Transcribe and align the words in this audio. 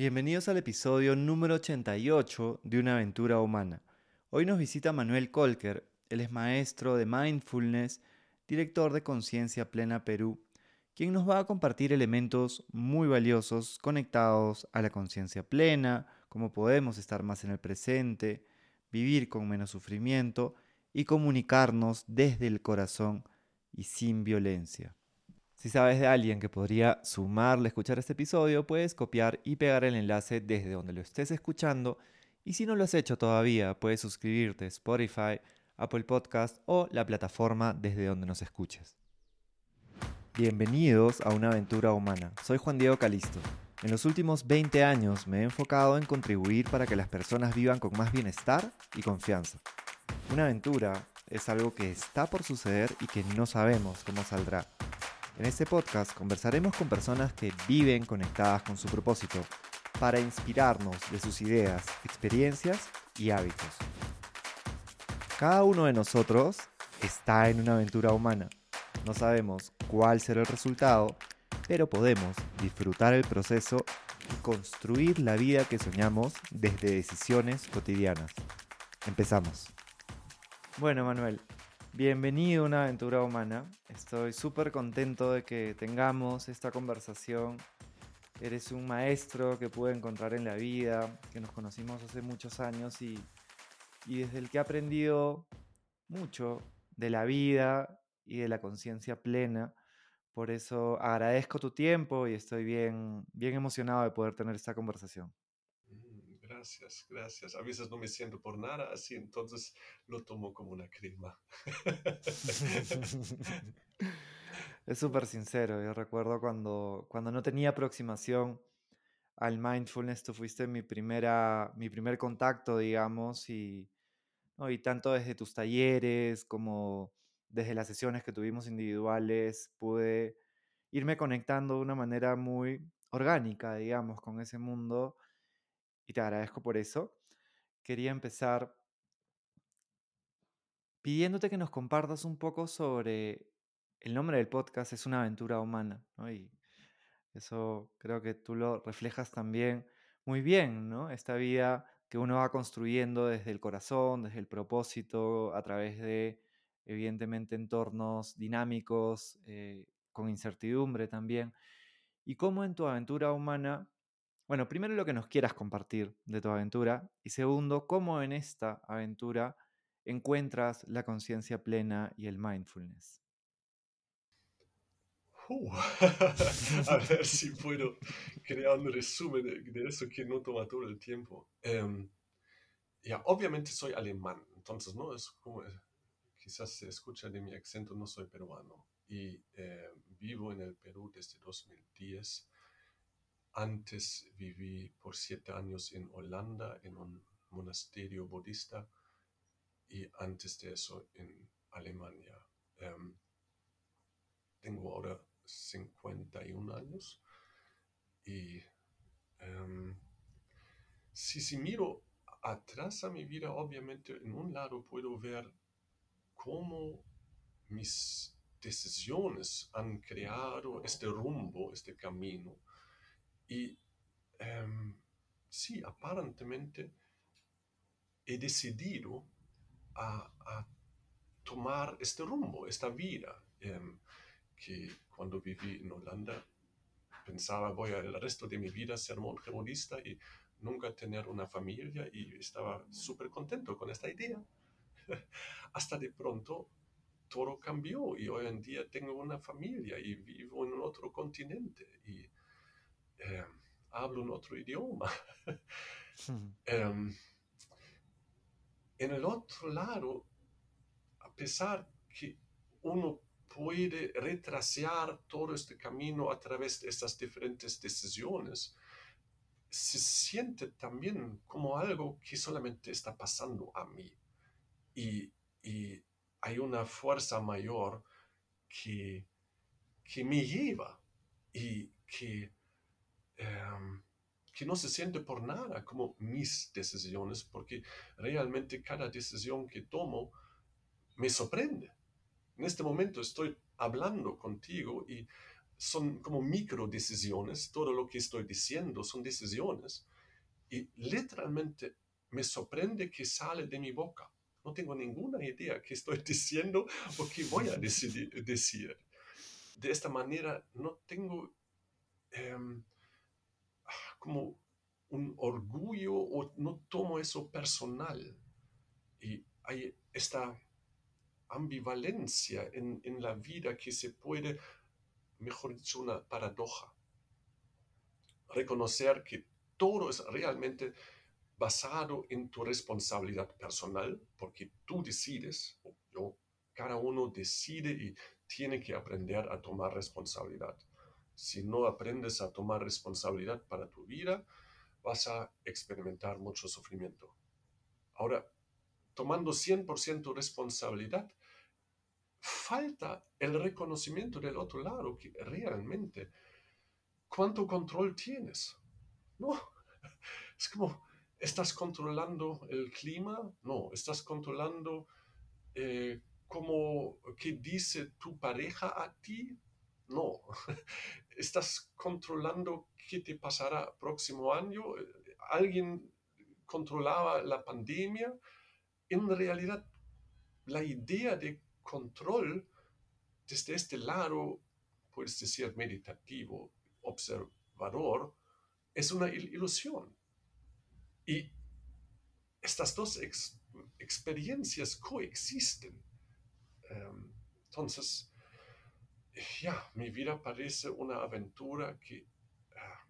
Bienvenidos 0.00 0.48
al 0.48 0.56
episodio 0.56 1.14
número 1.14 1.56
88 1.56 2.60
de 2.64 2.78
Una 2.78 2.94
aventura 2.94 3.38
humana. 3.42 3.82
Hoy 4.30 4.46
nos 4.46 4.58
visita 4.58 4.94
Manuel 4.94 5.30
Colker, 5.30 5.86
él 6.08 6.22
es 6.22 6.30
maestro 6.30 6.96
de 6.96 7.04
mindfulness, 7.04 8.00
director 8.48 8.94
de 8.94 9.02
Conciencia 9.02 9.70
Plena 9.70 10.06
Perú, 10.06 10.42
quien 10.94 11.12
nos 11.12 11.28
va 11.28 11.38
a 11.38 11.44
compartir 11.44 11.92
elementos 11.92 12.64
muy 12.72 13.08
valiosos 13.08 13.76
conectados 13.76 14.66
a 14.72 14.80
la 14.80 14.88
conciencia 14.88 15.42
plena, 15.42 16.06
cómo 16.30 16.50
podemos 16.50 16.96
estar 16.96 17.22
más 17.22 17.44
en 17.44 17.50
el 17.50 17.58
presente, 17.58 18.46
vivir 18.90 19.28
con 19.28 19.46
menos 19.46 19.68
sufrimiento 19.68 20.54
y 20.94 21.04
comunicarnos 21.04 22.04
desde 22.06 22.46
el 22.46 22.62
corazón 22.62 23.22
y 23.70 23.84
sin 23.84 24.24
violencia. 24.24 24.96
Si 25.60 25.68
sabes 25.68 26.00
de 26.00 26.06
alguien 26.06 26.40
que 26.40 26.48
podría 26.48 27.00
sumarle 27.04 27.66
a 27.66 27.68
escuchar 27.68 27.98
este 27.98 28.14
episodio, 28.14 28.66
puedes 28.66 28.94
copiar 28.94 29.40
y 29.44 29.56
pegar 29.56 29.84
el 29.84 29.94
enlace 29.94 30.40
desde 30.40 30.70
donde 30.70 30.94
lo 30.94 31.02
estés 31.02 31.30
escuchando. 31.32 31.98
Y 32.46 32.54
si 32.54 32.64
no 32.64 32.76
lo 32.76 32.84
has 32.84 32.94
hecho 32.94 33.18
todavía, 33.18 33.78
puedes 33.78 34.00
suscribirte 34.00 34.64
a 34.64 34.68
Spotify, 34.68 35.38
Apple 35.76 36.04
Podcast 36.04 36.56
o 36.64 36.88
la 36.92 37.04
plataforma 37.04 37.74
desde 37.74 38.06
donde 38.06 38.26
nos 38.26 38.40
escuches. 38.40 38.96
Bienvenidos 40.34 41.20
a 41.20 41.28
una 41.28 41.50
aventura 41.50 41.92
humana. 41.92 42.32
Soy 42.42 42.56
Juan 42.56 42.78
Diego 42.78 42.98
Calisto. 42.98 43.38
En 43.82 43.90
los 43.90 44.06
últimos 44.06 44.46
20 44.46 44.82
años 44.82 45.26
me 45.26 45.40
he 45.40 45.42
enfocado 45.42 45.98
en 45.98 46.06
contribuir 46.06 46.70
para 46.70 46.86
que 46.86 46.96
las 46.96 47.08
personas 47.08 47.54
vivan 47.54 47.80
con 47.80 47.92
más 47.98 48.12
bienestar 48.12 48.72
y 48.96 49.02
confianza. 49.02 49.58
Una 50.32 50.44
aventura 50.44 51.06
es 51.26 51.50
algo 51.50 51.74
que 51.74 51.90
está 51.90 52.24
por 52.24 52.44
suceder 52.44 52.90
y 52.98 53.06
que 53.06 53.22
no 53.36 53.44
sabemos 53.44 54.02
cómo 54.04 54.24
saldrá. 54.24 54.66
En 55.40 55.46
este 55.46 55.64
podcast 55.64 56.12
conversaremos 56.12 56.76
con 56.76 56.90
personas 56.90 57.32
que 57.32 57.50
viven 57.66 58.04
conectadas 58.04 58.62
con 58.62 58.76
su 58.76 58.88
propósito 58.88 59.40
para 59.98 60.20
inspirarnos 60.20 60.94
de 61.10 61.18
sus 61.18 61.40
ideas, 61.40 61.82
experiencias 62.04 62.90
y 63.16 63.30
hábitos. 63.30 63.70
Cada 65.38 65.64
uno 65.64 65.86
de 65.86 65.94
nosotros 65.94 66.58
está 67.02 67.48
en 67.48 67.58
una 67.58 67.72
aventura 67.72 68.12
humana. 68.12 68.50
No 69.06 69.14
sabemos 69.14 69.72
cuál 69.88 70.20
será 70.20 70.42
el 70.42 70.46
resultado, 70.46 71.16
pero 71.66 71.88
podemos 71.88 72.36
disfrutar 72.60 73.14
el 73.14 73.24
proceso 73.24 73.78
y 74.30 74.42
construir 74.42 75.20
la 75.20 75.36
vida 75.36 75.64
que 75.64 75.78
soñamos 75.78 76.34
desde 76.50 76.90
decisiones 76.90 77.66
cotidianas. 77.68 78.30
Empezamos. 79.06 79.68
Bueno, 80.76 81.06
Manuel, 81.06 81.40
Bienvenido 81.92 82.62
a 82.62 82.66
una 82.66 82.84
aventura 82.84 83.20
humana. 83.20 83.68
Estoy 83.88 84.32
súper 84.32 84.70
contento 84.70 85.32
de 85.32 85.42
que 85.42 85.74
tengamos 85.76 86.48
esta 86.48 86.70
conversación. 86.70 87.58
Eres 88.40 88.70
un 88.70 88.86
maestro 88.86 89.58
que 89.58 89.68
pude 89.68 89.92
encontrar 89.92 90.32
en 90.34 90.44
la 90.44 90.54
vida, 90.54 91.18
que 91.32 91.40
nos 91.40 91.50
conocimos 91.50 92.00
hace 92.04 92.22
muchos 92.22 92.60
años 92.60 93.02
y, 93.02 93.18
y 94.06 94.20
desde 94.20 94.38
el 94.38 94.48
que 94.48 94.58
he 94.58 94.60
aprendido 94.60 95.48
mucho 96.06 96.62
de 96.96 97.10
la 97.10 97.24
vida 97.24 98.00
y 98.24 98.38
de 98.38 98.48
la 98.48 98.60
conciencia 98.60 99.20
plena. 99.20 99.74
Por 100.32 100.52
eso 100.52 100.96
agradezco 101.02 101.58
tu 101.58 101.72
tiempo 101.72 102.28
y 102.28 102.34
estoy 102.34 102.62
bien, 102.62 103.26
bien 103.32 103.54
emocionado 103.54 104.04
de 104.04 104.12
poder 104.12 104.36
tener 104.36 104.54
esta 104.54 104.74
conversación. 104.74 105.32
Gracias, 106.60 107.06
gracias. 107.08 107.54
A 107.54 107.62
veces 107.62 107.90
no 107.90 107.96
me 107.96 108.06
siento 108.06 108.38
por 108.38 108.58
nada 108.58 108.90
así, 108.92 109.14
entonces 109.14 109.74
lo 110.08 110.22
tomo 110.24 110.52
como 110.52 110.72
una 110.72 110.90
crema. 110.90 111.40
es 114.86 114.98
súper 114.98 115.24
sincero. 115.24 115.82
Yo 115.82 115.94
recuerdo 115.94 116.38
cuando, 116.38 117.06
cuando 117.08 117.32
no 117.32 117.42
tenía 117.42 117.70
aproximación 117.70 118.60
al 119.36 119.56
mindfulness, 119.56 120.22
tú 120.22 120.34
fuiste 120.34 120.66
mi, 120.66 120.82
primera, 120.82 121.72
mi 121.76 121.88
primer 121.88 122.18
contacto, 122.18 122.76
digamos, 122.76 123.48
y, 123.48 123.88
y 124.68 124.78
tanto 124.80 125.14
desde 125.14 125.34
tus 125.34 125.54
talleres 125.54 126.44
como 126.44 127.10
desde 127.48 127.74
las 127.74 127.86
sesiones 127.86 128.22
que 128.22 128.32
tuvimos 128.32 128.66
individuales, 128.66 129.72
pude 129.78 130.36
irme 130.90 131.16
conectando 131.16 131.76
de 131.76 131.80
una 131.80 131.94
manera 131.94 132.36
muy 132.36 132.86
orgánica, 133.08 133.76
digamos, 133.76 134.20
con 134.20 134.42
ese 134.42 134.58
mundo 134.58 135.16
y 136.06 136.12
te 136.12 136.20
agradezco 136.20 136.62
por 136.62 136.76
eso. 136.76 137.14
Quería 137.82 138.10
empezar 138.10 138.76
pidiéndote 141.02 141.48
que 141.50 141.58
nos 141.58 141.70
compartas 141.70 142.24
un 142.24 142.36
poco 142.36 142.66
sobre 142.66 143.46
el 144.00 144.14
nombre 144.14 144.38
del 144.38 144.48
podcast, 144.48 144.92
es 144.92 145.06
una 145.06 145.20
aventura 145.20 145.60
humana, 145.60 146.04
Y 146.30 146.50
eso 147.34 147.90
creo 147.98 148.22
que 148.22 148.34
tú 148.34 148.54
lo 148.54 148.80
reflejas 148.80 149.30
también 149.30 149.86
muy 150.24 150.40
bien, 150.40 150.88
¿no? 150.88 151.10
Esta 151.10 151.34
vida 151.34 151.86
que 152.08 152.18
uno 152.18 152.36
va 152.36 152.50
construyendo 152.50 153.26
desde 153.26 153.50
el 153.50 153.60
corazón, 153.60 154.24
desde 154.24 154.40
el 154.40 154.46
propósito, 154.46 155.54
a 155.54 155.62
través 155.62 155.98
de, 155.98 156.42
evidentemente, 156.84 157.54
entornos 157.54 158.36
dinámicos, 158.36 159.38
eh, 159.46 159.86
con 160.12 160.28
incertidumbre 160.28 161.08
también. 161.08 161.52
Y 162.24 162.36
cómo 162.36 162.64
en 162.64 162.74
tu 162.74 162.86
aventura 162.86 163.32
humana 163.32 163.88
bueno, 164.50 164.68
primero 164.68 164.94
lo 164.94 165.04
que 165.04 165.12
nos 165.12 165.28
quieras 165.28 165.54
compartir 165.54 166.12
de 166.24 166.40
tu 166.40 166.48
aventura 166.48 167.08
y 167.22 167.30
segundo, 167.30 167.86
cómo 167.86 168.20
en 168.20 168.32
esta 168.32 168.82
aventura 168.88 169.56
encuentras 170.04 170.84
la 170.88 171.04
conciencia 171.04 171.62
plena 171.62 172.12
y 172.16 172.26
el 172.26 172.36
mindfulness. 172.36 173.22
Uh, 175.48 175.70
a 176.90 176.96
ver 176.96 177.24
si 177.24 177.50
puedo 177.50 177.96
crear 178.42 178.76
un 178.76 178.92
resumen 178.92 179.44
de, 179.72 179.84
eso 179.86 180.08
que 180.08 180.24
no 180.24 180.40
toma 180.40 180.66
todo 180.66 180.82
el 180.82 180.98
tiempo. 180.98 181.48
Em, 181.62 182.10
ya, 183.04 183.22
obviamente 183.26 183.70
soy 183.70 183.92
alemán, 183.92 184.44
entonces 184.56 184.96
no 184.96 185.14
es 185.14 185.30
como, 185.38 185.62
quizás 186.36 186.74
se 186.74 186.88
escucha 186.88 187.28
de 187.28 187.40
mi 187.40 187.54
acento, 187.54 187.94
no 187.94 188.04
soy 188.04 188.26
peruano 188.26 188.88
y 189.06 189.40
eh, 189.52 189.90
vivo 190.18 190.50
en 190.50 190.62
el 190.62 190.74
Perú 190.74 191.08
desde 191.14 191.38
2010 191.38 192.50
antes 193.60 194.26
viví 194.38 194.90
por 195.02 195.14
siete 195.14 195.52
años 195.52 195.92
en 195.92 196.08
Holanda, 196.14 196.80
en 196.82 196.96
un 196.96 197.22
monasterio 197.50 198.26
budista, 198.26 198.88
y 199.86 200.06
antes 200.18 200.58
de 200.60 200.72
eso 200.72 201.08
en 201.14 201.46
Alemania. 201.72 202.38
Em, 202.78 203.14
tengo 204.62 204.94
ahora 204.94 205.20
51 205.44 206.74
años 206.74 207.20
y 208.24 208.62
em, 209.40 209.94
si, 211.12 211.40
si 211.40 211.58
miro 211.58 212.02
atrás 212.42 213.04
a 213.04 213.10
mi 213.10 213.26
vida, 213.26 213.52
obviamente 213.52 214.16
en 214.16 214.32
un 214.32 214.54
lado 214.54 214.86
puedo 214.86 215.18
ver 215.18 215.52
cómo 216.34 217.02
mis 217.68 218.34
decisiones 218.62 219.68
han 219.74 220.00
creado 220.00 220.82
este 220.82 221.06
rumbo, 221.06 221.74
este 221.74 221.94
camino 221.94 222.58
y 223.50 223.76
em, 224.38 224.94
sí, 225.48 225.82
aparentemente 225.84 226.92
he 228.24 228.38
decidido 228.38 229.24
a, 229.96 230.66
tomar 231.42 231.96
este 231.98 232.22
rumbo, 232.22 232.68
esta 232.68 232.88
vida, 232.90 233.42
em, 233.58 233.98
que 234.54 234.98
cuando 235.10 235.40
viví 235.40 235.80
en 235.82 235.90
Holanda 235.90 236.46
pensaba 237.26 237.72
voy 237.72 237.90
a 237.90 237.98
el 237.98 238.14
resto 238.20 238.46
de 238.46 238.56
mi 238.56 238.70
vida 238.70 238.96
ser 238.96 239.18
monje 239.18 239.50
budista 239.50 239.98
y 239.98 240.16
nunca 240.60 240.94
tener 240.94 241.26
una 241.26 241.46
familia 241.46 242.08
y 242.12 242.36
estaba 242.36 242.84
súper 242.90 243.30
contento 243.30 243.76
con 243.76 243.90
esta 243.90 244.08
idea. 244.08 244.40
Hasta 245.72 245.98
de 245.98 246.12
pronto 246.12 246.68
todo 247.28 247.58
cambió 247.58 248.16
y 248.16 248.28
hoy 248.28 248.46
en 248.46 248.62
día 248.62 248.88
tengo 248.88 249.14
una 249.14 249.38
familia 249.38 249.98
y 249.98 250.14
vivo 250.14 250.64
en 250.64 250.74
otro 250.80 251.12
continente 251.12 252.00
y 252.06 252.24
eh, 253.20 253.44
hablo 253.92 254.22
un 254.22 254.30
otro 254.30 254.56
idioma. 254.56 255.10
Em, 256.66 257.16
en 258.98 259.10
el 259.10 259.24
otro 259.24 259.72
lado, 259.72 260.26
a 261.20 261.32
pesar 261.32 261.88
que 262.06 262.36
uno 262.82 263.20
puede 263.48 264.12
retrasear 264.14 265.18
todo 265.26 265.54
este 265.54 265.78
camino 265.78 266.30
a 266.30 266.38
través 266.38 266.80
de 266.80 266.88
estas 266.88 267.16
diferentes 267.16 267.80
decisiones, 267.80 268.76
se 269.70 269.98
siente 269.98 270.72
también 270.72 271.40
como 271.46 271.78
algo 271.78 272.18
que 272.20 272.36
solamente 272.36 272.90
está 272.90 273.16
pasando 273.16 273.70
a 273.74 273.86
mí. 273.86 274.12
Y, 274.94 275.32
y 275.62 276.04
hay 276.42 276.58
una 276.58 276.84
fuerza 276.84 277.40
mayor 277.40 278.02
que, 278.68 279.24
que 280.04 280.24
me 280.24 280.44
lleva 280.44 281.00
y 281.52 281.86
que 282.06 282.52
Em, 283.40 284.02
que 284.52 284.66
no 284.66 284.76
se 284.76 284.90
siente 284.90 285.20
por 285.20 285.42
nada 285.42 285.82
como 285.82 286.16
mis 286.18 286.70
decisiones, 286.74 287.44
porque 287.44 287.82
realmente 288.18 288.82
cada 288.82 289.08
decisión 289.08 289.66
que 289.66 289.82
tomo 289.82 290.30
me 291.16 291.30
sorprende. 291.30 291.90
En 292.58 292.66
este 292.66 292.82
momento 292.82 293.22
estoy 293.22 293.56
hablando 293.78 294.36
contigo 294.36 295.06
y 295.08 295.26
son 295.78 296.20
como 296.20 296.42
micro 296.42 296.86
decisiones, 296.86 297.72
todo 297.72 297.90
lo 297.92 298.06
que 298.06 298.18
estoy 298.18 298.42
diciendo 298.42 299.02
son 299.02 299.22
decisiones, 299.22 300.06
y 300.68 300.86
literalmente 300.96 301.94
me 302.32 302.44
sorprende 302.44 303.10
que 303.10 303.24
sale 303.24 303.66
de 303.66 303.78
mi 303.78 303.92
boca. 303.92 304.30
No 304.62 304.74
tengo 304.74 304.94
ninguna 304.94 305.42
idea 305.42 305.80
qué 305.80 305.94
estoy 305.94 306.18
diciendo 306.26 306.84
o 307.16 307.28
qué 307.30 307.44
voy 307.44 307.70
a 307.70 307.76
decidir, 307.76 308.44
decir. 308.44 308.94
De 309.76 309.90
esta 309.90 310.10
manera 310.10 310.62
no 310.74 310.98
tengo 311.06 311.50
em, 312.32 312.84
como 314.20 314.56
un 315.08 315.34
orgullo 315.38 316.14
o 316.14 316.52
no 316.56 316.84
tomo 316.88 317.18
eso 317.18 317.50
personal. 317.50 318.36
Y 319.20 319.44
hay 319.64 319.92
esta 320.12 320.56
ambivalencia 321.48 322.68
en, 322.72 323.00
en 323.02 323.20
la 323.20 323.34
vida 323.34 323.76
que 323.76 323.90
se 323.90 324.12
puede, 324.12 324.58
mejor 325.40 325.74
dicho, 325.74 326.00
una 326.00 326.22
paradoja. 326.22 326.94
Reconocer 328.54 329.24
que 329.24 329.46
todo 329.76 330.10
es 330.10 330.24
realmente 330.26 330.92
basado 331.56 332.24
en 332.28 332.48
tu 332.48 332.64
responsabilidad 332.64 333.54
personal, 333.56 334.20
porque 334.36 334.70
tú 334.84 335.02
decides, 335.02 335.78
yo, 336.14 336.36
cada 336.72 336.96
uno 336.96 337.28
decide 337.28 337.90
y 337.90 338.14
tiene 338.46 338.80
que 338.80 338.94
aprender 338.94 339.46
a 339.50 339.60
tomar 339.60 339.92
responsabilidad. 339.92 340.76
Si 341.40 341.62
no 341.62 341.86
aprendes 341.86 342.42
a 342.42 342.52
tomar 342.52 342.82
responsabilidad 342.82 343.62
para 343.66 343.90
tu 343.90 344.04
vida, 344.04 344.44
vas 345.02 345.26
a 345.26 345.50
experimentar 345.64 346.38
mucho 346.38 346.68
sufrimiento. 346.68 347.34
Ahora, 348.14 348.46
tomando 349.14 349.50
100% 349.52 350.34
responsabilidad, 350.34 351.32
falta 352.40 353.24
el 353.38 353.58
reconocimiento 353.58 354.38
del 354.38 354.58
otro 354.58 354.82
lado 354.82 355.16
que 355.16 355.32
realmente, 355.40 356.30
¿cuánto 357.26 357.66
control 357.66 358.14
tienes? 358.14 358.76
No, 359.38 359.52
es 360.58 360.68
como, 360.68 361.06
¿estás 361.38 361.72
controlando 361.72 362.66
el 362.68 362.90
clima? 362.92 363.50
No, 363.62 363.88
¿estás 363.92 364.22
controlando 364.22 365.06
eh, 365.74 366.20
cómo, 366.46 367.16
qué 367.38 367.52
dice 367.52 368.12
tu 368.18 368.38
pareja 368.38 368.88
a 368.88 369.10
ti? 369.22 369.58
No, 370.10 370.40
¿estás 371.36 371.90
controlando 371.94 372.88
qué 373.08 373.20
te 373.20 373.36
pasará 373.36 373.92
próximo 373.98 374.52
año? 374.52 374.82
¿Alguien 375.50 376.12
controlaba 376.66 377.42
la 377.42 377.64
pandemia? 377.64 378.32
En 379.08 379.28
realidad, 379.28 379.84
la 380.66 380.82
idea 380.82 381.36
de 381.36 381.60
control 381.82 382.68
desde 383.50 383.74
este 383.74 383.98
lado, 383.98 384.60
puedes 385.12 385.38
decir 385.40 385.74
meditativo, 385.76 386.72
observador, 387.02 388.32
es 388.94 389.10
una 389.10 389.28
ilusión. 389.28 390.14
Y 391.26 391.50
estas 392.62 392.94
dos 392.94 393.18
experiencias 393.98 394.94
coexisten. 394.96 396.00
Em, 396.84 397.32
entonces, 397.64 398.29
ya, 399.34 399.90
mi 399.94 400.10
vida 400.10 400.40
parece 400.42 400.90
una 400.90 401.22
aventura 401.22 401.98
que, 401.98 402.26
ah, 402.76 403.06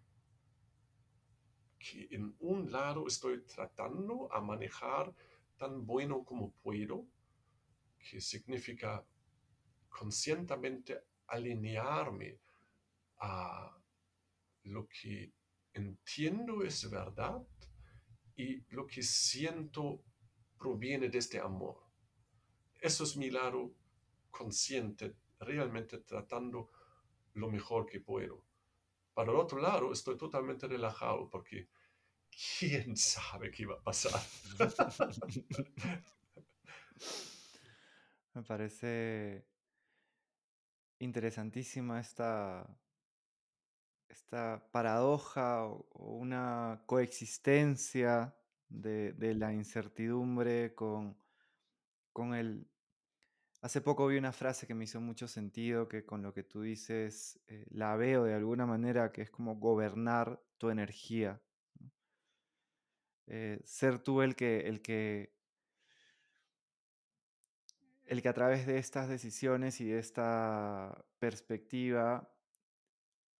que 1.79 2.07
en 2.11 2.35
un 2.39 2.71
lado 2.71 3.07
estoy 3.07 3.43
tratando 3.43 4.31
a 4.31 4.41
manejar 4.41 5.13
tan 5.57 5.85
bueno 5.85 6.23
como 6.23 6.51
puedo, 6.53 7.07
que 7.97 8.19
significa 8.19 9.05
conscientemente 9.89 11.03
alinearme 11.27 12.39
a 13.19 13.77
lo 14.63 14.87
que 14.87 15.31
entiendo 15.73 16.63
es 16.63 16.89
verdad 16.89 17.41
y 18.35 18.61
lo 18.69 18.85
que 18.87 19.03
siento 19.03 20.03
proviene 20.57 21.09
de 21.09 21.17
este 21.17 21.39
amor. 21.39 21.77
Eso 22.79 23.03
es 23.03 23.15
mi 23.15 23.29
lado 23.29 23.73
consciente, 24.29 25.15
realmente 25.41 25.99
tratando 25.99 26.69
lo 27.33 27.49
mejor 27.49 27.85
que 27.85 27.99
puedo. 27.99 28.45
Para 29.13 29.31
el 29.31 29.37
otro 29.37 29.59
lado, 29.59 29.91
estoy 29.91 30.17
totalmente 30.17 30.67
relajado 30.67 31.29
porque 31.29 31.69
quién 32.59 32.95
sabe 32.97 33.51
qué 33.51 33.65
va 33.65 33.75
a 33.75 33.83
pasar. 33.83 34.21
Me 38.33 38.43
parece 38.43 39.45
interesantísima 40.99 41.99
esta, 41.99 42.65
esta 44.07 44.69
paradoja 44.71 45.65
o, 45.65 45.85
una 45.95 46.83
coexistencia 46.85 48.33
de, 48.69 49.13
la 49.35 49.51
incertidumbre 49.51 50.73
con, 50.75 51.17
con 52.13 52.33
el... 52.33 52.67
Hace 53.61 53.79
poco 53.79 54.07
vi 54.07 54.17
una 54.17 54.31
frase 54.31 54.65
que 54.65 54.73
me 54.73 54.85
hizo 54.85 54.99
mucho 54.99 55.27
sentido, 55.27 55.87
que 55.87 56.03
con 56.03 56.23
lo 56.23 56.33
que 56.33 56.41
tú 56.41 56.61
dices 56.61 57.39
eh, 57.47 57.67
la 57.69 57.95
veo 57.95 58.23
de 58.23 58.33
alguna 58.33 58.65
manera, 58.65 59.11
que 59.11 59.21
es 59.21 59.29
como 59.29 59.55
gobernar 59.55 60.41
tu 60.57 60.71
energía. 60.71 61.39
Eh, 63.27 63.61
ser 63.63 63.99
tú 63.99 64.23
el 64.23 64.35
que, 64.35 64.61
el 64.61 64.81
que 64.81 65.35
el 68.05 68.21
que 68.21 68.29
a 68.29 68.33
través 68.33 68.65
de 68.65 68.77
estas 68.77 69.07
decisiones 69.07 69.79
y 69.79 69.85
de 69.85 69.99
esta 69.99 71.05
perspectiva 71.19 72.29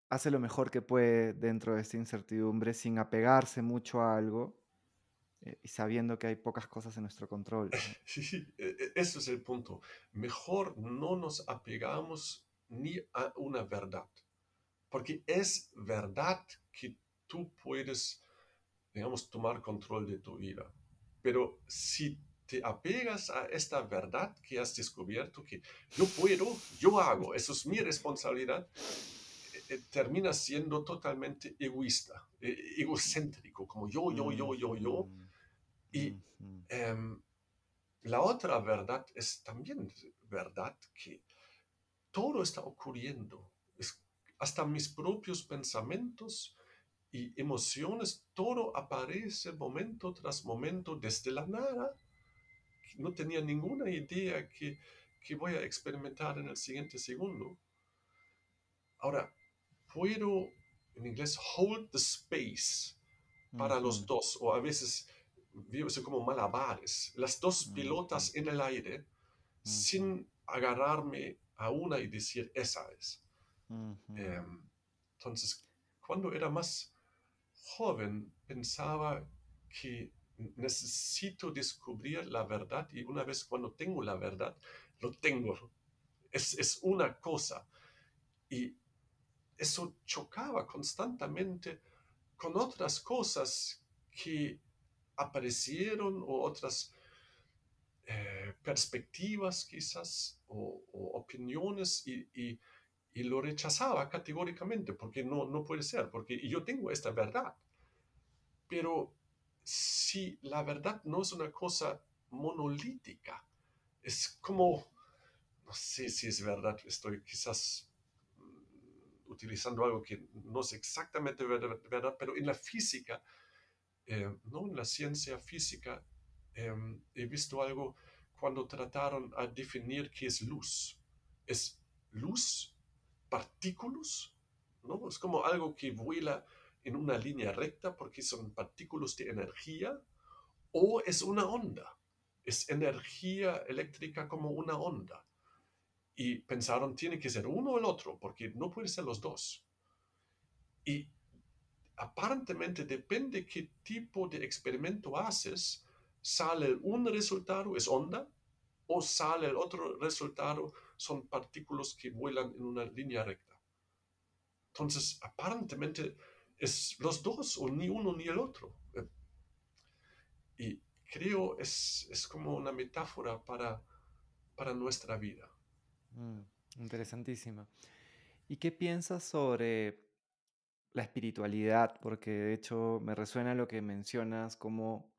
hace 0.09 0.31
lo 0.31 0.39
mejor 0.39 0.71
que 0.71 0.81
puede 0.81 1.33
dentro 1.33 1.75
de 1.75 1.81
esta 1.81 1.97
incertidumbre 1.97 2.73
sin 2.73 2.99
apegarse 2.99 3.61
mucho 3.61 4.01
a 4.01 4.15
algo 4.15 4.60
eh, 5.43 5.59
y 5.63 5.67
sabiendo 5.67 6.19
que 6.19 6.27
hay 6.27 6.35
pocas 6.35 6.67
cosas 6.67 6.95
en 6.97 7.03
nuestro 7.03 7.27
control. 7.27 7.69
Sí, 8.05 8.47
e, 8.57 8.65
e, 8.67 8.91
eso 8.95 9.19
es 9.19 9.27
el 9.27 9.41
punto. 9.41 9.81
Mejor 10.13 10.77
no 10.77 11.15
nos 11.15 11.47
apegamos 11.47 12.45
ni 12.69 12.97
a 13.13 13.33
una 13.35 13.63
verdad, 13.63 14.07
porque 14.89 15.23
es 15.25 15.69
verdad 15.75 16.45
que 16.71 16.95
tú 17.27 17.51
puedes, 17.63 18.23
digamos, 18.93 19.29
tomar 19.29 19.61
control 19.61 20.07
de 20.07 20.19
tu 20.19 20.37
vida. 20.37 20.71
Pero 21.21 21.59
si 21.67 22.17
te 22.45 22.61
apegas 22.63 23.29
a 23.29 23.45
esta 23.45 23.81
verdad 23.81 24.35
que 24.47 24.59
has 24.59 24.75
descubierto, 24.75 25.43
que 25.43 25.61
yo 25.95 26.05
puedo, 26.05 26.57
yo 26.79 26.99
hago, 26.99 27.33
eso 27.33 27.53
es 27.53 27.65
mi 27.65 27.79
responsabilidad, 27.79 28.67
eh, 29.69 29.79
termina 29.89 30.33
siendo 30.33 30.83
totalmente 30.83 31.55
egoísta, 31.57 32.27
egocéntrico, 32.41 33.65
como 33.67 33.89
yo, 33.89 34.11
yo, 34.11 34.31
yo, 34.31 34.53
yo, 34.53 34.75
yo. 34.75 35.09
Y 35.91 36.17
em, 36.69 37.21
la 38.03 38.21
otra 38.21 38.59
verdad 38.59 39.05
es 39.13 39.43
también 39.43 39.87
verdad 40.23 40.77
que 40.93 41.21
todo 42.11 42.43
está 42.43 42.61
ocurriendo. 42.61 43.49
hasta 44.39 44.65
mis 44.65 44.89
propios 44.89 45.43
pensamientos 45.43 46.57
y 47.11 47.39
emociones, 47.39 48.25
todo 48.33 48.75
aparece 48.75 49.51
momento 49.51 50.13
tras 50.13 50.43
momento 50.43 50.95
desde 50.95 51.31
la 51.31 51.45
nada. 51.45 51.95
No 52.97 53.11
tenía 53.11 53.39
ninguna 53.41 53.87
idea 53.89 54.49
que, 54.49 54.79
que 55.19 55.35
voy 55.35 55.53
a 55.53 55.63
experimentar 55.63 56.39
en 56.39 56.47
el 56.49 56.57
siguiente 56.57 56.97
segundo. 56.97 57.59
Ahora, 58.97 59.31
puedo, 59.93 60.49
en 60.95 61.05
inglés, 61.05 61.37
hold 61.55 61.91
the 61.91 61.97
space 61.99 62.95
para 63.55 63.79
los 63.79 64.05
dos, 64.05 64.37
o 64.41 64.53
a 64.53 64.59
veces 64.59 65.07
vivo 65.53 65.89
como 66.03 66.21
malabares, 66.21 67.13
las 67.15 67.39
dos 67.39 67.65
pelotas 67.73 68.35
en 68.35 68.47
el 68.47 68.61
aire, 68.61 69.05
sin 69.63 70.27
agarrarme 70.47 71.37
a 71.57 71.69
una 71.69 71.99
y 71.99 72.07
decir, 72.07 72.51
esa 72.53 72.89
es. 72.91 73.23
Em, 73.69 74.61
entonces, 75.17 75.65
cuando 76.05 76.33
era 76.33 76.49
más 76.49 76.93
joven, 77.53 78.33
pensaba 78.45 79.25
que 79.69 80.11
necesito 80.55 81.51
descubrir 81.51 82.25
la 82.25 82.43
verdad 82.43 82.89
y 82.91 83.03
una 83.03 83.23
vez 83.23 83.45
cuando 83.45 83.71
tengo 83.71 84.03
la 84.03 84.15
verdad, 84.15 84.57
lo 84.99 85.11
tengo. 85.13 85.71
Es, 86.31 86.57
es 86.57 86.79
una 86.81 87.19
cosa. 87.19 87.67
Y 88.49 88.75
eso 89.57 89.95
chocaba 90.05 90.65
constantemente 90.65 91.81
con 92.35 92.57
otras 92.57 92.99
cosas 92.99 93.81
que 94.09 94.59
aparecieron 95.21 96.21
o 96.21 96.41
otras 96.41 96.93
eh, 98.05 98.53
perspectivas 98.63 99.65
quizás 99.65 100.41
o, 100.47 100.83
opiniones 101.13 102.05
y, 102.07 102.59
lo 103.13 103.41
rechazaba 103.41 104.09
categóricamente 104.09 104.93
porque 104.93 105.23
no, 105.23 105.45
no 105.45 105.63
puede 105.65 105.83
ser, 105.83 106.09
porque 106.09 106.47
yo 106.47 106.63
tengo 106.63 106.91
esta 106.91 107.11
verdad. 107.11 107.55
Pero 108.67 109.13
si 109.63 110.39
la 110.41 110.63
verdad 110.63 111.01
no 111.03 111.21
es 111.21 111.33
una 111.33 111.51
cosa 111.51 112.01
monolítica, 112.29 113.45
es 114.01 114.37
como, 114.41 114.87
no 115.65 115.73
sé 115.73 116.09
si 116.09 116.27
es 116.27 116.41
verdad, 116.43 116.79
estoy 116.85 117.21
quizás 117.21 117.91
utilizando 119.27 119.83
algo 119.83 120.01
que 120.01 120.27
no 120.33 120.61
es 120.61 120.73
exactamente 120.73 121.45
verdad, 121.45 122.15
pero 122.19 122.35
en 122.35 122.45
la 122.45 122.53
física, 122.53 123.23
eh, 124.11 124.29
no 124.43 124.67
en 124.67 124.75
la 124.75 124.83
ciencia 124.83 125.39
física, 125.39 126.03
em, 126.53 127.01
he 127.15 127.25
visto 127.25 127.61
algo 127.61 127.95
cuando 128.35 128.67
trataron 128.67 129.31
a 129.37 129.47
definir 129.47 130.11
qué 130.11 130.25
es 130.25 130.41
luz. 130.41 130.99
¿Es 131.47 131.79
luz? 132.11 132.75
¿Partículas? 133.29 134.33
¿No? 134.83 135.07
Es 135.07 135.17
como 135.17 135.45
algo 135.45 135.73
que 135.73 135.91
vuela 135.91 136.45
en 136.83 136.97
una 136.97 137.17
línea 137.17 137.53
recta 137.53 137.95
porque 137.95 138.21
son 138.21 138.53
partículas 138.53 139.15
de 139.15 139.29
energía 139.29 139.97
o 140.73 141.01
es 141.05 141.21
una 141.21 141.45
onda. 141.45 141.97
Es 142.43 142.69
energía 142.69 143.63
eléctrica 143.69 144.27
como 144.27 144.49
una 144.49 144.75
onda. 144.77 145.25
Y 146.17 146.39
pensaron, 146.39 146.97
tiene 146.97 147.17
que 147.17 147.29
ser 147.29 147.47
uno 147.47 147.71
o 147.71 147.79
el 147.79 147.85
otro, 147.85 148.19
porque 148.19 148.49
no 148.49 148.69
puede 148.69 148.89
ser 148.89 149.05
los 149.05 149.21
dos. 149.21 149.65
Y 150.83 151.07
aparentemente 152.01 152.83
depende 152.83 153.45
qué 153.45 153.69
tipo 153.83 154.27
de 154.27 154.43
experimento 154.43 155.15
haces, 155.15 155.85
sale 156.19 156.75
un 156.81 157.05
resultado, 157.05 157.75
es 157.77 157.87
onda, 157.87 158.27
o 158.87 159.01
sale 159.01 159.47
el 159.47 159.55
otro 159.55 159.97
resultado, 159.99 160.73
son 160.97 161.27
partículas 161.27 161.93
que 161.93 162.09
vuelan 162.09 162.53
en 162.55 162.63
una 162.63 162.85
línea 162.85 163.23
recta. 163.23 163.55
Entonces, 164.73 165.19
aparentemente 165.21 166.15
es 166.57 166.99
los 166.99 167.21
dos, 167.21 167.57
o 167.59 167.69
ni 167.69 167.87
uno 167.87 168.15
ni 168.15 168.23
el 168.23 168.39
otro. 168.39 168.73
Y 170.57 170.81
creo 171.05 171.57
es, 171.59 172.07
es 172.09 172.27
como 172.27 172.55
una 172.55 172.71
metáfora 172.71 173.43
para, 173.43 173.79
para 174.55 174.73
nuestra 174.73 175.17
vida. 175.17 175.47
Mm, 176.15 176.39
interesantísima. 176.79 177.67
¿Y 178.47 178.57
qué 178.57 178.71
piensas 178.71 179.23
sobre 179.23 180.10
la 180.93 181.03
espiritualidad? 181.03 181.99
Porque 182.01 182.31
de 182.31 182.53
hecho 182.53 182.99
me 183.03 183.15
resuena 183.15 183.55
lo 183.55 183.67
que 183.67 183.81
mencionas 183.81 184.55
como 184.57 185.11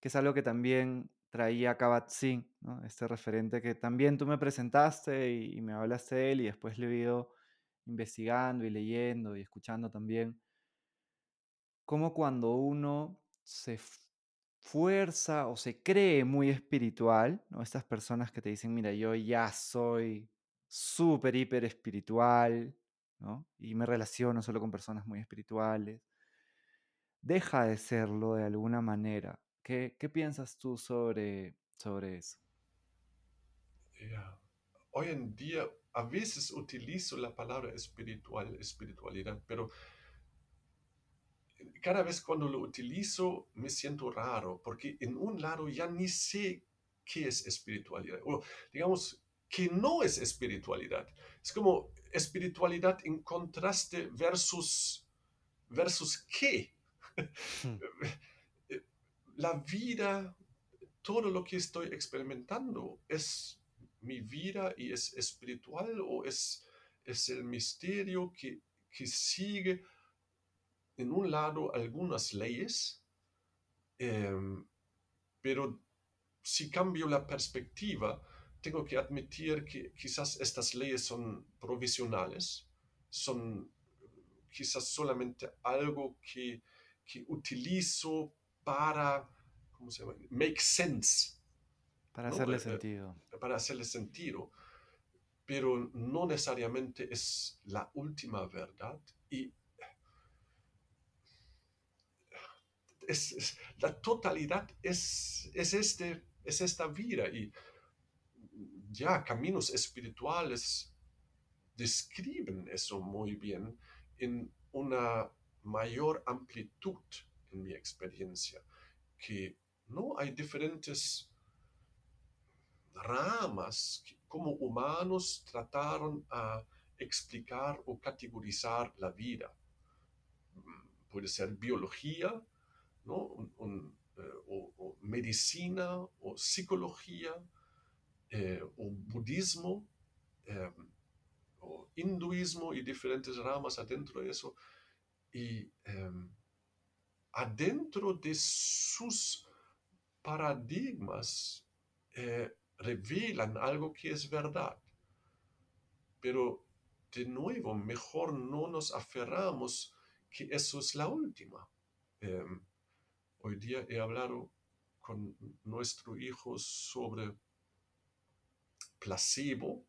que 0.00 0.08
es 0.08 0.16
algo 0.16 0.32
que 0.34 0.42
también 0.42 1.10
traía 1.30 1.78
Kabat-Zinn, 1.78 2.44
este 2.84 3.06
referente 3.06 3.62
que 3.62 3.74
también 3.74 4.18
tú 4.18 4.26
me 4.26 4.38
presentaste 4.38 5.32
y, 5.32 5.60
me 5.60 5.72
hablaste 5.72 6.16
de 6.16 6.32
él 6.32 6.40
y 6.40 6.44
después 6.44 6.78
le 6.78 6.88
he 6.88 6.96
ido 6.96 7.32
investigando 7.86 8.64
y 8.64 8.70
leyendo 8.70 9.36
y 9.36 9.42
escuchando 9.42 9.90
también, 9.90 10.40
como 11.84 12.12
cuando 12.12 12.54
uno 12.56 13.20
se 13.42 13.78
fuerza 14.58 15.48
o 15.48 15.56
se 15.56 15.82
cree 15.82 16.24
muy 16.24 16.50
espiritual, 16.50 17.42
¿no? 17.48 17.62
Estas 17.62 17.84
personas 17.84 18.30
que 18.30 18.42
te 18.42 18.50
dicen, 18.50 18.74
mira, 18.74 18.92
yo 18.92 19.14
ya 19.14 19.50
soy 19.52 20.28
súper, 20.68 21.34
hiper 21.34 21.64
espiritual, 21.64 22.74
Y 23.58 23.74
me 23.74 23.86
relaciono 23.86 24.42
solo 24.42 24.60
con 24.60 24.70
personas 24.70 25.06
muy 25.06 25.20
espirituales. 25.20 26.02
Deja 27.20 27.64
de 27.64 27.76
serlo 27.76 28.34
de 28.34 28.44
alguna 28.44 28.80
manera. 28.80 29.38
¿Qué, 29.62 29.96
qué 29.98 30.08
piensas 30.08 30.56
tú 30.56 30.76
sobre, 30.76 31.54
sobre 31.76 32.16
eso? 32.16 32.38
Hoy 34.92 35.08
en 35.08 35.36
día 35.36 35.68
a 35.92 36.02
veces 36.04 36.50
utilizo 36.50 37.16
la 37.16 37.34
palabra 37.34 37.72
espiritual, 37.74 38.56
espiritualidad, 38.56 39.40
pero 39.46 39.70
cada 41.82 42.02
vez 42.02 42.20
cuando 42.20 42.48
lo 42.48 42.60
utilizo 42.60 43.48
me 43.54 43.68
siento 43.68 44.10
raro, 44.10 44.60
porque 44.62 44.96
en 45.00 45.16
un 45.16 45.40
lado 45.40 45.68
ya 45.68 45.86
ni 45.88 46.08
sé 46.08 46.64
qué 47.04 47.28
es 47.28 47.46
espiritualidad, 47.46 48.20
o 48.24 48.42
digamos 48.72 49.22
que 49.48 49.68
no 49.68 50.02
es 50.02 50.18
espiritualidad. 50.18 51.06
Es 51.42 51.52
como 51.52 51.90
espiritualidad 52.12 52.98
en 53.04 53.22
contraste 53.22 54.08
versus, 54.12 55.06
versus 55.68 56.18
qué. 56.18 56.74
Hmm. 57.62 57.78
La 59.36 59.54
vida, 59.54 60.36
todo 61.02 61.30
lo 61.30 61.42
que 61.42 61.56
estoy 61.56 61.86
experimentando 61.88 63.00
es 63.08 63.58
mi 64.02 64.20
vida 64.20 64.74
y 64.76 64.92
es 64.92 65.14
espiritual 65.14 66.00
o 66.06 66.24
es, 66.24 66.66
es 67.04 67.28
el 67.30 67.44
misterio 67.44 68.32
que, 68.32 68.60
que 68.90 69.06
sigue 69.06 69.82
en 70.96 71.12
un 71.12 71.30
lado 71.30 71.74
algunas 71.74 72.34
leyes, 72.34 73.02
em, 73.98 74.66
pero 75.40 75.80
si 76.42 76.70
cambio 76.70 77.06
la 77.06 77.26
perspectiva, 77.26 78.20
tengo 78.60 78.84
que 78.84 78.96
admitir 78.96 79.64
que 79.64 79.92
quizás 79.92 80.40
estas 80.40 80.74
leyes 80.74 81.04
son 81.04 81.46
provisionales, 81.58 82.66
son 83.08 83.70
quizás 84.50 84.86
solamente 84.86 85.50
algo 85.62 86.18
que, 86.20 86.62
que 87.04 87.24
utilizo 87.28 88.34
para, 88.64 89.28
¿cómo 89.72 89.90
se 89.90 90.02
llama? 90.02 90.16
Make 90.30 90.60
sense. 90.60 91.38
Para 92.12 92.28
hacerle 92.28 92.56
eh, 92.56 92.60
sentido. 92.60 93.16
Para 93.40 93.56
hacerle 93.56 93.84
sentido. 93.84 94.50
Pero 95.46 95.90
no 95.94 96.26
necesariamente 96.26 97.12
es 97.12 97.60
la 97.64 97.90
última 97.94 98.46
verdad. 98.46 99.00
Y 99.30 99.52
es, 103.08 103.58
la 103.78 104.00
totalidad 104.00 104.70
es, 104.82 105.50
es, 105.54 105.74
este, 105.74 106.22
es 106.44 106.60
esta 106.60 106.86
vida 106.86 107.28
y 107.28 107.52
ya 108.90 109.22
caminos 109.24 109.70
espirituales 109.70 110.92
describen 111.76 112.68
eso 112.68 113.00
muy 113.00 113.36
bien 113.36 113.78
en 114.18 114.52
una 114.72 115.30
mayor 115.62 116.22
amplitud 116.26 117.02
en 117.52 117.62
mi 117.62 117.72
experiencia, 117.72 118.60
que 119.18 119.56
no 119.88 120.18
hay 120.18 120.32
diferentes 120.32 121.30
ramas 122.94 124.02
que 124.04 124.16
como 124.28 124.52
humanos 124.52 125.44
trataron 125.50 126.24
a 126.30 126.62
explicar 126.98 127.80
o 127.86 127.98
categorizar 127.98 128.92
la 128.98 129.10
vida. 129.10 129.52
Puede 131.10 131.28
ser 131.28 131.50
biología, 131.56 132.28
eh, 133.06 134.22
o, 134.46 134.96
medicina, 135.02 135.96
o 135.96 136.36
psicología, 136.36 137.32
eh, 138.30 138.62
o 138.76 138.90
budismo, 138.90 139.86
em, 140.44 140.72
o 141.60 141.88
hinduismo 141.96 142.72
y 142.72 142.82
diferentes 142.82 143.36
ramas 143.36 143.78
adentro 143.78 144.20
de 144.20 144.30
eso. 144.30 144.54
Y 145.32 145.70
em, 145.84 146.30
adentro 147.32 148.14
de 148.14 148.34
sus 148.34 149.48
paradigmas 150.22 151.66
eh, 152.14 152.50
revelan 152.78 153.56
algo 153.56 153.92
que 153.92 154.10
es 154.10 154.28
verdad. 154.28 154.76
Pero 156.20 156.64
de 157.12 157.24
nuevo, 157.24 157.74
mejor 157.74 158.32
no 158.32 158.68
nos 158.68 158.92
aferramos 158.94 159.94
que 160.30 160.48
eso 160.50 160.78
es 160.78 160.94
la 160.94 161.08
última. 161.08 161.68
Em, 162.20 162.60
Hoy 163.42 163.56
día 163.56 163.86
he 163.88 163.98
hablado 163.98 164.52
con 165.00 165.34
nuestro 165.64 166.18
hijo 166.18 166.58
sobre 166.58 167.34
placebo. 169.00 169.86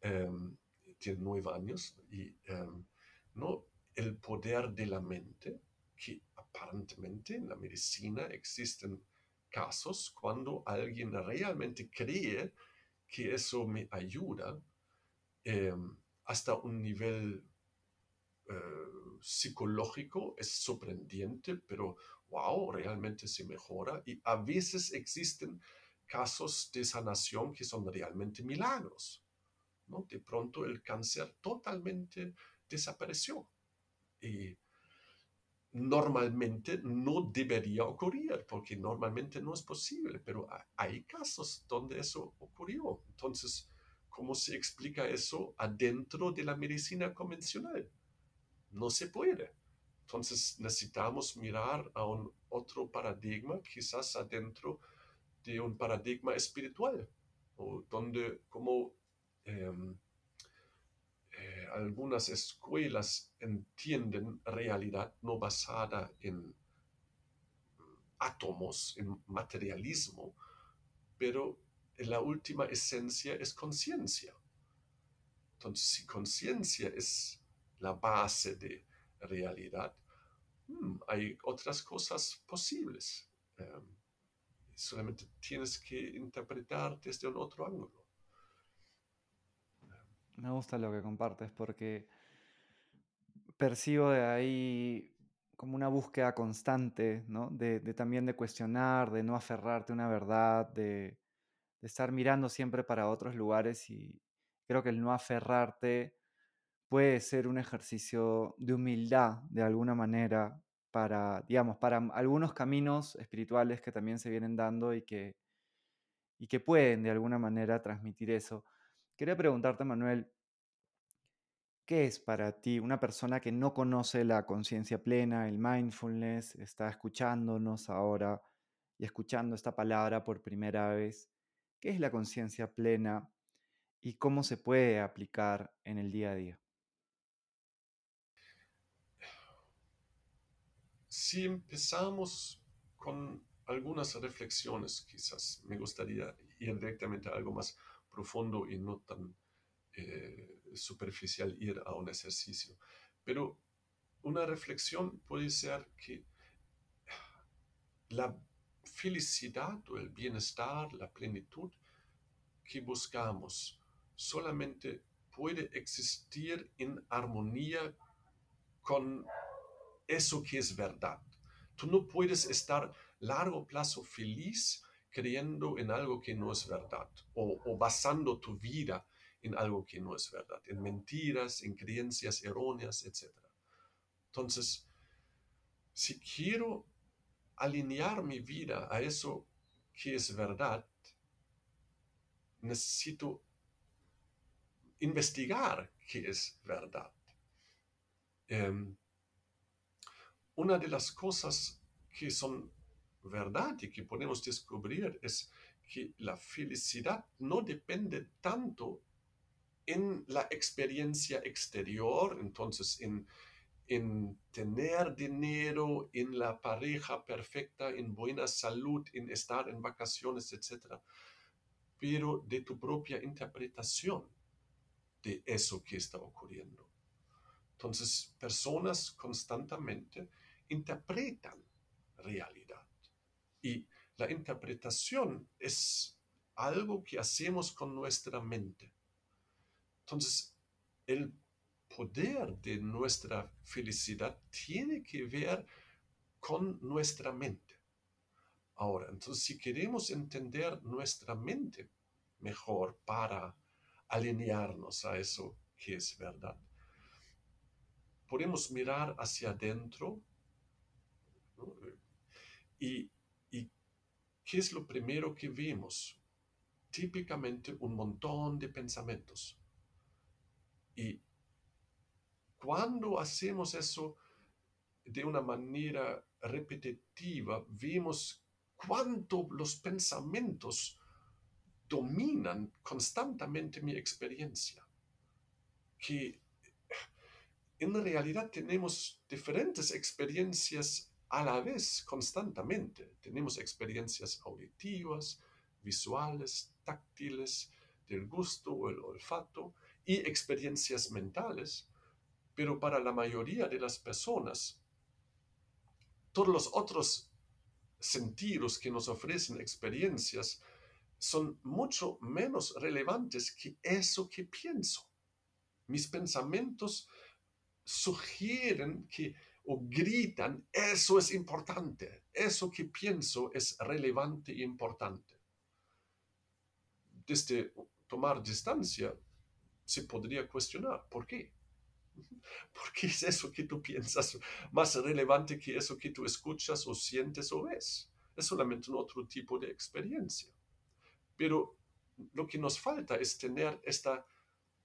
Em, 0.00 0.56
tiene 0.98 1.18
nueve 1.20 1.50
años 1.52 1.98
y 2.10 2.34
em, 2.46 2.86
no 3.34 3.66
el 3.94 4.16
poder 4.16 4.70
de 4.70 4.86
la 4.86 5.00
mente, 5.00 5.60
que 5.96 6.22
aparentemente 6.36 7.36
en 7.36 7.48
la 7.48 7.56
medicina 7.56 8.26
existen 8.26 9.00
casos 9.48 10.12
cuando 10.20 10.62
alguien 10.66 11.12
realmente 11.12 11.90
cree 11.90 12.52
que 13.06 13.34
eso 13.34 13.66
me 13.66 13.88
ayuda 13.90 14.60
em, 15.44 15.96
hasta 16.24 16.54
un 16.54 16.82
nivel 16.82 17.44
eh, 18.46 19.18
psicológico 19.20 20.34
es 20.36 20.50
sorprendente, 20.50 21.56
pero 21.56 21.96
wow, 22.28 22.72
realmente 22.72 23.26
se 23.26 23.44
mejora 23.44 24.02
y 24.04 24.20
a 24.24 24.36
veces 24.36 24.92
existen 24.92 25.60
casos 26.06 26.70
de 26.72 26.84
sanación 26.84 27.52
que 27.52 27.64
son 27.64 27.90
realmente 27.92 28.42
milagros. 28.42 29.24
¿no? 29.86 30.06
De 30.08 30.20
pronto 30.20 30.64
el 30.64 30.82
cáncer 30.82 31.36
totalmente 31.40 32.34
desapareció. 32.68 33.48
Y 34.20 34.56
normalmente 35.72 36.80
no 36.82 37.30
debería 37.32 37.84
ocurrir, 37.84 38.44
porque 38.48 38.76
normalmente 38.76 39.40
no 39.42 39.54
es 39.54 39.62
posible, 39.62 40.20
pero 40.20 40.48
hay 40.76 41.02
casos 41.02 41.64
donde 41.68 41.98
eso 41.98 42.34
ocurrió. 42.38 43.02
Entonces, 43.08 43.68
¿cómo 44.08 44.34
se 44.34 44.54
explica 44.54 45.08
eso 45.08 45.54
adentro 45.58 46.30
de 46.30 46.44
la 46.44 46.56
medicina 46.56 47.12
convencional? 47.12 47.90
No 48.70 48.88
se 48.88 49.08
puede. 49.08 49.52
Entonces 50.02 50.60
necesitamos 50.60 51.36
mirar 51.36 51.90
a 51.94 52.04
un 52.04 52.30
otro 52.50 52.88
paradigma, 52.90 53.60
quizás 53.60 54.14
adentro 54.16 54.80
de 55.44 55.60
un 55.60 55.76
paradigma 55.76 56.34
espiritual, 56.34 57.08
donde 57.90 58.42
como 58.48 58.92
em, 59.44 59.96
eh, 61.32 61.66
algunas 61.74 62.28
escuelas 62.28 63.32
entienden 63.38 64.40
realidad 64.44 65.14
no 65.22 65.38
basada 65.38 66.10
en 66.20 66.54
átomos, 68.18 68.96
en 68.96 69.22
materialismo, 69.26 70.34
pero 71.18 71.58
la 71.98 72.20
última 72.20 72.64
esencia 72.66 73.34
es 73.34 73.52
conciencia. 73.52 74.34
Entonces, 75.54 75.86
si 75.86 76.06
conciencia 76.06 76.88
es 76.88 77.40
la 77.80 77.92
base 77.92 78.56
de 78.56 78.84
realidad, 79.20 79.94
hmm, 80.68 80.96
hay 81.08 81.36
otras 81.42 81.82
cosas 81.82 82.42
posibles. 82.46 83.28
Em, 83.58 84.03
solamente 84.74 85.26
tienes 85.40 85.78
que 85.78 85.98
interpretar 85.98 87.00
desde 87.00 87.28
un 87.28 87.36
otro 87.36 87.66
ángulo. 87.66 88.04
Me 90.36 90.50
gusta 90.50 90.78
lo 90.78 90.90
que 90.90 91.00
compartes 91.00 91.50
porque 91.50 92.08
percibo 93.56 94.10
de 94.10 94.24
ahí 94.24 95.14
como 95.56 95.76
una 95.76 95.88
búsqueda 95.88 96.34
constante, 96.34 97.24
¿no? 97.28 97.48
De, 97.50 97.80
también 97.94 98.26
de 98.26 98.34
cuestionar, 98.34 99.10
de 99.12 99.22
no 99.22 99.36
aferrarte 99.36 99.92
a 99.92 99.94
una 99.94 100.08
verdad, 100.08 100.68
de, 100.70 101.18
de, 101.80 101.86
estar 101.86 102.10
mirando 102.10 102.48
siempre 102.48 102.82
para 102.82 103.08
otros 103.08 103.34
lugares 103.34 103.88
y 103.90 104.20
creo 104.66 104.82
que 104.82 104.88
el 104.88 105.00
no 105.00 105.12
aferrarte 105.12 106.16
puede 106.88 107.20
ser 107.20 107.46
un 107.46 107.58
ejercicio 107.58 108.54
de 108.58 108.74
humildad 108.74 109.42
de 109.50 109.62
alguna 109.62 109.94
manera 109.94 110.60
para, 110.94 111.42
digamos, 111.48 111.76
para 111.78 111.96
algunos 112.12 112.54
caminos 112.54 113.16
espirituales 113.16 113.80
que 113.80 113.90
también 113.90 114.20
se 114.20 114.30
vienen 114.30 114.54
dando 114.54 114.94
y 114.94 115.02
que, 115.02 115.34
y 116.38 116.46
que 116.46 116.60
pueden 116.60 117.02
de 117.02 117.10
alguna 117.10 117.36
manera 117.36 117.82
transmitir 117.82 118.30
eso. 118.30 118.64
Quería 119.16 119.36
preguntarte, 119.36 119.82
Manuel, 119.82 120.30
¿qué 121.84 122.04
es 122.04 122.20
para 122.20 122.60
ti 122.60 122.78
una 122.78 123.00
persona 123.00 123.40
que 123.40 123.50
no 123.50 123.74
conoce 123.74 124.22
la 124.22 124.46
conciencia 124.46 125.02
plena, 125.02 125.48
el 125.48 125.58
mindfulness, 125.58 126.54
está 126.54 126.88
escuchándonos 126.88 127.90
ahora 127.90 128.40
y 128.96 129.04
escuchando 129.04 129.56
esta 129.56 129.74
palabra 129.74 130.22
por 130.24 130.42
primera 130.42 130.94
vez? 130.94 131.28
¿Qué 131.80 131.90
es 131.90 131.98
la 131.98 132.12
conciencia 132.12 132.72
plena 132.72 133.28
y 134.00 134.14
cómo 134.14 134.44
se 134.44 134.58
puede 134.58 135.00
aplicar 135.00 135.74
en 135.82 135.98
el 135.98 136.12
día 136.12 136.30
a 136.30 136.34
día? 136.36 136.63
Si 141.16 141.44
empezamos 141.44 142.60
con 142.96 143.40
algunas 143.66 144.16
reflexiones, 144.16 145.06
quizás 145.08 145.62
me 145.64 145.78
gustaría 145.78 146.36
ir 146.58 146.74
directamente 146.74 147.28
a 147.28 147.34
algo 147.34 147.52
más 147.52 147.78
profundo 148.10 148.68
y 148.68 148.80
no 148.80 148.98
tan 149.06 149.32
eh, 149.92 150.60
superficial 150.74 151.56
ir 151.60 151.80
a 151.86 151.94
un 151.94 152.08
ejercicio. 152.08 152.76
Pero 153.22 153.56
una 154.22 154.44
reflexión 154.44 155.20
puede 155.20 155.50
ser 155.50 155.88
que 155.96 156.24
la 158.08 158.36
felicidad 158.82 159.88
o 159.90 159.96
el 159.96 160.08
bienestar, 160.08 160.92
la 160.94 161.12
plenitud 161.12 161.70
que 162.64 162.80
buscamos 162.80 163.78
solamente 164.16 165.04
puede 165.30 165.70
existir 165.78 166.72
en 166.76 167.06
armonía 167.08 167.96
con 168.82 169.24
eso 170.06 170.42
que 170.42 170.58
es 170.58 170.74
verdad. 170.74 171.18
Tú 171.76 171.86
no 171.86 172.06
puedes 172.06 172.44
estar 172.46 172.92
largo 173.20 173.66
plazo 173.66 174.04
feliz 174.04 174.82
creyendo 175.10 175.78
en 175.78 175.90
algo 175.90 176.20
que 176.20 176.34
no 176.34 176.52
es 176.52 176.66
verdad 176.66 177.08
o, 177.34 177.76
basando 177.76 178.38
tu 178.38 178.58
vida 178.58 179.06
en 179.42 179.56
algo 179.56 179.84
que 179.84 180.00
no 180.00 180.16
es 180.16 180.30
verdad, 180.30 180.60
en 180.66 180.82
mentiras, 180.82 181.62
en 181.62 181.74
creencias 181.74 182.42
erróneas, 182.42 183.04
etc. 183.04 183.30
Entonces, 184.26 184.88
si 185.92 186.18
quiero 186.18 186.86
alinear 187.56 188.22
mi 188.22 188.40
vida 188.40 188.88
a 188.90 189.00
eso 189.00 189.46
que 189.92 190.14
es 190.14 190.34
verdad, 190.34 190.84
necesito 192.62 193.42
investigar 195.00 195.92
qué 196.10 196.30
es 196.30 196.58
verdad. 196.64 197.12
Em, 198.48 198.96
una 200.56 200.78
de 200.78 200.88
las 200.88 201.12
cosas 201.12 201.80
que 202.10 202.30
son 202.30 202.70
verdad 203.22 203.76
y 203.80 203.90
que 203.90 204.04
podemos 204.04 204.42
descubrir 204.42 205.18
es 205.22 205.50
que 205.88 206.12
la 206.18 206.36
felicidad 206.36 207.24
no 207.38 207.62
depende 207.62 208.28
tanto 208.40 209.00
en 209.86 210.24
la 210.28 210.42
experiencia 210.50 211.38
exterior, 211.44 212.38
entonces 212.40 213.00
en, 213.00 213.26
en 213.86 214.38
tener 214.50 215.14
dinero, 215.14 216.08
en 216.12 216.38
la 216.38 216.60
pareja 216.60 217.24
perfecta, 217.24 217.90
en 217.90 218.14
buena 218.14 218.46
salud, 218.46 219.06
en 219.12 219.30
estar 219.30 219.68
en 219.68 219.82
vacaciones, 219.82 220.52
etc., 220.52 220.98
pero 221.98 222.44
de 222.46 222.60
tu 222.60 222.78
propia 222.78 223.22
interpretación 223.22 224.24
de 225.22 225.42
eso 225.46 225.82
que 225.82 225.96
está 225.96 226.18
ocurriendo. 226.18 226.86
Entonces, 227.72 228.34
personas 228.38 229.10
constantemente 229.10 230.28
interpretan 230.74 231.62
realidad. 232.18 232.86
Y 233.62 233.86
la 234.16 234.30
interpretación 234.30 235.48
es 235.58 236.18
algo 236.56 237.02
que 237.02 237.18
hacemos 237.18 237.72
con 237.72 237.94
nuestra 237.94 238.40
mente. 238.40 238.92
Entonces, 240.00 240.54
el 241.06 241.32
poder 241.96 242.56
de 242.58 242.78
nuestra 242.78 243.50
felicidad 243.62 244.38
tiene 244.50 245.02
que 245.02 245.24
ver 245.24 245.66
con 246.40 246.78
nuestra 246.82 247.32
mente. 247.32 247.74
Ahora, 248.76 249.08
entonces, 249.10 249.44
si 249.44 249.56
queremos 249.56 250.10
entender 250.10 250.82
nuestra 250.82 251.34
mente 251.34 251.90
mejor 252.40 252.98
para 253.04 253.54
alinearnos 254.08 255.04
a 255.04 255.16
eso 255.16 255.56
que 255.76 255.96
es 255.96 256.18
verdad, 256.18 256.56
podemos 258.28 258.70
mirar 258.70 259.14
hacia 259.18 259.50
adentro 259.50 260.20
y, 262.78 263.10
y 263.50 263.70
¿qué 264.44 264.58
es 264.58 264.72
lo 264.72 264.86
primero 264.86 265.34
que 265.34 265.48
vemos? 265.48 266.20
Típicamente 266.90 267.76
un 267.80 267.94
montón 267.94 268.58
de 268.58 268.68
pensamientos. 268.68 269.58
Y 270.96 271.20
cuando 272.58 273.18
hacemos 273.18 273.74
eso 273.74 274.16
de 275.04 275.24
una 275.24 275.40
manera 275.40 276.24
repetitiva, 276.40 277.64
vemos 277.68 278.42
cuánto 278.76 279.46
los 279.50 279.76
pensamientos 279.76 280.98
dominan 281.88 282.72
constantemente 282.82 283.80
mi 283.80 283.92
experiencia. 283.92 284.86
Que 285.98 286.40
en 287.78 287.94
realidad 287.94 288.50
tenemos 288.50 289.22
diferentes 289.28 289.90
experiencias 289.92 291.13
a 291.34 291.42
la 291.42 291.60
vez 291.60 292.02
constantemente. 292.04 293.16
Tenemos 293.20 293.58
experiencias 293.58 294.40
auditivas, 294.44 295.40
visuales, 295.82 296.72
táctiles, 296.84 297.72
del 298.06 298.26
gusto 298.26 298.72
o 298.72 298.88
el 298.88 299.00
olfato 299.00 299.74
y 300.04 300.14
experiencias 300.14 301.10
mentales, 301.10 301.88
pero 302.54 302.78
para 302.78 303.00
la 303.00 303.10
mayoría 303.10 303.66
de 303.66 303.80
las 303.80 303.98
personas, 303.98 304.78
todos 306.32 306.48
los 306.48 306.70
otros 306.72 307.30
sentidos 307.98 308.78
que 308.78 308.92
nos 308.92 309.08
ofrecen 309.08 309.60
experiencias 309.60 310.60
son 311.18 311.58
mucho 311.62 312.18
menos 312.20 312.74
relevantes 312.76 313.50
que 313.50 313.76
eso 313.82 314.28
que 314.28 314.44
pienso. 314.44 315.08
Mis 315.88 316.06
pensamientos 316.06 317.08
sugieren 317.82 319.08
que 319.08 319.34
o 319.66 319.80
gritan, 319.82 320.66
eso 320.72 321.18
es 321.18 321.32
importante, 321.32 322.24
eso 322.32 322.70
que 322.70 322.84
pienso 322.84 323.50
es 323.52 323.76
relevante 323.78 324.52
e 324.52 324.62
importante. 324.62 325.34
Desde 327.26 327.72
tomar 328.06 328.42
distancia 328.42 329.14
se 329.84 330.02
podría 330.04 330.46
cuestionar, 330.48 331.06
¿por 331.08 331.26
qué? 331.26 331.52
¿Por 332.72 332.92
qué 332.92 333.06
es 333.06 333.22
eso 333.22 333.50
que 333.50 333.64
tú 333.64 333.80
piensas 333.80 334.38
más 334.72 334.94
relevante 334.96 335.58
que 335.58 335.76
eso 335.76 335.96
que 335.96 336.10
tú 336.10 336.24
escuchas 336.24 336.86
o 336.86 336.94
sientes 336.94 337.50
o 337.52 337.62
ves? 337.62 338.10
Es 338.36 338.46
solamente 338.46 338.90
un 338.90 338.98
otro 338.98 339.26
tipo 339.26 339.58
de 339.58 339.70
experiencia. 339.70 340.50
Pero 341.36 341.76
lo 342.34 342.46
que 342.46 342.58
nos 342.58 342.78
falta 342.78 343.16
es 343.16 343.38
tener 343.38 343.80
esta 343.84 344.26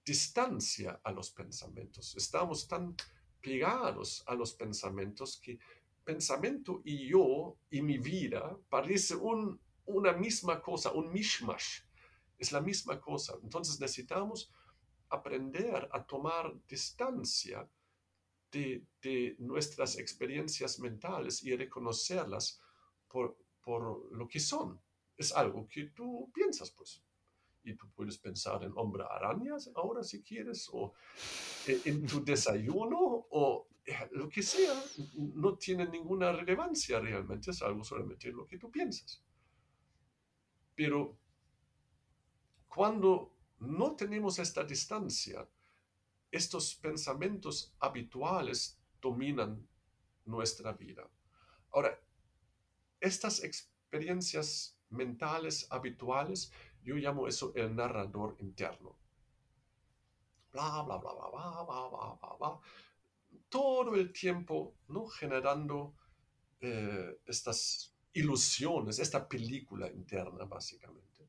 distancia 0.04 1.00
a 1.04 1.12
los 1.12 1.30
pensamientos. 1.30 2.16
Estamos 2.16 2.66
tan 2.66 2.96
pegados 3.40 4.22
a 4.26 4.34
los 4.34 4.52
pensamientos 4.54 5.40
que 5.42 5.58
pensamiento 6.04 6.82
y 6.84 7.08
yo 7.08 7.56
y 7.70 7.82
mi 7.82 7.98
vida 7.98 8.58
parece 8.68 9.14
un, 9.14 9.60
una 9.86 10.12
misma 10.12 10.60
cosa, 10.60 10.92
un 10.92 11.12
mishmash. 11.12 11.82
Es 12.38 12.52
la 12.52 12.60
misma 12.60 13.00
cosa. 13.00 13.34
Entonces 13.42 13.78
necesitamos 13.80 14.52
aprender 15.10 15.88
a 15.92 16.04
tomar 16.04 16.54
distancia 16.66 17.68
de, 18.50 18.84
de 19.02 19.36
nuestras 19.38 19.98
experiencias 19.98 20.80
mentales 20.80 21.42
y 21.42 21.54
reconocerlas 21.54 22.60
por, 23.08 23.36
por 23.62 24.12
lo 24.12 24.26
que 24.26 24.40
son. 24.40 24.80
Es 25.16 25.32
algo 25.32 25.68
que 25.68 25.86
tú 25.90 26.30
piensas, 26.32 26.70
pues. 26.70 27.02
Y 27.62 27.74
tú 27.74 27.90
puedes 27.94 28.18
pensar 28.18 28.62
en 28.64 28.72
hombre 28.76 29.04
arañas 29.08 29.70
ahora 29.74 30.02
si 30.02 30.22
quieres, 30.22 30.68
o 30.72 30.94
eh, 31.66 31.80
en 31.84 32.06
tu 32.06 32.24
desayuno, 32.24 32.98
o 33.30 33.68
eh, 33.84 34.08
lo 34.12 34.28
que 34.28 34.42
sea. 34.42 34.74
No 35.16 35.56
tiene 35.56 35.86
ninguna 35.88 36.32
relevancia 36.32 37.00
realmente, 37.00 37.50
es 37.50 37.62
algo 37.62 37.84
solamente 37.84 38.30
lo 38.32 38.46
que 38.46 38.58
tú 38.58 38.70
piensas. 38.70 39.22
Pero 40.74 41.18
cuando 42.68 43.34
no 43.58 43.94
tenemos 43.94 44.38
esta 44.38 44.64
distancia, 44.64 45.46
estos 46.30 46.76
pensamientos 46.76 47.74
habituales 47.80 48.80
dominan 49.00 49.66
nuestra 50.24 50.72
vida. 50.72 51.08
Ahora, 51.72 51.98
estas 53.00 53.42
experiencias 53.42 54.78
mentales 54.90 55.66
habituales, 55.70 56.52
yo 56.82 56.96
llamo 56.96 57.26
eso 57.28 57.52
el 57.54 57.74
narrador 57.74 58.36
interno. 58.40 58.96
Bla, 60.52 60.82
bla, 60.82 60.98
bla, 60.98 61.12
bla, 61.12 61.30
bla, 61.30 61.64
bla, 61.64 61.88
bla, 61.88 62.18
bla, 62.20 62.36
bla. 62.38 62.60
Todo 63.48 63.94
el 63.94 64.12
tiempo, 64.12 64.74
¿no? 64.88 65.06
Generando 65.06 65.94
eh, 66.60 67.20
estas 67.26 67.94
ilusiones, 68.12 68.98
esta 68.98 69.28
película 69.28 69.88
interna, 69.88 70.44
básicamente. 70.44 71.28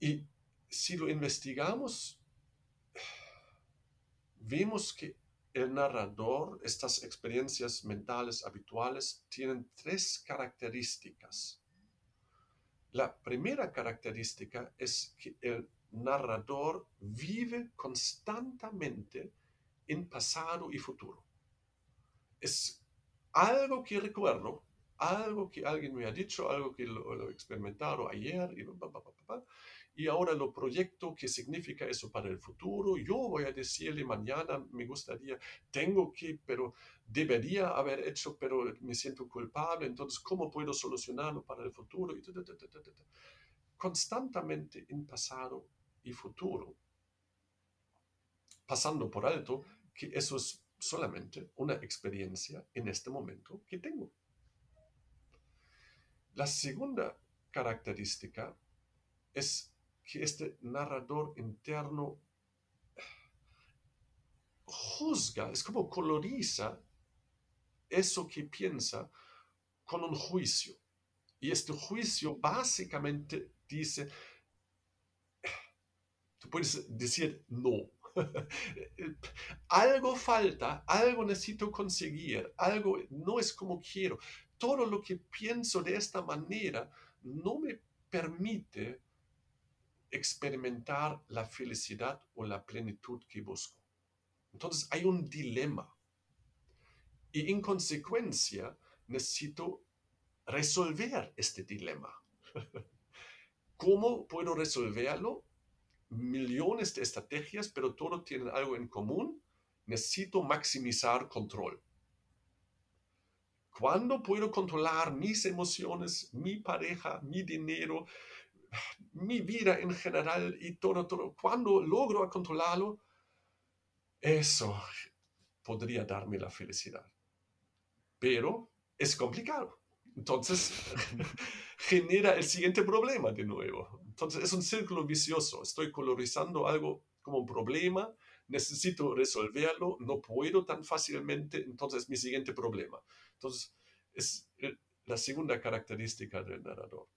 Y 0.00 0.26
si 0.68 0.96
lo 0.96 1.08
investigamos, 1.10 2.18
vemos 4.38 4.92
que 4.92 5.16
el 5.52 5.74
narrador, 5.74 6.60
estas 6.64 7.02
experiencias 7.02 7.84
mentales 7.84 8.44
habituales, 8.46 9.24
tienen 9.28 9.68
tres 9.74 10.22
características. 10.26 11.59
La 12.92 13.14
primera 13.14 13.72
característica 13.72 14.72
es 14.78 15.14
que 15.18 15.36
el 15.40 15.68
narrador 15.92 16.86
vive 17.00 17.70
constantemente 17.76 19.32
en 19.86 20.08
pasado 20.08 20.70
y 20.72 20.78
futuro. 20.78 21.22
Es 22.40 22.82
algo 23.32 23.82
que 23.82 24.00
recuerdo, 24.00 24.62
algo 24.98 25.50
que 25.50 25.64
alguien 25.64 25.94
me 25.94 26.06
ha 26.06 26.12
dicho, 26.12 26.50
algo 26.50 26.72
que 26.72 26.84
lo, 26.84 27.28
he 27.28 27.32
experimentado 27.32 28.08
ayer 28.08 28.52
y, 28.56 28.64
y 29.94 30.06
ahora 30.06 30.32
lo 30.32 30.52
proyecto, 30.52 31.14
¿qué 31.14 31.28
significa 31.28 31.86
eso 31.86 32.10
para 32.10 32.28
el 32.28 32.38
futuro? 32.38 32.96
Yo 32.96 33.16
voy 33.16 33.44
a 33.44 33.52
decirle 33.52 34.04
mañana, 34.04 34.64
me 34.70 34.86
gustaría, 34.86 35.38
tengo 35.70 36.12
que, 36.12 36.38
pero 36.46 36.74
debería 37.06 37.68
haber 37.68 38.06
hecho, 38.06 38.36
pero 38.38 38.72
me 38.80 38.94
siento 38.94 39.28
culpable, 39.28 39.86
entonces, 39.86 40.20
¿cómo 40.20 40.50
puedo 40.50 40.72
solucionarlo 40.72 41.42
para 41.42 41.64
el 41.64 41.72
futuro? 41.72 42.16
Y 42.16 42.22
Constantemente 43.76 44.86
en 44.88 45.06
pasado 45.06 45.66
y 46.02 46.12
futuro, 46.12 46.74
pasando 48.66 49.10
por 49.10 49.26
alto 49.26 49.64
que 49.92 50.10
eso 50.14 50.36
es 50.36 50.62
solamente 50.78 51.50
una 51.56 51.74
experiencia 51.74 52.64
en 52.72 52.88
este 52.88 53.10
momento 53.10 53.62
que 53.66 53.78
tengo. 53.78 54.10
La 56.34 56.46
segunda 56.46 57.16
característica 57.50 58.56
es 59.34 59.69
que 60.10 60.24
este 60.24 60.58
narrador 60.62 61.34
interno 61.36 62.20
juzga, 64.64 65.52
es 65.52 65.62
como 65.62 65.88
coloriza 65.88 66.80
eso 67.88 68.26
que 68.26 68.42
piensa 68.42 69.08
con 69.84 70.02
un 70.02 70.16
juicio. 70.16 70.74
Y 71.38 71.52
este 71.52 71.72
juicio 71.72 72.36
básicamente 72.36 73.52
dice, 73.68 74.08
tú 76.38 76.50
puedes 76.50 76.86
decir 76.96 77.44
no. 77.48 77.90
algo 79.68 80.16
falta, 80.16 80.82
algo 80.88 81.24
necesito 81.24 81.70
conseguir, 81.70 82.52
algo 82.56 82.98
no 83.10 83.38
es 83.38 83.52
como 83.52 83.80
quiero. 83.80 84.18
Todo 84.58 84.84
lo 84.86 85.00
que 85.00 85.16
pienso 85.16 85.82
de 85.82 85.94
esta 85.94 86.20
manera 86.20 86.90
no 87.22 87.60
me 87.60 87.80
permite 88.10 89.02
experimentar 90.10 91.22
la 91.28 91.44
felicidad 91.44 92.22
o 92.34 92.44
la 92.44 92.64
plenitud 92.64 93.22
que 93.28 93.42
busco. 93.42 93.78
Entonces 94.52 94.88
hay 94.90 95.04
un 95.04 95.28
dilema. 95.28 95.94
Y 97.32 97.50
en 97.50 97.60
consecuencia 97.60 98.76
necesito 99.06 99.84
resolver 100.46 101.32
este 101.36 101.62
dilema. 101.62 102.12
¿Cómo 103.76 104.26
puedo 104.26 104.54
resolverlo? 104.54 105.44
Millones 106.10 106.94
de 106.94 107.02
estrategias, 107.02 107.68
pero 107.68 107.94
todos 107.94 108.24
tienen 108.24 108.48
algo 108.48 108.76
en 108.76 108.88
común. 108.88 109.40
Necesito 109.86 110.42
maximizar 110.42 111.28
control. 111.28 111.80
¿Cuándo 113.70 114.22
puedo 114.22 114.50
controlar 114.50 115.14
mis 115.14 115.46
emociones, 115.46 116.28
mi 116.34 116.56
pareja, 116.56 117.20
mi 117.22 117.42
dinero, 117.42 118.04
mi 119.12 119.40
vida 119.40 119.78
en 119.78 119.92
general 119.94 120.56
y 120.60 120.76
todo, 120.76 121.06
todo, 121.06 121.34
cuando 121.40 121.80
logro 121.80 122.28
controlarlo, 122.28 122.98
eso 124.20 124.80
podría 125.62 126.04
darme 126.04 126.38
la 126.38 126.50
felicidad. 126.50 127.10
Pero 128.18 128.70
es 128.98 129.16
complicado. 129.16 129.80
Entonces 130.16 130.72
genera 131.78 132.32
el 132.32 132.44
siguiente 132.44 132.82
problema 132.82 133.32
de 133.32 133.44
nuevo. 133.44 134.00
Entonces 134.06 134.44
es 134.44 134.52
un 134.52 134.62
círculo 134.62 135.04
vicioso. 135.04 135.62
Estoy 135.62 135.90
colorizando 135.90 136.66
algo 136.66 137.02
como 137.22 137.38
un 137.38 137.46
problema, 137.46 138.12
necesito 138.48 139.14
resolverlo, 139.14 139.96
no 140.00 140.20
puedo 140.20 140.64
tan 140.64 140.84
fácilmente, 140.84 141.58
entonces 141.58 142.08
mi 142.08 142.16
siguiente 142.16 142.52
problema. 142.52 142.98
Entonces 143.34 143.74
es 144.12 144.50
la 145.06 145.16
segunda 145.16 145.60
característica 145.60 146.42
del 146.42 146.62
narrador. 146.62 147.08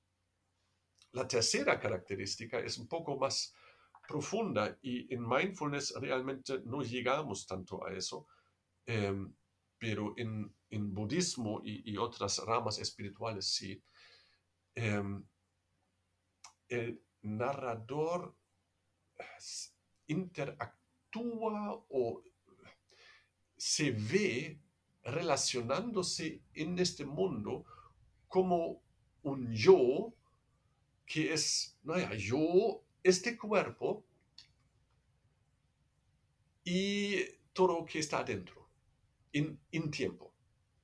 La 1.13 1.27
tercera 1.27 1.79
característica 1.79 2.59
es 2.59 2.77
un 2.77 2.87
poco 2.87 3.17
más 3.17 3.53
profunda 4.07 4.77
y 4.81 5.13
en 5.13 5.27
mindfulness 5.27 5.93
realmente 5.99 6.59
no 6.65 6.81
llegamos 6.81 7.45
tanto 7.45 7.85
a 7.85 7.93
eso, 7.93 8.27
em, 8.85 9.33
pero 9.77 10.13
en, 10.17 10.53
budismo 10.93 11.61
y, 11.63 11.95
otras 11.97 12.39
ramas 12.39 12.79
espirituales 12.79 13.45
sí. 13.47 13.81
Em, 14.73 15.23
el 16.67 16.99
narrador 17.21 18.35
interactúa 20.07 21.85
o 21.89 22.23
se 23.55 23.91
ve 23.91 24.59
relacionándose 25.03 26.41
en 26.53 26.79
este 26.79 27.05
mundo 27.05 27.65
como 28.27 28.81
un 29.21 29.53
yo 29.53 30.13
que 31.05 31.33
es, 31.33 31.77
no, 31.83 32.13
yo, 32.15 32.83
este 33.03 33.37
cuerpo 33.37 34.05
y 36.63 37.23
todo 37.51 37.79
lo 37.79 37.85
que 37.85 37.99
está 37.99 38.19
adentro, 38.19 38.69
en, 39.31 39.59
en 39.71 39.91
tiempo. 39.91 40.33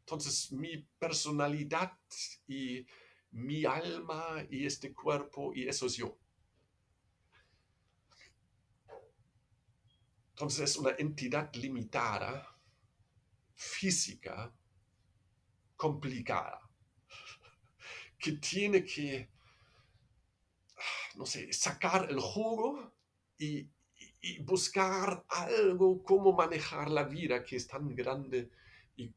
Entonces, 0.02 0.52
mi 0.52 0.78
personalidad 1.00 1.98
y 2.48 2.86
mi 3.32 3.66
alma 3.66 4.44
y 4.50 4.66
este 4.66 4.94
cuerpo 4.94 5.54
y 5.54 5.68
eso 5.68 5.86
es 5.86 5.96
yo. 5.96 6.18
Entonces 10.32 10.70
es 10.70 10.78
una 10.78 10.96
entidad 10.98 11.54
limitada, 11.56 12.58
física, 13.56 14.54
complicada, 15.76 16.62
que 18.18 18.32
tiene 18.34 18.86
que 18.86 19.30
no 21.20 21.26
sé, 21.26 21.52
sacar 21.52 22.10
el 22.10 22.20
jugo 22.22 22.94
y, 23.38 23.70
buscar 24.44 25.26
algo, 25.28 26.02
cómo 26.02 26.32
manejar 26.32 26.90
la 26.90 27.04
vida 27.04 27.44
que 27.44 27.58
es 27.58 27.68
tan 27.68 27.94
grande 27.94 28.50
y 28.96 29.14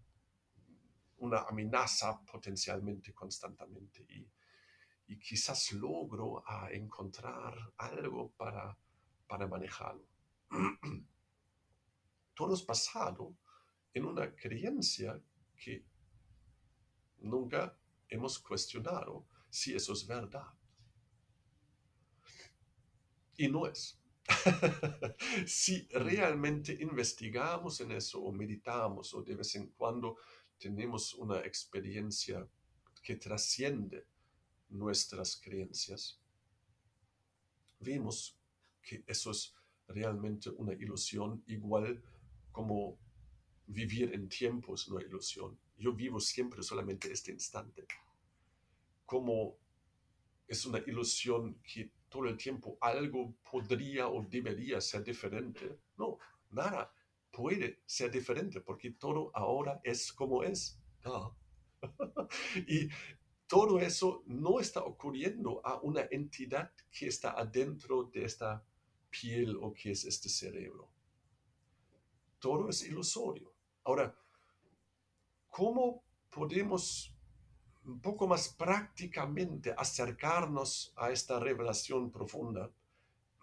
una 1.19 1.43
amenaza 1.43 2.21
potencialmente 2.25 3.15
constantemente. 3.15 4.05
Y, 4.09 4.29
quizás 5.19 5.73
logro 5.73 6.43
a 6.45 6.73
encontrar 6.73 7.55
algo 7.77 8.33
para, 8.33 8.77
para 9.29 9.47
manejarlo. 9.47 10.09
Todo 12.35 12.55
es 12.55 12.67
basado 12.67 13.37
en 13.93 14.07
una 14.07 14.35
creencia 14.35 15.21
que 15.55 15.85
nunca 17.19 17.77
hemos 18.09 18.39
cuestionado 18.39 19.27
si 19.51 19.75
eso 19.75 19.93
es 19.93 20.07
verdad 20.07 20.53
y 23.37 23.49
no 23.49 23.67
es. 23.67 23.99
si 25.47 25.89
realmente 25.89 26.77
investigamos 26.81 27.81
en 27.81 27.93
eso 27.93 28.23
o 28.23 28.33
meditamos 28.33 29.13
o 29.15 29.23
de 29.23 29.35
vez 29.35 29.55
en 29.57 29.69
cuando 29.69 30.17
tenemos 30.59 31.15
una 31.15 31.41
experiencia 31.41 32.47
que 33.03 33.17
trasciende 33.17 34.07
nuestras 34.69 35.37
creencias, 35.37 36.21
vemos 37.81 38.39
que 38.81 39.03
eso 39.07 39.33
es 39.33 39.55
realmente 39.89 40.51
una 40.51 40.73
ilusión, 40.73 41.43
igual 41.47 42.03
como 42.53 42.99
vivir 43.67 44.13
en 44.15 44.29
tiempo 44.29 44.75
es 44.75 44.87
una 44.89 45.03
ilusión. 45.03 45.59
Yo 45.77 45.93
vivo 45.93 46.21
siempre 46.21 46.63
solamente 46.63 47.13
este 47.13 47.33
instante. 47.33 47.87
Como 49.05 49.57
es 50.47 50.65
una 50.67 50.79
ilusión 50.79 51.61
que 51.63 51.91
todo 52.13 52.29
el 52.29 52.37
tiempo 52.37 52.77
algo 52.81 53.35
podría 53.51 54.07
o 54.07 54.23
debería 54.23 54.81
ser 54.81 55.03
diferente. 55.03 55.81
No, 55.97 56.19
nada 56.51 56.93
puede 57.31 57.81
ser 57.87 58.11
diferente 58.11 58.61
porque 58.61 58.91
todo 58.91 59.31
ahora 59.35 59.81
es 59.83 60.13
como 60.13 60.43
es. 60.43 60.79
y 62.69 62.89
todo 63.47 63.81
eso 63.81 64.23
no 64.27 64.61
está 64.61 64.85
ocurriendo 64.85 65.61
a 65.65 65.81
una 65.81 66.07
entidad 66.11 66.71
que 66.91 67.07
está 67.07 67.33
adentro 67.33 68.05
de 68.05 68.25
esta 68.25 68.63
piel 69.09 69.57
o 69.61 69.73
que 69.73 69.93
es 69.93 70.05
este 70.05 70.29
cerebro. 70.29 70.91
Todo 72.39 72.69
es 72.69 72.83
ilusorio. 72.83 73.55
Ahora, 73.85 74.15
¿cómo 75.49 76.05
podemos 76.31 77.15
un 77.85 78.01
poco 78.01 78.27
más 78.27 78.49
prácticamente 78.49 79.75
acercarnos 79.77 80.93
a 80.97 81.11
esta 81.11 81.39
revelación 81.39 82.11
profunda? 82.11 82.71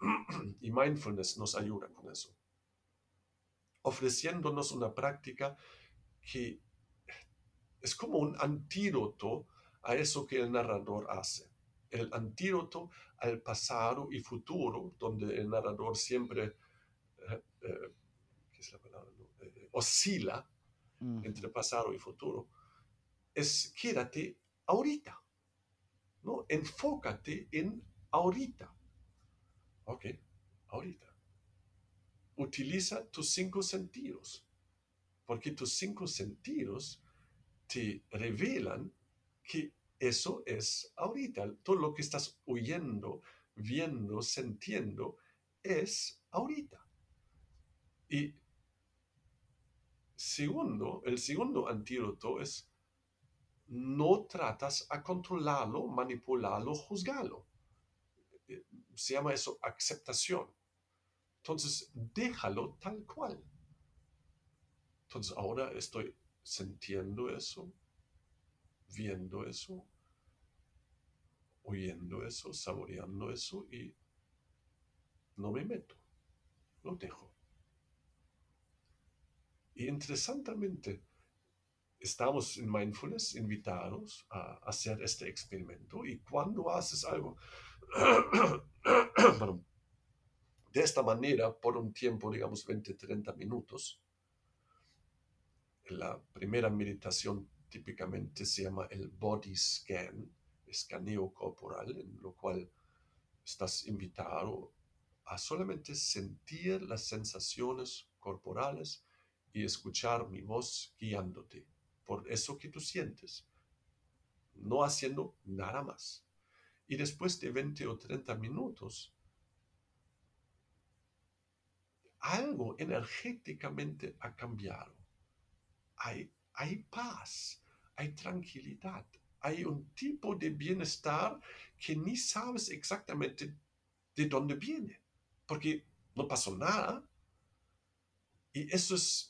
y 0.60 0.70
mindfulness 0.70 1.38
nos 1.38 1.54
ayuda 1.54 1.88
con 1.88 2.10
eso. 2.10 2.34
Ofreciéndonos 3.82 4.72
una 4.72 4.94
práctica 4.94 5.56
que 6.20 6.60
es 7.80 7.94
como 7.94 8.18
un 8.18 8.36
antídoto 8.38 9.46
a 9.82 9.94
eso 9.94 10.26
que 10.26 10.40
el 10.40 10.52
narrador 10.52 11.06
hace. 11.10 11.50
El 11.90 12.12
antídoto 12.12 12.90
al 13.18 13.40
pasado 13.40 14.08
y 14.12 14.20
futuro, 14.20 14.94
donde 14.98 15.34
el 15.36 15.48
narrador 15.48 15.96
siempre 15.96 16.44
eh, 17.18 17.42
eh, 17.62 17.94
eh, 19.40 19.68
oscila 19.72 20.46
entre 21.00 21.48
pasado 21.48 21.94
y 21.94 21.98
futuro, 21.98 22.48
es 23.34 23.72
quédate 23.80 24.38
ahorita. 24.66 25.20
¿no? 26.22 26.44
Enfócate 26.48 27.48
en 27.52 27.82
ahorita. 28.10 28.72
Ok, 29.84 30.06
ahorita. 30.68 31.06
Utiliza 32.36 33.06
tus 33.10 33.30
cinco 33.30 33.62
sentidos, 33.62 34.46
porque 35.26 35.52
tus 35.52 35.72
cinco 35.74 36.06
sentidos 36.06 37.02
te 37.66 38.02
revelan 38.10 38.92
que 39.42 39.72
eso 39.98 40.42
es 40.46 40.92
ahorita. 40.96 41.54
Todo 41.62 41.76
lo 41.76 41.94
que 41.94 42.02
estás 42.02 42.40
oyendo, 42.46 43.22
viendo, 43.54 44.22
sintiendo, 44.22 45.18
es 45.62 46.22
ahorita. 46.30 46.84
Y 48.08 48.34
segundo, 50.16 51.02
el 51.04 51.18
segundo 51.18 51.68
antídoto 51.68 52.40
es 52.40 52.69
no 53.70 54.26
tratas 54.26 54.86
a 54.90 55.02
controlarlo, 55.02 55.86
manipularlo, 55.86 56.74
juzgarlo. 56.74 57.46
Se 58.94 59.14
llama 59.14 59.32
eso 59.32 59.58
aceptación. 59.62 60.48
Entonces, 61.36 61.90
déjalo 61.94 62.76
tal 62.80 63.04
cual. 63.06 63.42
Entonces, 65.04 65.36
ahora 65.36 65.70
estoy 65.72 66.14
sintiendo 66.42 67.30
eso, 67.30 67.72
viendo 68.92 69.46
eso, 69.46 69.86
oyendo 71.62 72.26
eso, 72.26 72.52
saboreando 72.52 73.30
eso 73.30 73.66
y 73.70 73.94
no 75.36 75.52
me 75.52 75.64
meto, 75.64 75.94
lo 76.82 76.96
dejo. 76.96 77.32
Y 79.74 79.86
interesantemente, 79.86 81.04
estamos 82.00 82.56
en 82.56 82.72
mindfulness 82.72 83.34
invitados 83.36 84.26
a 84.30 84.54
hacer 84.62 85.02
este 85.02 85.28
experimento. 85.28 86.04
Y 86.06 86.18
cuando 86.20 86.70
haces 86.70 87.04
algo 87.04 87.36
de 90.72 90.80
esta 90.80 91.02
manera 91.02 91.52
por 91.54 91.76
un 91.76 91.92
tiempo, 91.92 92.32
digamos 92.32 92.64
20, 92.64 92.94
30 92.94 93.34
minutos, 93.34 94.00
la 95.90 96.18
primera 96.32 96.70
meditación 96.70 97.46
típicamente 97.68 98.46
se 98.46 98.62
llama 98.62 98.86
el 98.90 99.08
body 99.08 99.54
scan, 99.54 100.32
escaneo 100.66 101.34
corporal, 101.34 101.96
en 101.98 102.18
lo 102.22 102.32
cual 102.32 102.70
estás 103.44 103.86
invitado 103.86 104.72
a 105.24 105.36
solamente 105.36 105.94
sentir 105.94 106.82
las 106.82 107.06
sensaciones 107.06 108.08
corporales 108.18 109.04
y 109.52 109.64
escuchar 109.64 110.28
mi 110.28 110.40
voz 110.40 110.94
guiándote 110.98 111.66
por 112.10 112.28
eso 112.28 112.58
que 112.58 112.68
tú 112.68 112.80
sientes, 112.80 113.46
no 114.56 114.82
haciendo 114.82 115.36
nada 115.44 115.80
más. 115.80 116.26
Y 116.88 116.96
después 116.96 117.38
de 117.38 117.52
20 117.52 117.86
o 117.86 117.96
30 117.96 118.34
minutos, 118.34 119.14
algo 122.18 122.74
energéticamente 122.80 124.16
ha 124.18 124.34
cambiado. 124.34 124.92
Hay, 125.98 126.28
hay 126.54 126.78
paz, 126.90 127.62
hay 127.94 128.10
tranquilidad, 128.10 129.06
hay 129.38 129.64
un 129.64 129.90
tipo 129.94 130.34
de 130.34 130.50
bienestar 130.50 131.40
que 131.78 131.94
ni 131.94 132.16
sabes 132.16 132.70
exactamente 132.70 133.54
de 134.16 134.26
dónde 134.26 134.56
viene, 134.56 135.00
porque 135.46 135.84
no 136.16 136.26
pasó 136.26 136.56
nada. 136.56 137.04
Y 138.52 138.68
eso 138.74 138.96
es 138.96 139.29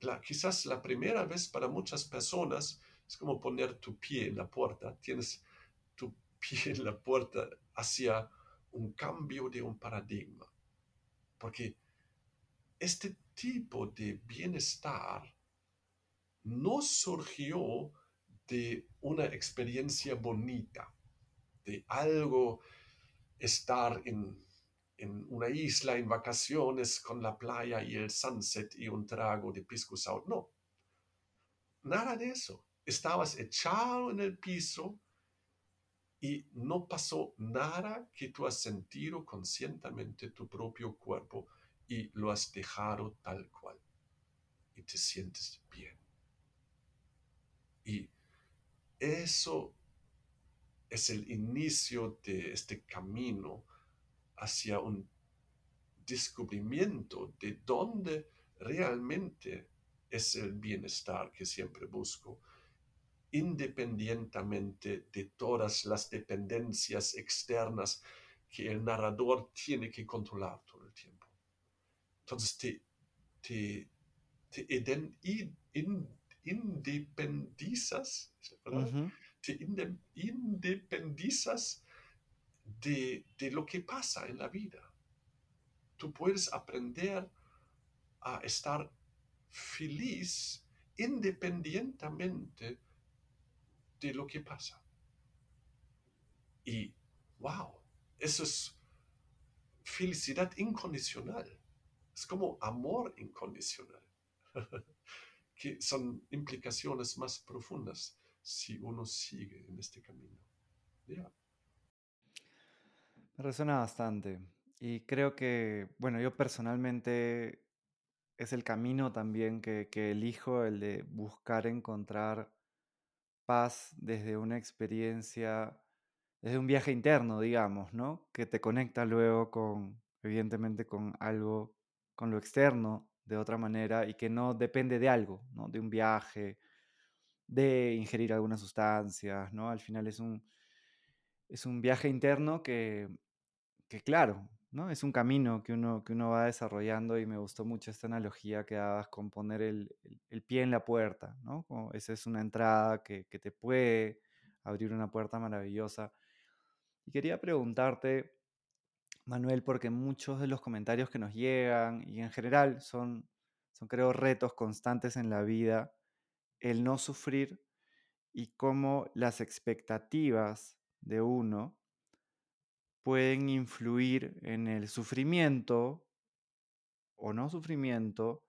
la, 0.00 0.20
quizás 0.20 0.66
la 0.66 0.80
primera 0.80 1.24
vez 1.24 1.48
para 1.48 1.68
muchas 1.68 2.04
personas 2.04 2.80
es 3.06 3.16
como 3.16 3.40
poner 3.40 3.74
tu 3.78 3.98
pie 3.98 4.28
en 4.28 4.36
la 4.36 4.48
puerta. 4.48 4.96
Tienes 5.00 5.42
tu 5.94 6.14
pie 6.38 6.72
en 6.72 6.84
la 6.84 6.98
puerta 6.98 7.48
hacia 7.74 8.28
un 8.72 8.92
cambio 8.92 9.48
de 9.48 9.62
un 9.62 9.78
paradigma. 9.78 10.46
Porque 11.38 11.74
este 12.78 13.16
tipo 13.34 13.86
de 13.86 14.20
bienestar 14.26 15.22
no 16.44 16.80
surgió 16.80 17.90
de 18.46 18.86
una 19.02 19.26
experiencia 19.26 20.14
bonita, 20.14 20.92
de 21.64 21.84
algo 21.88 22.60
estar 23.38 24.02
en, 24.04 24.44
una 25.06 25.48
isla 25.48 25.96
en 25.96 26.08
vacaciones 26.08 27.00
con 27.00 27.22
la 27.22 27.36
playa 27.36 27.82
y 27.82 27.96
el 27.96 28.10
sunset 28.10 28.74
y 28.76 28.88
un 28.88 29.06
trago 29.06 29.52
de 29.52 29.62
pisco 29.62 29.96
sour. 29.96 30.28
No, 30.28 30.50
nada 31.84 32.16
de 32.16 32.30
eso. 32.30 32.64
Estabas 32.84 33.38
echado 33.38 34.10
en 34.10 34.20
el 34.20 34.38
piso 34.38 34.98
y 36.20 36.44
no 36.52 36.86
pasó 36.86 37.34
nada 37.38 38.10
que 38.14 38.28
tú 38.28 38.46
has 38.46 38.60
sentido 38.60 39.24
conscientemente 39.24 40.30
tu 40.30 40.46
propio 40.46 40.94
cuerpo 40.96 41.46
y 41.88 42.10
lo 42.14 42.30
has 42.30 42.52
dejado 42.52 43.16
tal 43.22 43.48
cual. 43.50 43.78
Y 44.76 44.82
te 44.82 44.98
sientes 44.98 45.60
bien. 45.70 45.96
Y 47.84 48.08
eso 48.98 49.74
es 50.90 51.10
el 51.10 51.30
inicio 51.30 52.18
de 52.22 52.52
este 52.52 52.82
camino 52.82 53.64
hacia 54.40 54.78
un 54.80 55.08
descubrimiento 56.06 57.34
de 57.38 57.60
dónde 57.64 58.30
realmente 58.58 59.68
es 60.10 60.34
el 60.34 60.52
bienestar 60.52 61.30
que 61.32 61.44
siempre 61.46 61.86
busco, 61.86 62.40
independientemente 63.32 65.06
de 65.12 65.24
todas 65.36 65.84
las 65.84 66.10
dependencias 66.10 67.14
externas 67.16 68.02
que 68.48 68.68
el 68.68 68.84
narrador 68.84 69.52
tiene 69.52 69.88
que 69.90 70.04
controlar 70.04 70.60
todo 70.64 70.84
el 70.84 70.92
tiempo. 70.92 71.26
Entonces 72.20 72.58
te, 72.58 72.82
te, 73.40 73.88
te 74.50 74.82
independizas, 76.44 78.34
te 79.40 79.52
independizas 80.14 81.84
de, 82.80 83.24
de 83.38 83.50
lo 83.50 83.64
que 83.64 83.80
pasa 83.80 84.26
en 84.26 84.38
la 84.38 84.48
vida. 84.48 84.92
Tú 85.96 86.12
puedes 86.12 86.52
aprender 86.52 87.28
a 88.20 88.38
estar 88.38 88.90
feliz 89.50 90.64
independientemente 90.96 92.78
de 94.00 94.14
lo 94.14 94.26
que 94.26 94.40
pasa. 94.40 94.82
Y, 96.64 96.94
wow, 97.38 97.80
eso 98.18 98.42
es 98.42 98.76
felicidad 99.82 100.52
incondicional. 100.56 101.58
Es 102.14 102.26
como 102.26 102.58
amor 102.60 103.14
incondicional, 103.16 104.02
que 105.54 105.80
son 105.80 106.26
implicaciones 106.30 107.16
más 107.18 107.38
profundas 107.38 108.18
si 108.42 108.78
uno 108.78 109.04
sigue 109.04 109.66
en 109.68 109.78
este 109.78 110.02
camino. 110.02 110.38
Me 111.06 111.16
resuena 113.42 113.78
bastante. 113.78 114.40
Y 114.80 115.00
creo 115.00 115.36
que, 115.36 115.88
bueno, 115.98 116.20
yo 116.20 116.36
personalmente 116.36 117.64
es 118.38 118.52
el 118.54 118.64
camino 118.64 119.12
también 119.12 119.60
que, 119.60 119.88
elijo, 120.10 120.64
el 120.64 120.80
de 120.80 121.02
buscar 121.02 121.66
encontrar 121.66 122.50
paz 123.44 123.94
desde 123.98 124.36
una 124.38 124.56
experiencia, 124.56 125.78
desde 126.40 126.58
un 126.58 126.66
viaje 126.66 126.92
interno, 126.92 127.40
digamos, 127.40 127.92
¿no? 127.92 128.30
Que 128.32 128.46
te 128.46 128.60
conecta 128.60 129.04
luego 129.04 129.50
con, 129.50 130.00
evidentemente, 130.22 130.86
con 130.86 131.14
algo, 131.20 131.76
con 132.14 132.30
lo 132.30 132.38
externo 132.38 133.10
de 133.26 133.36
otra 133.36 133.58
manera 133.58 134.08
y 134.08 134.14
que 134.14 134.30
no 134.30 134.54
depende 134.54 134.98
de 134.98 135.10
algo, 135.10 135.44
¿no? 135.52 135.68
De 135.68 135.78
un 135.78 135.90
viaje, 135.90 136.58
de 137.46 137.94
ingerir 137.94 138.32
algunas 138.32 138.60
sustancias, 138.60 139.52
¿no? 139.52 139.68
Al 139.68 139.80
final 139.80 140.06
es 140.06 140.20
un, 140.20 140.42
es 141.48 141.66
un 141.66 141.82
viaje 141.82 142.08
interno 142.08 142.62
que, 142.62 143.08
que 143.90 144.00
claro, 144.00 144.48
¿no? 144.70 144.88
Es 144.88 145.02
un 145.02 145.10
camino 145.10 145.64
que 145.64 145.72
uno, 145.72 146.04
que 146.04 146.12
uno 146.12 146.30
va 146.30 146.46
desarrollando 146.46 147.18
y 147.18 147.26
me 147.26 147.36
gustó 147.36 147.64
mucho 147.64 147.90
esta 147.90 148.06
analogía 148.06 148.64
que 148.64 148.76
dabas 148.76 149.08
con 149.08 149.30
poner 149.30 149.62
el, 149.62 149.92
pie 150.46 150.62
en 150.62 150.70
la 150.70 150.84
puerta, 150.84 151.36
¿no? 151.42 151.66
esa 151.92 152.12
es 152.12 152.24
una 152.26 152.40
entrada 152.40 153.02
que, 153.02 153.26
que, 153.26 153.40
te 153.40 153.50
puede 153.50 154.20
abrir 154.62 154.92
una 154.92 155.10
puerta 155.10 155.40
maravillosa. 155.40 156.12
Y 157.04 157.10
quería 157.10 157.40
preguntarte, 157.40 158.32
Manuel, 159.24 159.64
porque 159.64 159.90
muchos 159.90 160.40
de 160.40 160.46
los 160.46 160.60
comentarios 160.60 161.10
que 161.10 161.18
nos 161.18 161.34
llegan 161.34 162.04
y 162.08 162.20
en 162.20 162.30
general 162.30 162.80
son, 162.80 163.28
son 163.72 163.88
creo, 163.88 164.12
retos 164.12 164.54
constantes 164.54 165.16
en 165.16 165.30
la 165.30 165.42
vida, 165.42 165.92
el 166.60 166.84
no 166.84 166.96
sufrir 166.96 167.60
y 168.32 168.52
cómo 168.52 169.10
las 169.14 169.40
expectativas 169.40 170.78
de 171.00 171.22
uno 171.22 171.79
pueden 173.02 173.48
influir 173.48 174.38
en 174.42 174.68
el 174.68 174.88
sufrimiento 174.88 176.06
o 177.16 177.32
no 177.32 177.48
sufrimiento, 177.48 178.44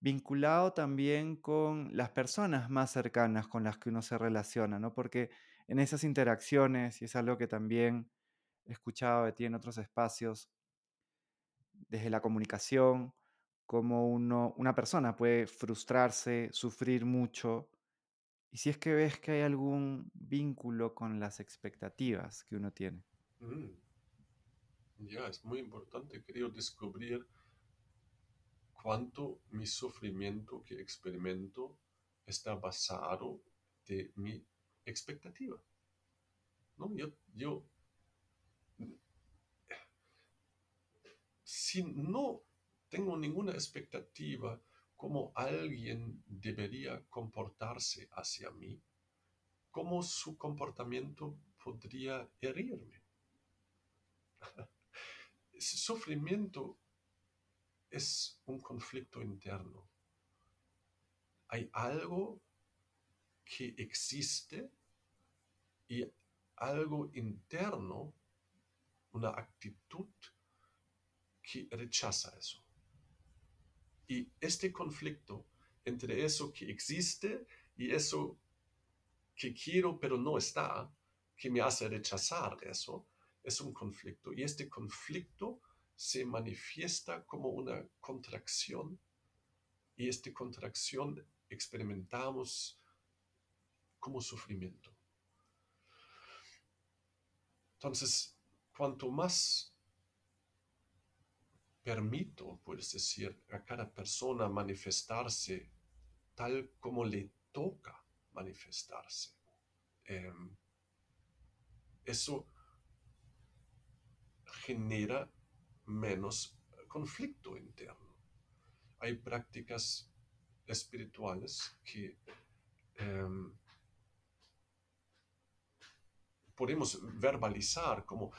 vinculado 0.00 0.72
también 0.72 1.36
con 1.36 1.96
las 1.96 2.10
personas 2.10 2.68
más 2.70 2.92
cercanas 2.92 3.48
con 3.48 3.64
las 3.64 3.78
que 3.78 3.88
uno 3.88 4.02
se 4.02 4.18
relaciona, 4.18 4.78
¿no? 4.78 4.92
Porque 4.92 5.30
en 5.66 5.78
esas 5.78 6.04
interacciones, 6.04 7.00
y 7.00 7.06
es 7.06 7.16
algo 7.16 7.38
que 7.38 7.46
también 7.46 8.10
he 8.66 8.72
escuchado 8.72 9.24
de 9.24 9.32
ti 9.32 9.46
en 9.46 9.54
otros 9.54 9.78
espacios, 9.78 10.50
desde 11.72 12.10
la 12.10 12.20
comunicación, 12.20 13.14
como 13.66 14.08
uno, 14.10 14.54
una 14.58 14.74
persona 14.74 15.16
puede 15.16 15.46
frustrarse, 15.46 16.50
sufrir 16.52 17.04
mucho, 17.06 17.70
y 18.50 18.58
si 18.58 18.70
es 18.70 18.78
que 18.78 18.94
ves 18.94 19.18
que 19.18 19.32
hay 19.32 19.40
algún 19.40 20.10
vínculo 20.14 20.94
con 20.94 21.18
las 21.18 21.40
expectativas 21.40 22.44
que 22.44 22.56
uno 22.56 22.72
tiene. 22.72 23.04
Mm. 23.44 25.06
Ya, 25.06 25.26
es 25.28 25.44
muy 25.44 25.58
importante, 25.58 26.22
creo, 26.24 26.48
descubrir 26.48 27.26
cuánto 28.82 29.40
mi 29.50 29.66
sufrimiento 29.66 30.62
que 30.64 30.80
experimento 30.80 31.76
está 32.24 32.54
basado 32.54 33.42
de 33.86 34.12
mi 34.16 34.42
expectativa. 34.84 35.60
¿No? 36.76 36.92
Yo, 36.94 37.12
yo, 37.34 37.64
si 41.42 41.82
no 41.82 42.42
tengo 42.88 43.16
ninguna 43.16 43.52
expectativa 43.52 44.60
cómo 44.96 45.32
alguien 45.34 46.22
debería 46.26 47.04
comportarse 47.10 48.08
hacia 48.12 48.50
mí, 48.52 48.80
cómo 49.70 50.02
su 50.02 50.38
comportamiento 50.38 51.36
podría 51.62 52.28
herirme. 52.40 53.03
sufrimiento 55.58 56.78
es 57.90 58.40
un 58.46 58.60
conflicto 58.60 59.22
interno. 59.22 59.88
Hay 61.48 61.70
algo 61.72 62.40
que 63.44 63.74
existe 63.78 64.70
y 65.88 66.04
algo 66.56 67.10
interno, 67.14 68.12
una 69.12 69.28
actitud 69.28 70.08
que 71.42 71.68
rechaza 71.70 72.36
eso. 72.38 72.64
Y 74.08 74.28
este 74.40 74.72
conflicto 74.72 75.46
entre 75.84 76.24
eso 76.24 76.52
que 76.52 76.70
existe 76.70 77.46
y 77.76 77.92
eso 77.92 78.38
que 79.34 79.52
quiero 79.52 79.98
pero 79.98 80.16
no 80.16 80.38
está, 80.38 80.90
que 81.36 81.50
me 81.50 81.60
hace 81.60 81.88
rechazar 81.88 82.56
eso, 82.62 83.06
es 83.44 83.60
un 83.60 83.72
conflicto. 83.72 84.32
Y 84.32 84.42
este 84.42 84.68
conflicto 84.68 85.60
se 85.94 86.24
manifiesta 86.24 87.24
como 87.24 87.50
una 87.50 87.86
contracción 88.00 88.98
y 89.96 90.08
esta 90.08 90.32
contracción 90.32 91.24
experimentamos 91.48 92.80
como 94.00 94.20
sufrimiento. 94.20 94.90
Entonces, 97.74 98.36
cuanto 98.76 99.10
más 99.10 99.72
permito, 101.82 102.58
puedes 102.64 102.90
decir, 102.92 103.44
a 103.52 103.62
cada 103.62 103.92
persona 103.92 104.48
manifestarse 104.48 105.70
tal 106.34 106.72
como 106.80 107.04
le 107.04 107.30
toca 107.52 108.02
manifestarse, 108.32 109.30
em, 110.06 110.56
eso 112.04 112.48
genera 114.62 115.30
menos 115.86 116.56
conflicto 116.88 117.56
interno. 117.56 118.14
Hay 119.00 119.16
prácticas 119.16 120.08
espirituales 120.64 121.76
que 121.84 122.16
em, 122.94 123.52
podemos 126.54 127.00
verbalizar 127.20 128.04
como 128.04 128.32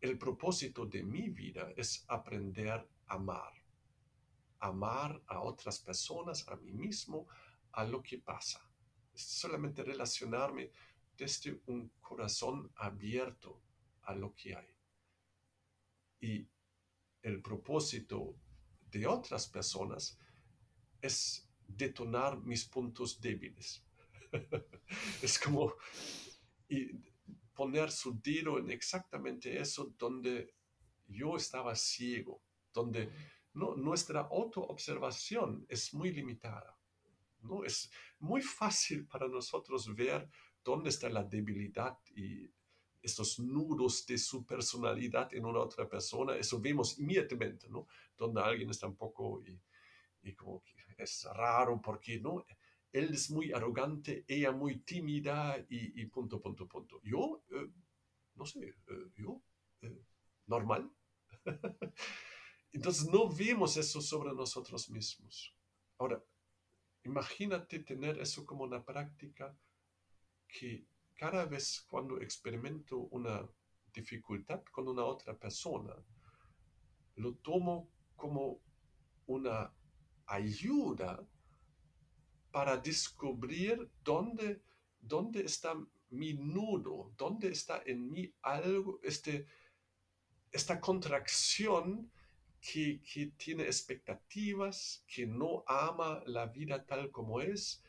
el 0.00 0.16
propósito 0.16 0.86
de 0.86 1.02
mi 1.02 1.28
vida 1.28 1.70
es 1.76 2.04
aprender 2.08 2.88
a 3.06 3.14
amar. 3.14 3.52
Amar 4.60 5.22
a 5.26 5.40
otras 5.40 5.78
personas, 5.80 6.48
a 6.48 6.56
mí 6.56 6.72
mismo, 6.72 7.26
a 7.72 7.84
lo 7.84 8.02
que 8.02 8.18
pasa. 8.18 8.60
Solamente 9.12 9.82
relacionarme 9.82 10.70
desde 11.14 11.60
un 11.66 11.92
corazón 12.00 12.72
abierto 12.76 13.60
lo 14.14 14.34
que 14.34 14.54
hay. 14.54 14.68
Y 16.20 16.48
el 17.22 17.40
propósito 17.40 18.36
de 18.90 19.06
otras 19.06 19.46
personas 19.48 20.18
es 21.00 21.48
detonar 21.66 22.40
mis 22.42 22.64
puntos 22.64 23.20
débiles. 23.20 23.84
es 25.22 25.38
como 25.38 25.74
y 26.68 26.88
poner 27.54 27.90
su 27.90 28.18
dedo 28.20 28.58
en 28.58 28.70
exactamente 28.70 29.60
eso 29.60 29.92
donde 29.98 30.54
yo 31.06 31.36
estaba 31.36 31.74
ciego, 31.74 32.42
donde 32.72 33.10
no, 33.54 33.74
nuestra 33.76 34.20
autoobservación 34.20 35.66
es 35.68 35.92
muy 35.92 36.12
limitada. 36.12 36.78
¿no? 37.42 37.64
Es 37.64 37.90
muy 38.18 38.42
fácil 38.42 39.06
para 39.06 39.28
nosotros 39.28 39.94
ver 39.94 40.28
dónde 40.62 40.90
está 40.90 41.08
la 41.08 41.24
debilidad 41.24 41.98
y 42.14 42.50
estos 43.02 43.38
nudos 43.38 44.06
de 44.06 44.18
su 44.18 44.44
personalidad 44.44 45.32
en 45.34 45.44
una 45.44 45.60
otra 45.60 45.88
persona, 45.88 46.36
eso 46.36 46.60
vemos 46.60 46.98
inmediatamente, 46.98 47.68
¿no? 47.68 47.86
Donde 48.16 48.42
alguien 48.42 48.70
está 48.70 48.86
un 48.86 48.96
poco 48.96 49.42
y, 49.46 49.60
y 50.22 50.34
como 50.34 50.62
que 50.62 50.74
es 50.98 51.24
raro 51.32 51.80
porque, 51.80 52.20
¿no? 52.20 52.44
Él 52.92 53.14
es 53.14 53.30
muy 53.30 53.52
arrogante, 53.52 54.24
ella 54.26 54.52
muy 54.52 54.80
tímida 54.80 55.58
y, 55.68 56.00
y 56.02 56.06
punto, 56.06 56.40
punto, 56.40 56.66
punto. 56.66 57.00
Yo, 57.02 57.44
eh, 57.50 57.70
no 58.34 58.44
sé, 58.44 58.66
eh, 58.66 59.10
yo, 59.16 59.40
eh, 59.82 60.02
normal. 60.46 60.90
Entonces 62.72 63.08
no 63.08 63.28
vemos 63.28 63.76
eso 63.76 64.00
sobre 64.00 64.32
nosotros 64.34 64.90
mismos. 64.90 65.54
Ahora, 65.98 66.22
imagínate 67.04 67.80
tener 67.80 68.18
eso 68.18 68.44
como 68.44 68.64
una 68.64 68.84
práctica 68.84 69.56
que 70.48 70.84
cada 71.20 71.44
vez 71.44 71.82
cuando 71.86 72.18
experimento 72.18 72.96
una 73.10 73.46
dificultad 73.92 74.62
con 74.72 74.88
una 74.88 75.04
otra 75.04 75.38
persona, 75.38 75.94
lo 77.16 77.34
tomo 77.34 77.90
como 78.16 78.62
una 79.26 79.70
ayuda 80.24 81.22
para 82.50 82.78
descubrir 82.78 83.86
dónde, 84.02 84.62
dónde 84.98 85.44
está 85.44 85.74
mi 86.08 86.32
nudo, 86.32 87.12
dónde 87.18 87.48
está 87.48 87.82
en 87.84 88.10
mí 88.10 88.32
algo, 88.40 88.98
este, 89.02 89.46
esta 90.50 90.80
contracción 90.80 92.10
que, 92.62 93.02
que, 93.02 93.26
tiene 93.36 93.64
expectativas, 93.64 95.04
que 95.06 95.26
no 95.26 95.64
ama 95.66 96.22
la 96.24 96.46
vida 96.46 96.86
tal 96.86 97.10
como 97.10 97.42
es, 97.42 97.82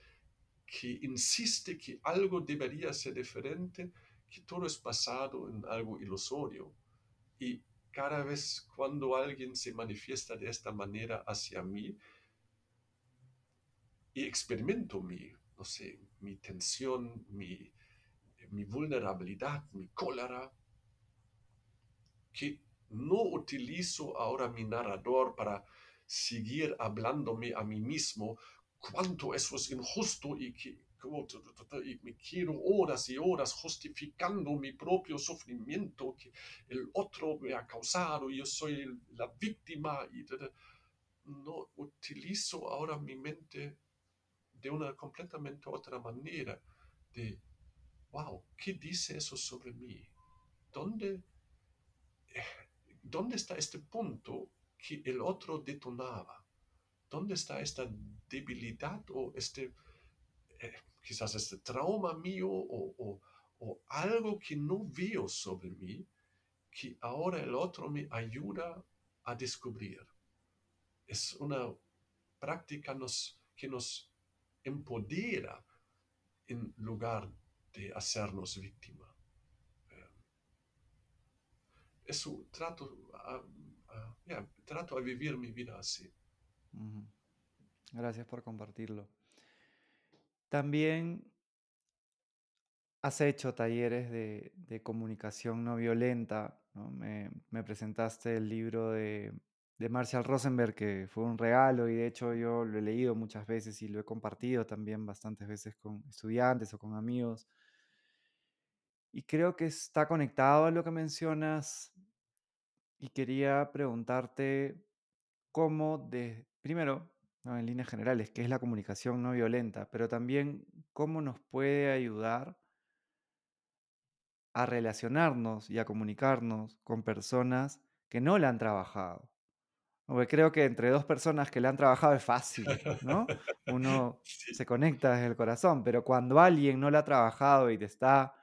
que 0.71 0.99
insiste 1.01 1.77
que 1.77 1.99
algo 2.03 2.39
debería 2.39 2.93
ser 2.93 3.13
diferente, 3.13 3.91
que 4.29 4.39
todo 4.41 4.65
es 4.65 4.81
basado 4.81 5.49
en 5.49 5.65
algo 5.65 5.99
ilusorio. 5.99 6.73
Y 7.37 7.61
cada 7.91 8.23
vez 8.23 8.65
cuando 8.73 9.17
alguien 9.17 9.53
se 9.53 9.73
manifiesta 9.73 10.37
de 10.37 10.47
esta 10.47 10.71
manera 10.71 11.25
hacia 11.27 11.61
mí, 11.61 11.97
y 14.13 14.23
experimento 14.23 15.01
mi, 15.01 15.33
no 15.57 15.65
sé, 15.65 15.99
mi 16.21 16.37
tensión, 16.37 17.25
mi, 17.29 17.69
mi 18.51 18.63
vulnerabilidad, 18.63 19.69
mi 19.73 19.89
cólera, 19.89 20.53
que 22.31 22.61
no 22.91 23.23
utilizo 23.23 24.17
ahora 24.17 24.47
mi 24.47 24.63
narrador 24.63 25.35
para 25.35 25.65
seguir 26.05 26.75
hablándome 26.79 27.53
a 27.53 27.63
mí 27.63 27.81
mismo 27.81 28.37
cuánto 28.81 29.33
eso 29.33 29.55
es 29.55 29.71
injusto 29.71 30.35
y 30.37 30.53
que 30.53 30.77
y 31.83 31.99
me 32.03 32.15
quiero 32.15 32.61
horas 32.61 33.09
y 33.09 33.17
horas 33.17 33.53
justificando 33.53 34.51
mi 34.51 34.73
propio 34.73 35.17
sufrimiento 35.17 36.15
que 36.15 36.31
el 36.67 36.91
otro 36.93 37.39
me 37.39 37.55
ha 37.55 37.65
causado 37.65 38.29
yo 38.29 38.45
soy 38.45 38.85
la 39.15 39.25
víctima 39.39 40.07
y 40.13 40.23
no 41.25 41.69
utilizo 41.77 42.69
ahora 42.69 42.99
mi 42.99 43.15
mente 43.15 43.77
de 44.53 44.69
una 44.69 44.95
completamente 44.95 45.69
otra 45.69 45.97
manera 45.99 46.61
de 47.13 47.41
wow, 48.11 48.43
¿qué 48.57 48.73
dice 48.73 49.17
eso 49.17 49.37
sobre 49.37 49.73
mí? 49.73 50.05
¿Dónde, 50.71 51.23
¿Dónde 53.01 53.35
está 53.35 53.55
este 53.55 53.79
punto 53.79 54.49
que 54.77 55.01
el 55.05 55.21
otro 55.21 55.59
detonaba? 55.59 56.40
¿Dónde 57.11 57.33
está 57.33 57.59
esta 57.59 57.85
debilidad 58.29 59.03
o 59.09 59.33
este, 59.35 59.73
eh, 60.59 60.73
quizás 61.01 61.35
este 61.35 61.57
trauma 61.57 62.17
mío 62.17 62.49
o, 62.49 63.19
o, 63.59 63.81
algo 63.89 64.39
que 64.39 64.55
no 64.55 64.87
veo 64.87 65.27
sobre 65.27 65.69
mí, 65.71 66.07
que 66.71 66.97
ahora 67.01 67.43
el 67.43 67.53
otro 67.53 67.89
me 67.89 68.07
ayuda 68.09 68.81
a 69.25 69.35
descubrir? 69.35 69.99
Es 71.05 71.33
una 71.33 71.75
práctica 72.39 72.93
nos, 72.93 73.37
que 73.57 73.67
nos 73.67 74.09
empodera 74.63 75.63
en 76.47 76.73
lugar 76.77 77.29
de 77.73 77.91
hacernos 77.93 78.57
víctima. 78.57 79.13
Eh, 79.89 80.09
eso 82.05 82.47
trato 82.51 82.97
trato 84.63 84.97
a 84.97 85.01
vivir 85.01 85.37
mi 85.37 85.51
vida 85.51 85.77
así. 85.77 86.09
Gracias 87.93 88.25
por 88.25 88.43
compartirlo. 88.43 89.07
También 90.49 91.31
has 93.01 93.19
hecho 93.21 93.53
talleres 93.53 94.11
de, 94.11 94.81
comunicación 94.83 95.63
no 95.63 95.75
violenta. 95.75 96.59
Me, 96.73 97.31
presentaste 97.63 98.37
el 98.37 98.47
libro 98.47 98.91
de, 98.91 99.33
de, 99.77 99.89
Marshall 99.89 100.23
Rosenberg, 100.23 100.75
que 100.75 101.07
fue 101.09 101.23
un 101.23 101.37
regalo 101.37 101.89
y 101.89 101.95
de 101.95 102.07
hecho 102.07 102.33
yo 102.33 102.63
lo 102.63 102.77
he 102.77 102.81
leído 102.81 103.15
muchas 103.15 103.45
veces 103.45 103.81
y 103.81 103.87
lo 103.87 103.99
he 103.99 104.05
compartido 104.05 104.65
también 104.65 105.05
bastantes 105.05 105.47
veces 105.47 105.75
con 105.75 106.03
estudiantes 106.07 106.73
o 106.73 106.79
con 106.79 106.95
amigos. 106.95 107.47
Y 109.13 109.23
creo 109.23 109.55
que 109.55 109.65
está 109.65 110.07
conectado 110.07 110.65
a 110.65 110.71
lo 110.71 110.83
que 110.83 110.91
mencionas 110.91 111.93
y 112.97 113.09
quería 113.09 113.71
preguntarte 113.73 114.85
cómo, 115.51 115.97
de, 115.97 116.47
primero, 116.61 117.11
en 117.45 117.65
líneas 117.65 117.89
generales, 117.89 118.31
qué 118.31 118.41
es 118.43 118.49
la 118.49 118.59
comunicación 118.59 119.21
no 119.21 119.31
violenta, 119.31 119.89
pero 119.91 120.07
también 120.07 120.65
cómo 120.93 121.21
nos 121.21 121.39
puede 121.39 121.91
ayudar 121.91 122.57
a 124.53 124.65
relacionarnos 124.65 125.69
y 125.69 125.79
a 125.79 125.85
comunicarnos 125.85 126.77
con 126.83 127.03
personas 127.03 127.79
que 128.09 128.21
no 128.21 128.37
la 128.37 128.49
han 128.49 128.57
trabajado. 128.57 129.29
Porque 130.05 130.27
creo 130.27 130.51
que 130.51 130.65
entre 130.65 130.89
dos 130.89 131.05
personas 131.05 131.49
que 131.49 131.61
la 131.61 131.69
han 131.69 131.77
trabajado 131.77 132.13
es 132.13 132.23
fácil, 132.23 132.65
¿no? 133.01 133.25
Uno 133.67 134.19
se 134.23 134.65
conecta 134.65 135.13
desde 135.13 135.27
el 135.27 135.35
corazón, 135.37 135.83
pero 135.83 136.03
cuando 136.03 136.39
alguien 136.39 136.79
no 136.79 136.91
la 136.91 136.99
ha 136.99 137.05
trabajado 137.05 137.71
y 137.71 137.77
te 137.77 137.85
está 137.85 138.35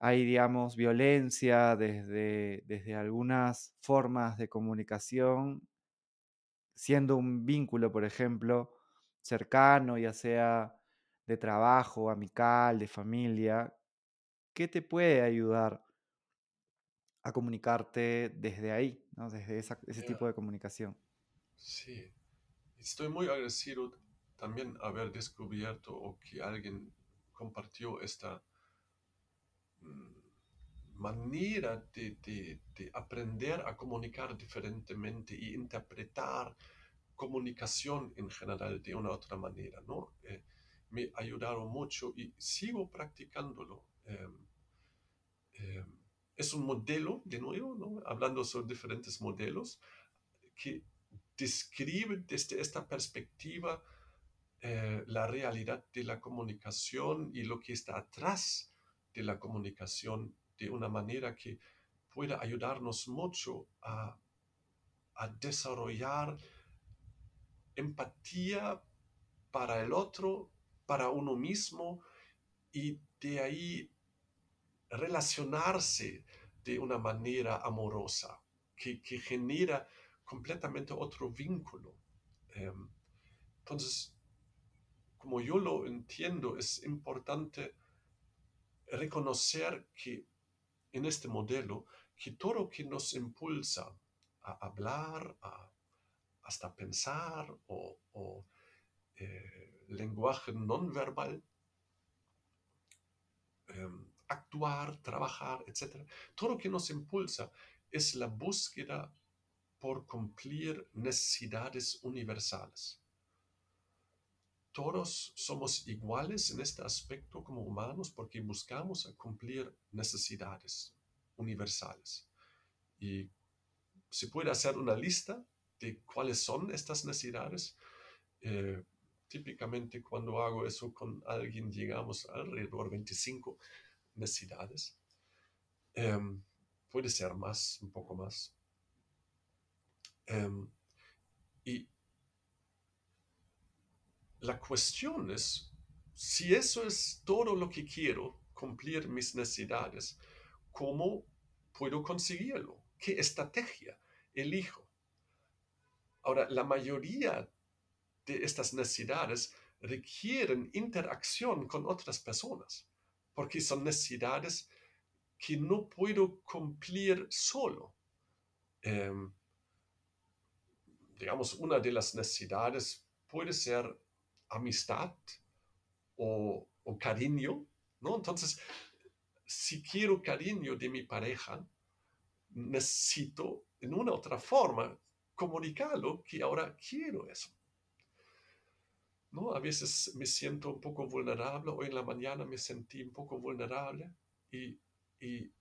hay, 0.00 0.24
digamos, 0.24 0.76
violencia 0.76 1.76
desde, 1.76 2.62
desde 2.66 2.94
algunas 2.94 3.74
formas 3.80 4.38
de 4.38 4.48
comunicación, 4.48 5.62
siendo 6.78 7.16
un 7.16 7.44
vínculo, 7.44 7.90
por 7.90 8.04
ejemplo, 8.04 8.72
cercano, 9.20 9.98
ya 9.98 10.12
sea 10.12 10.80
de 11.26 11.36
trabajo, 11.36 12.08
amical, 12.08 12.78
de 12.78 12.86
familia, 12.86 13.74
¿qué 14.54 14.68
te 14.68 14.82
puede 14.82 15.22
ayudar 15.22 15.84
a 17.22 17.32
comunicarte 17.32 18.30
desde 18.30 18.72
ahí, 18.72 19.04
¿no? 19.16 19.30
desde 19.30 19.58
ese 19.58 20.02
tipo 20.02 20.26
de 20.26 20.34
comunicación? 20.34 20.96
Sí, 21.56 22.10
estoy 22.78 23.08
muy 23.08 23.26
agradecido 23.26 23.92
también 24.38 24.78
haber 24.82 25.12
descubierto 25.12 25.94
o 25.96 26.18
que 26.18 26.42
alguien 26.42 26.94
compartió 27.32 28.00
esta 28.00 28.42
Mm, 29.82 30.17
manera 30.98 31.84
de, 31.92 32.60
aprender 32.92 33.62
a 33.66 33.76
comunicar 33.76 34.36
diferentemente 34.36 35.34
y 35.34 35.54
interpretar 35.54 36.54
comunicación 37.14 38.12
en 38.16 38.30
general 38.30 38.80
de 38.82 38.94
una 38.94 39.10
otra 39.10 39.36
manera, 39.36 39.80
¿no? 39.86 40.14
Eh, 40.22 40.42
me 40.90 41.10
ayudaron 41.16 41.68
mucho 41.68 42.14
y 42.16 42.32
sigo 42.38 42.90
practicándolo. 42.90 43.84
Em, 44.04 44.34
em, 45.54 45.98
es 46.36 46.54
un 46.54 46.64
modelo, 46.64 47.20
de 47.24 47.40
nuevo, 47.40 47.74
¿no? 47.74 48.00
hablando 48.06 48.44
sobre 48.44 48.68
diferentes 48.68 49.20
modelos, 49.20 49.80
que 50.54 50.82
describe 51.36 52.18
desde 52.18 52.60
esta 52.60 52.86
perspectiva 52.86 53.82
eh, 54.60 55.04
la 55.06 55.26
realidad 55.26 55.84
de 55.92 56.04
la 56.04 56.20
comunicación 56.20 57.30
y 57.32 57.44
lo 57.44 57.60
que 57.60 57.72
está 57.72 57.98
atrás 57.98 58.72
de 59.14 59.22
la 59.22 59.38
comunicación 59.38 60.34
de 60.58 60.70
una 60.70 60.88
manera 60.88 61.34
que 61.34 61.58
pueda 62.10 62.40
ayudarnos 62.40 63.08
mucho 63.08 63.68
a, 63.82 64.18
desarrollar 65.40 66.36
empatía 67.74 68.80
para 69.50 69.82
el 69.82 69.92
otro, 69.92 70.52
para 70.86 71.10
uno 71.10 71.34
mismo 71.34 72.02
y 72.70 73.00
de 73.20 73.40
ahí 73.40 73.90
relacionarse 74.90 76.24
de 76.62 76.78
una 76.78 76.98
manera 76.98 77.56
amorosa 77.56 78.40
que, 78.76 79.00
genera 79.18 79.88
completamente 80.24 80.92
otro 80.92 81.30
vínculo. 81.30 81.96
Em, 82.54 82.88
entonces, 83.58 84.14
como 85.16 85.40
yo 85.40 85.58
lo 85.58 85.84
entiendo, 85.86 86.56
es 86.56 86.84
importante 86.84 87.74
reconocer 88.86 89.88
que 89.94 90.26
en 90.92 91.04
este 91.04 91.28
modelo, 91.28 91.86
que 92.16 92.32
todo 92.32 92.54
lo 92.54 92.68
que 92.68 92.84
nos 92.84 93.14
impulsa 93.14 93.94
a 94.42 94.52
hablar, 94.66 95.36
hasta 96.42 96.74
pensar 96.74 97.46
o, 97.66 98.44
eh, 99.16 99.84
lenguaje 99.88 100.52
non 100.52 100.92
verbal, 100.92 101.42
em, 103.68 104.06
actuar, 104.28 104.96
trabajar, 105.02 105.64
etc. 105.66 106.06
Todo 106.34 106.50
lo 106.50 106.58
que 106.58 106.68
nos 106.68 106.90
impulsa 106.90 107.50
es 107.90 108.14
la 108.14 108.26
búsqueda 108.26 109.12
por 109.78 110.06
cumplir 110.06 110.88
necesidades 110.92 111.98
universales 112.02 113.00
todos 114.78 115.32
somos 115.34 115.88
iguales 115.88 116.52
en 116.52 116.60
este 116.60 116.82
aspecto 116.82 117.42
como 117.42 117.62
humanos 117.62 118.12
porque 118.12 118.40
buscamos 118.40 119.12
cumplir 119.16 119.74
necesidades 119.90 120.94
universales. 121.36 122.28
Y 123.00 123.28
se 124.08 124.28
puede 124.28 124.52
hacer 124.52 124.76
una 124.78 124.94
lista 124.94 125.44
de 125.80 125.98
cuáles 126.02 126.40
son 126.40 126.72
estas 126.72 127.04
necesidades. 127.04 127.76
Eh, 128.40 128.84
típicamente 129.26 130.00
cuando 130.00 130.40
hago 130.40 130.64
eso 130.64 130.94
con 130.94 131.24
alguien 131.26 131.72
llegamos 131.72 132.28
a 132.28 132.34
alrededor 132.34 132.88
25 132.88 133.58
necesidades. 134.14 134.96
Em, 135.92 136.40
puede 136.92 137.08
ser 137.08 137.34
más, 137.34 137.80
un 137.82 137.90
poco 137.90 138.14
más. 138.14 138.54
Em, 140.26 140.70
y 141.64 141.88
la 144.40 144.58
cuestión 144.58 145.30
es, 145.30 145.70
si 146.14 146.54
eso 146.54 146.84
es 146.84 147.22
todo 147.24 147.54
lo 147.54 147.68
que 147.68 147.84
quiero, 147.84 148.40
cumplir 148.54 149.08
mis 149.08 149.34
necesidades, 149.34 150.18
¿cómo 150.72 151.24
puedo 151.72 152.02
conseguirlo? 152.02 152.82
qué 152.98 153.12
estrategia 153.12 153.98
elijo. 154.34 154.86
Ahora, 156.22 156.48
la 156.50 156.64
mayoría 156.64 157.48
de 158.26 158.44
estas 158.44 158.74
necesidades 158.74 159.54
requieren 159.80 160.70
interacción 160.74 161.66
con 161.66 161.86
otras 161.86 162.18
personas, 162.18 162.86
porque 163.32 163.60
son 163.60 163.84
necesidades 163.84 164.68
que 165.38 165.56
no 165.56 165.88
puedo 165.88 166.40
cumplir 166.40 167.26
solo. 167.30 167.94
Em, 168.82 169.32
digamos, 171.16 171.54
una 171.54 171.78
de 171.78 171.92
las 171.92 172.14
necesidades 172.14 173.06
puede 173.28 173.52
ser 173.52 173.98
amistad 174.50 175.14
o, 176.16 176.66
cariño, 176.98 177.66
¿no? 178.00 178.16
Entonces, 178.16 178.58
si 179.44 179.82
quiero 179.82 180.22
cariño 180.22 180.74
de 180.74 180.88
mi 180.88 181.02
pareja, 181.02 181.66
necesito 182.50 183.66
en 183.80 183.94
una 183.94 184.12
otra 184.12 184.38
forma 184.38 184.98
comunicarlo 185.34 186.22
que 186.22 186.42
ahora 186.42 186.74
quiero 186.76 187.28
eso. 187.28 187.50
¿No? 189.30 189.52
A 189.52 189.60
veces 189.60 190.14
me 190.16 190.24
siento 190.24 190.70
un 190.70 190.80
poco 190.80 191.06
vulnerable. 191.06 191.70
Hoy 191.70 191.86
en 191.86 191.94
la 191.94 192.02
mañana 192.02 192.44
me 192.46 192.56
sentí 192.56 193.02
un 193.02 193.12
poco 193.12 193.38
vulnerable 193.38 194.10
y, 194.50 194.80
y 195.20 195.52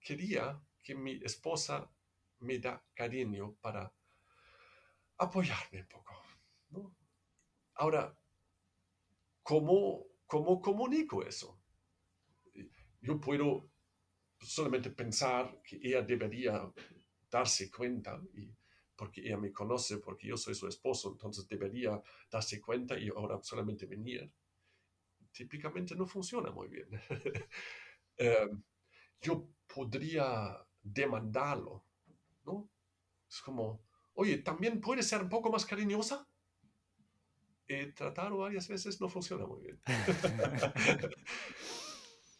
quería 0.00 0.62
que 0.82 0.94
mi 0.94 1.20
esposa 1.22 1.90
me 2.40 2.58
da 2.60 2.82
cariño 2.94 3.56
para 3.60 3.92
apoyarme 5.18 5.80
un 5.80 5.88
poco. 5.88 6.22
¿no? 6.70 6.97
Ahora, 7.78 8.14
¿cómo, 9.42 10.06
¿cómo 10.26 10.60
comunico 10.60 11.24
eso? 11.24 11.58
Yo 13.00 13.20
puedo 13.20 13.70
solamente 14.40 14.90
pensar 14.90 15.60
que 15.62 15.76
ella 15.82 16.02
debería 16.02 16.72
darse 17.30 17.70
cuenta, 17.70 18.20
y 18.34 18.50
porque 18.96 19.22
ella 19.22 19.38
me 19.38 19.52
conoce, 19.52 19.98
porque 19.98 20.28
yo 20.28 20.36
soy 20.36 20.54
su 20.54 20.68
esposo, 20.68 21.12
entonces 21.12 21.48
debería 21.48 22.02
darse 22.30 22.60
cuenta 22.60 22.98
y 22.98 23.08
ahora 23.08 23.40
solamente 23.42 23.86
venir. 23.86 24.30
Típicamente 25.32 25.94
no 25.94 26.06
funciona 26.06 26.50
muy 26.50 26.68
bien. 26.68 26.88
Em, 28.18 28.62
yo 29.22 29.48
podría 29.74 30.58
demandarlo, 30.82 31.84
¿no? 32.46 32.70
Es 33.30 33.40
como, 33.42 33.82
oye, 34.14 34.38
¿también 34.38 34.80
puede 34.80 35.02
ser 35.02 35.22
un 35.22 35.30
poco 35.30 35.50
más 35.50 35.66
cariñosa? 35.66 36.27
He 37.68 37.92
tratado 37.92 38.38
varias 38.38 38.66
veces, 38.66 39.00
no 39.00 39.08
funciona 39.08 39.46
muy 39.46 39.60
bien. 39.60 39.80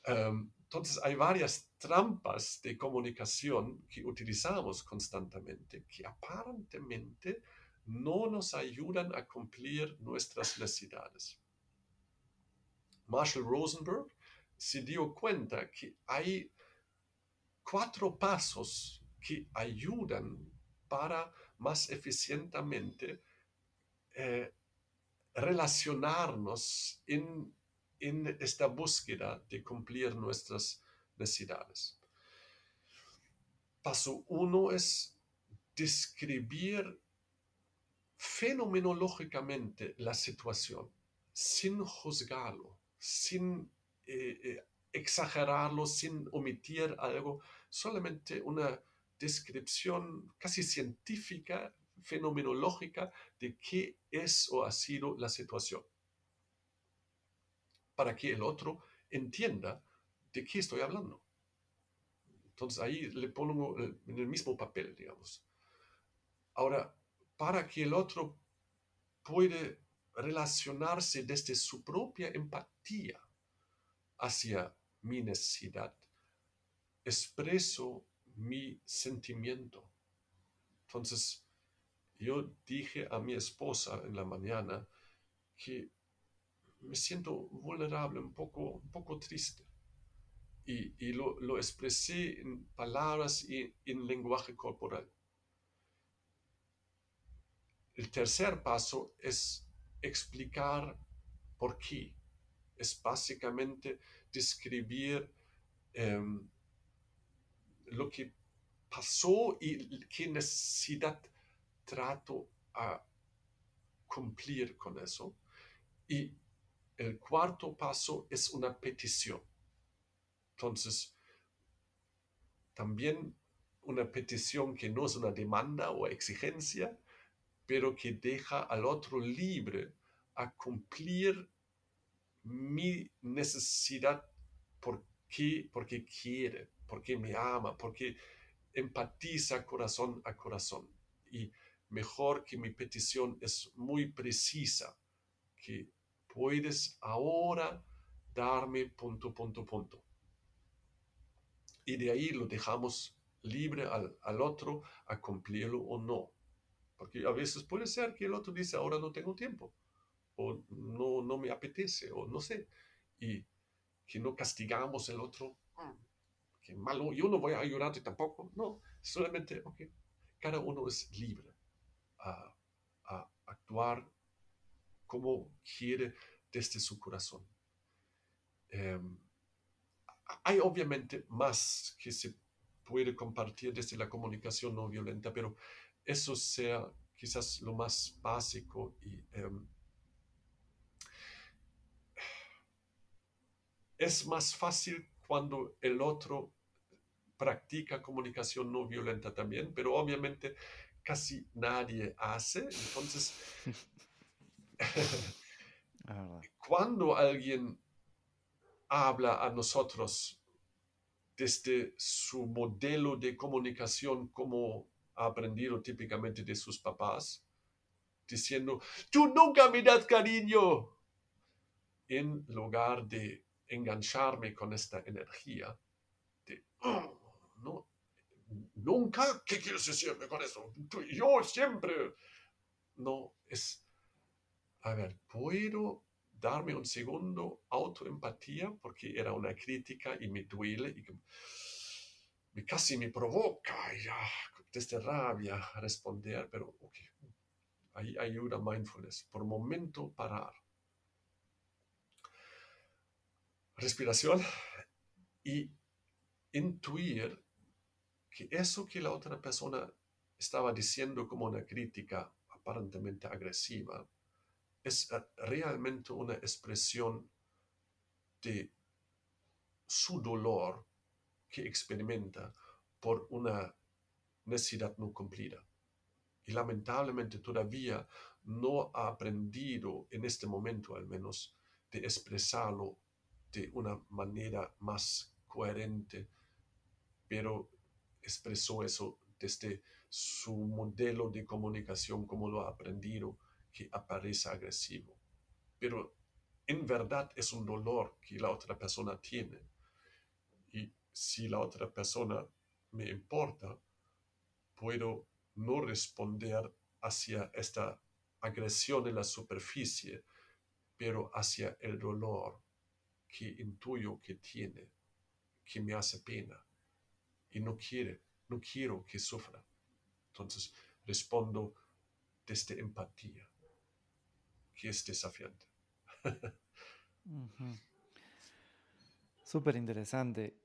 um, 0.09 0.51
entonces 0.63 0.99
hay 1.03 1.15
varias 1.15 1.71
trampas 1.79 2.61
de 2.63 2.77
comunicación 2.77 3.87
que 3.89 4.03
utilizamos 4.05 4.83
constantemente 4.83 5.85
que 5.85 6.07
aparentemente 6.07 7.43
no 7.87 8.29
nos 8.31 8.55
ayudan 8.55 9.15
a 9.15 9.27
cumplir 9.27 9.97
nuestras 10.01 10.59
necesidades. 10.59 11.39
Marshall 13.07 13.45
Rosenberg 13.45 14.07
se 14.57 14.83
dio 14.83 15.15
cuenta 15.15 15.71
que 15.71 15.97
hay 16.07 16.51
cuatro 17.63 18.19
pasos 18.19 19.03
que 19.21 19.47
ayudan 19.55 20.39
para 20.87 21.33
más 21.59 21.91
eficientemente 21.91 23.23
eh, 24.15 24.53
relacionarnos 25.41 27.03
en 27.07 28.37
esta 28.41 28.67
búsqueda 28.67 29.43
de 29.49 29.63
cumplir 29.63 30.15
nuestras 30.15 30.83
necesidades. 31.17 31.99
Paso 33.83 34.25
uno 34.29 34.71
es 34.71 35.17
describir 35.75 37.01
fenomenológicamente 38.17 39.95
la 39.99 40.13
situación, 40.13 40.91
sin 41.33 41.85
juzgarlo, 41.85 42.77
sin 42.99 43.71
eh, 44.07 44.41
eh, 44.43 44.65
exagerarlo, 44.93 45.87
sin 45.87 46.29
omitir 46.33 46.97
algo, 46.99 47.41
solamente 47.69 48.41
una 48.43 48.81
descripción 49.19 50.33
casi 50.39 50.63
científica, 50.63 51.73
fenomenológica 52.09 53.13
de 53.39 53.59
qué 53.59 53.99
es 54.11 54.49
o 54.51 54.65
ha 54.65 54.73
sido 54.73 55.17
la 55.19 55.29
situación 55.29 55.83
para 57.95 58.15
que 58.15 58.33
el 58.33 58.43
otro 58.43 58.85
entienda 59.11 59.83
de 60.33 60.45
qué 60.45 60.61
estoy 60.61 60.81
hablando. 60.81 61.21
Entonces 62.51 62.81
ahí 62.81 63.11
le 63.11 63.29
pongo 63.29 63.77
en 63.79 64.19
el 64.19 64.27
mismo 64.27 64.57
papel, 64.57 64.95
digamos. 64.95 65.45
Ahora, 66.55 66.95
para 67.37 67.67
que 67.67 67.83
el 67.83 67.93
otro 67.93 68.39
puede 69.23 69.81
relacionarse 70.15 71.25
desde 71.25 71.55
su 71.55 71.83
propia 71.83 72.29
empatía 72.29 73.21
hacia 74.19 74.75
mi 75.03 75.21
necesidad, 75.23 75.95
expreso 77.05 78.05
mi 78.37 78.81
sentimiento. 78.85 79.91
Entonces, 80.83 81.48
yo 82.19 82.55
dije 82.67 83.07
a 83.11 83.21
mi 83.21 83.35
esposa 83.35 84.03
en 84.05 84.17
la 84.17 84.25
mañana 84.25 84.87
que 85.57 85.91
me 86.81 86.97
siento 86.97 87.49
vulnerable, 87.49 88.21
un 88.21 88.35
poco, 88.35 88.61
un 88.61 88.91
poco 88.91 89.19
triste. 89.19 89.65
Y, 90.67 90.95
y 90.99 91.13
lo, 91.13 91.39
lo, 91.41 91.57
expresé 91.57 92.41
en 92.41 92.67
palabras 92.77 93.45
y 93.45 93.75
en 93.87 94.07
lenguaje 94.07 94.55
corporal. 94.55 95.11
El 97.95 98.11
tercer 98.11 98.63
paso 98.63 99.15
es 99.19 99.67
explicar 100.03 100.97
por 101.57 101.79
qué. 101.79 102.15
Es 102.77 103.01
básicamente 103.03 103.99
describir 104.33 105.33
um, 105.97 106.49
lo 107.87 108.09
que 108.09 108.33
pasó 108.91 109.57
y 109.61 110.01
qué 110.07 110.29
necesidad 110.29 111.21
trato 111.89 112.51
a 112.75 113.03
cumplir 114.07 114.77
con 114.77 114.99
eso. 114.99 115.35
Y 116.07 116.31
el 116.99 117.19
cuarto 117.19 117.75
paso 117.77 118.27
es 118.29 118.51
una 118.51 118.77
petición. 118.79 119.41
Entonces, 120.53 121.17
también 122.75 123.35
una 123.83 124.11
petición 124.11 124.75
que 124.75 124.91
no 124.91 125.07
es 125.07 125.17
una 125.17 125.31
demanda 125.31 125.91
o 125.91 126.07
exigencia, 126.07 126.99
pero 127.65 127.95
que 127.95 128.13
deja 128.13 128.61
al 128.61 128.85
otro 128.85 129.19
libre 129.19 129.95
a 130.35 130.53
cumplir 130.55 131.51
mi 132.43 133.11
necesidad 133.23 134.25
porque, 134.81 135.69
porque 135.73 136.05
quiere, 136.05 136.69
porque 136.87 137.17
me 137.17 137.35
ama, 137.35 137.77
porque 137.77 138.17
empatiza 138.75 139.65
corazón 139.65 140.21
a 140.25 140.37
corazón. 140.37 140.89
Y 141.31 141.51
mejor 141.91 142.45
que 142.45 142.57
mi 142.57 142.71
petición 142.71 143.39
es 143.41 143.73
muy 143.75 144.11
precisa, 144.13 144.97
que 145.57 145.89
puedes 146.27 146.99
ahora 147.01 147.83
darme 148.35 148.87
punto, 148.87 149.35
punto, 149.35 149.65
punto. 149.65 150.05
Y 151.85 151.97
de 151.97 152.11
ahí 152.11 152.29
lo 152.31 152.47
dejamos 152.47 153.17
libre 153.43 153.87
al, 153.87 154.17
al 154.23 154.43
otro 154.43 154.83
a 155.07 155.21
cumplirlo 155.21 155.81
o 155.81 156.01
no. 156.01 156.31
Porque 156.97 157.25
a 157.25 157.31
veces 157.31 157.63
puede 157.65 157.87
ser 157.87 158.15
que 158.15 158.27
el 158.27 158.35
otro 158.35 158.53
dice, 158.53 158.77
ahora 158.77 158.99
no 158.99 159.13
tengo 159.13 159.35
tiempo, 159.35 159.73
o 160.37 160.63
no, 160.71 161.23
no 161.23 161.39
me 161.39 161.51
apetece, 161.51 162.11
o 162.13 162.27
no 162.27 162.41
sé. 162.41 162.69
Y 163.21 163.45
que 164.07 164.19
no 164.19 164.35
castigamos 164.35 165.09
el 165.09 165.21
otro, 165.21 165.57
mm, 165.77 165.93
que 166.61 166.75
malo, 166.75 167.13
yo 167.13 167.29
no 167.29 167.39
voy 167.39 167.55
a 167.55 167.61
ayudarte 167.61 168.01
tampoco. 168.01 168.51
No, 168.55 168.81
solamente, 169.01 169.63
ok, 169.65 169.83
cada 170.39 170.59
uno 170.59 170.87
es 170.89 171.11
libre 171.19 171.48
a, 172.21 172.55
actuar 173.47 174.07
como 175.07 175.51
quiere 175.79 176.15
desde 176.53 176.79
su 176.79 176.99
corazón. 176.99 177.43
Em, 178.69 179.19
hay 180.45 180.59
obviamente 180.61 181.25
más 181.29 181.97
que 181.99 182.13
se 182.13 182.35
puede 182.85 183.17
compartir 183.17 183.73
desde 183.73 183.97
la 183.97 184.09
comunicación 184.09 184.75
no 184.75 184.87
violenta, 184.87 185.33
pero 185.33 185.57
eso 186.05 186.37
sea 186.37 186.87
quizás 187.17 187.63
lo 187.63 187.73
más 187.73 188.19
básico 188.21 188.97
y 189.03 189.25
em, 189.33 189.67
es 193.99 194.27
más 194.27 194.55
fácil 194.55 195.11
cuando 195.27 195.77
el 195.81 196.01
otro 196.01 196.55
practica 197.37 198.03
comunicación 198.03 198.73
no 198.73 198.87
violenta 198.87 199.33
también, 199.33 199.73
pero 199.75 199.95
obviamente 199.95 200.55
casi 201.09 201.43
nadie 201.55 202.15
hace, 202.19 202.69
entonces 202.69 203.33
Cuando 206.69 207.17
alguien 207.17 207.79
habla 208.89 209.43
a 209.43 209.49
nosotros 209.49 210.39
desde 211.35 211.95
su 211.97 212.47
modelo 212.47 213.17
de 213.17 213.39
comunicación 213.39 214.29
como 214.29 214.87
ha 215.15 215.25
aprendido 215.27 215.81
típicamente 215.81 216.45
de 216.45 216.55
sus 216.55 216.79
papás, 216.79 217.43
diciendo, 218.29 218.83
tú 219.11 219.29
nunca 219.29 219.71
me 219.71 219.83
das 219.83 220.05
cariño, 220.05 220.91
en 222.07 222.45
lugar 222.49 223.07
de 223.07 223.45
engancharme 223.67 224.55
con 224.55 224.75
esta 224.75 225.03
energía 225.07 225.75
de, 226.45 226.65
"Oh, 226.81 227.19
no, 227.63 227.87
nunca, 228.77 229.43
¿qué 229.45 229.59
quieres 229.59 229.85
decirme 229.87 230.29
con 230.29 230.43
eso? 230.43 230.75
Yo 231.13 231.43
siempre, 231.43 232.15
no, 232.97 233.35
es, 233.47 233.85
a 234.83 234.95
ver, 234.95 235.19
¿puedo 235.27 236.05
darme 236.31 236.75
un 236.75 236.85
segundo 236.85 237.63
autoempatía? 237.71 238.73
Porque 238.81 239.19
era 239.19 239.33
una 239.33 239.55
crítica 239.55 240.17
y 240.21 240.29
me 240.29 240.45
duele 240.45 240.91
y 240.91 241.05
me 242.53 242.65
casi 242.65 242.97
me 242.97 243.11
provoca 243.11 243.93
ya 243.95 244.17
desde 244.73 244.99
rabia 245.01 245.61
responder, 245.77 246.49
pero 246.51 246.75
ok, 246.81 246.97
ahí 247.95 248.17
ayuda 248.19 248.59
mindfulness. 248.59 249.27
Por 249.31 249.45
momento 249.45 250.13
parar. 250.13 250.53
Respiración 253.77 254.43
y 255.45 255.71
intuir 256.53 257.48
que 258.39 258.47
eso 258.53 258.87
que 258.87 259.01
la 259.01 259.11
otra 259.11 259.41
persona 259.41 259.93
estaba 260.39 260.73
diciendo 260.73 261.27
como 261.27 261.47
una 261.47 261.67
crítica 261.67 262.33
aparentemente 262.51 263.27
agresiva 263.27 264.07
es 264.81 265.11
eh, 265.11 265.21
realmente 265.39 266.13
una 266.13 266.35
expresión 266.35 267.29
de 268.41 268.71
su 269.89 270.21
dolor 270.23 270.87
que 271.49 271.67
experimenta 271.67 272.55
por 273.01 273.27
una 273.31 273.75
necesidad 274.45 274.97
no 274.99 275.13
cumplida. 275.13 275.61
Y 276.47 276.53
lamentablemente 276.53 277.39
todavía 277.41 278.07
no 278.45 278.93
ha 278.95 279.09
aprendido, 279.09 280.07
en 280.13 280.25
este 280.25 280.47
momento 280.47 280.95
al 280.95 281.09
menos, 281.09 281.57
de 281.91 281.99
expresarlo 281.99 283.01
de 283.51 283.69
una 283.75 284.01
manera 284.11 284.73
más 284.79 285.35
coherente, 285.49 286.29
pero 287.27 287.69
expresó 288.23 288.83
eso 288.83 289.21
desde 289.39 289.83
su 290.09 290.57
modelo 290.57 291.29
de 291.29 291.47
comunicación, 291.47 292.27
como 292.27 292.49
lo 292.49 292.63
ha 292.63 292.71
aprendido, 292.71 293.39
que 293.73 293.89
aparece 293.93 294.49
agresivo. 294.49 295.15
Pero 295.79 296.15
en 296.67 296.87
verdad 296.87 297.31
es 297.35 297.53
un 297.53 297.65
dolor 297.65 298.17
que 298.21 298.39
la 298.39 298.51
otra 298.51 298.77
persona 298.77 299.21
tiene. 299.21 299.61
Y 300.73 300.93
si 301.13 301.49
la 301.49 301.61
otra 301.61 301.91
persona 301.91 302.45
me 302.93 303.09
importa, 303.09 303.79
puedo 304.75 305.27
no 305.57 305.81
responder 305.81 306.73
hacia 307.03 307.51
esta 307.53 308.01
agresión 308.41 309.07
en 309.09 309.17
la 309.17 309.25
superficie, 309.25 310.25
pero 310.97 311.31
hacia 311.35 311.77
el 311.81 311.99
dolor 311.99 312.61
que 313.27 313.49
intuyo 313.59 314.21
que 314.21 314.35
tiene, 314.37 314.91
que 315.65 315.81
me 315.81 315.95
hace 315.95 316.21
pena 316.21 316.68
y 317.51 317.61
no 317.61 317.77
quiere, 317.77 318.23
no 318.49 318.61
quiero 318.61 319.05
que 319.07 319.19
sufra. 319.19 319.65
Entonces 320.29 320.73
respondo 321.05 321.75
desde 322.47 322.79
empatía, 322.81 323.49
que 324.75 324.89
es 324.89 325.05
desafiante. 325.05 325.67
Ujú. 327.25 327.75
Súper 329.45 329.77
interesante. 329.77 330.59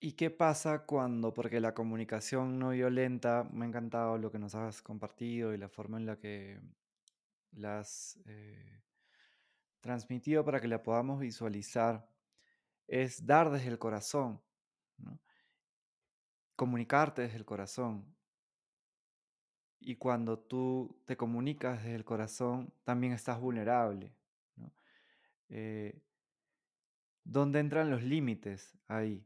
¿Y 0.00 0.12
qué 0.12 0.30
pasa 0.30 0.86
cuando, 0.86 1.34
porque 1.34 1.60
la 1.60 1.74
comunicación 1.74 2.58
no 2.58 2.70
violenta, 2.70 3.48
me 3.52 3.64
ha 3.64 3.68
encantado 3.68 4.16
lo 4.16 4.30
que 4.30 4.38
nos 4.38 4.54
has 4.54 4.80
compartido 4.80 5.52
y 5.52 5.58
la 5.58 5.68
forma 5.68 5.98
en 5.98 6.06
la 6.06 6.16
que 6.16 6.60
la 7.52 7.80
has 7.80 8.20
eh, 8.26 8.80
transmitido 9.80 10.44
para 10.44 10.60
que 10.60 10.68
la 10.68 10.82
podamos 10.82 11.18
visualizar, 11.18 12.08
es 12.86 13.26
dar 13.26 13.50
desde 13.50 13.68
el 13.68 13.78
corazón, 13.78 14.40
¿no? 14.98 15.18
Comunicarte 16.58 17.22
desde 17.22 17.36
el 17.36 17.44
corazón. 17.44 18.04
Y 19.78 19.94
cuando 19.94 20.40
tú 20.40 21.00
te 21.06 21.16
comunicas 21.16 21.84
desde 21.84 21.94
el 21.94 22.04
corazón, 22.04 22.74
también 22.82 23.12
estás 23.12 23.40
vulnerable. 23.40 24.12
Eh, 25.50 26.02
¿Dónde 27.22 27.60
entran 27.60 27.90
los 27.90 28.02
límites 28.02 28.76
ahí? 28.88 29.24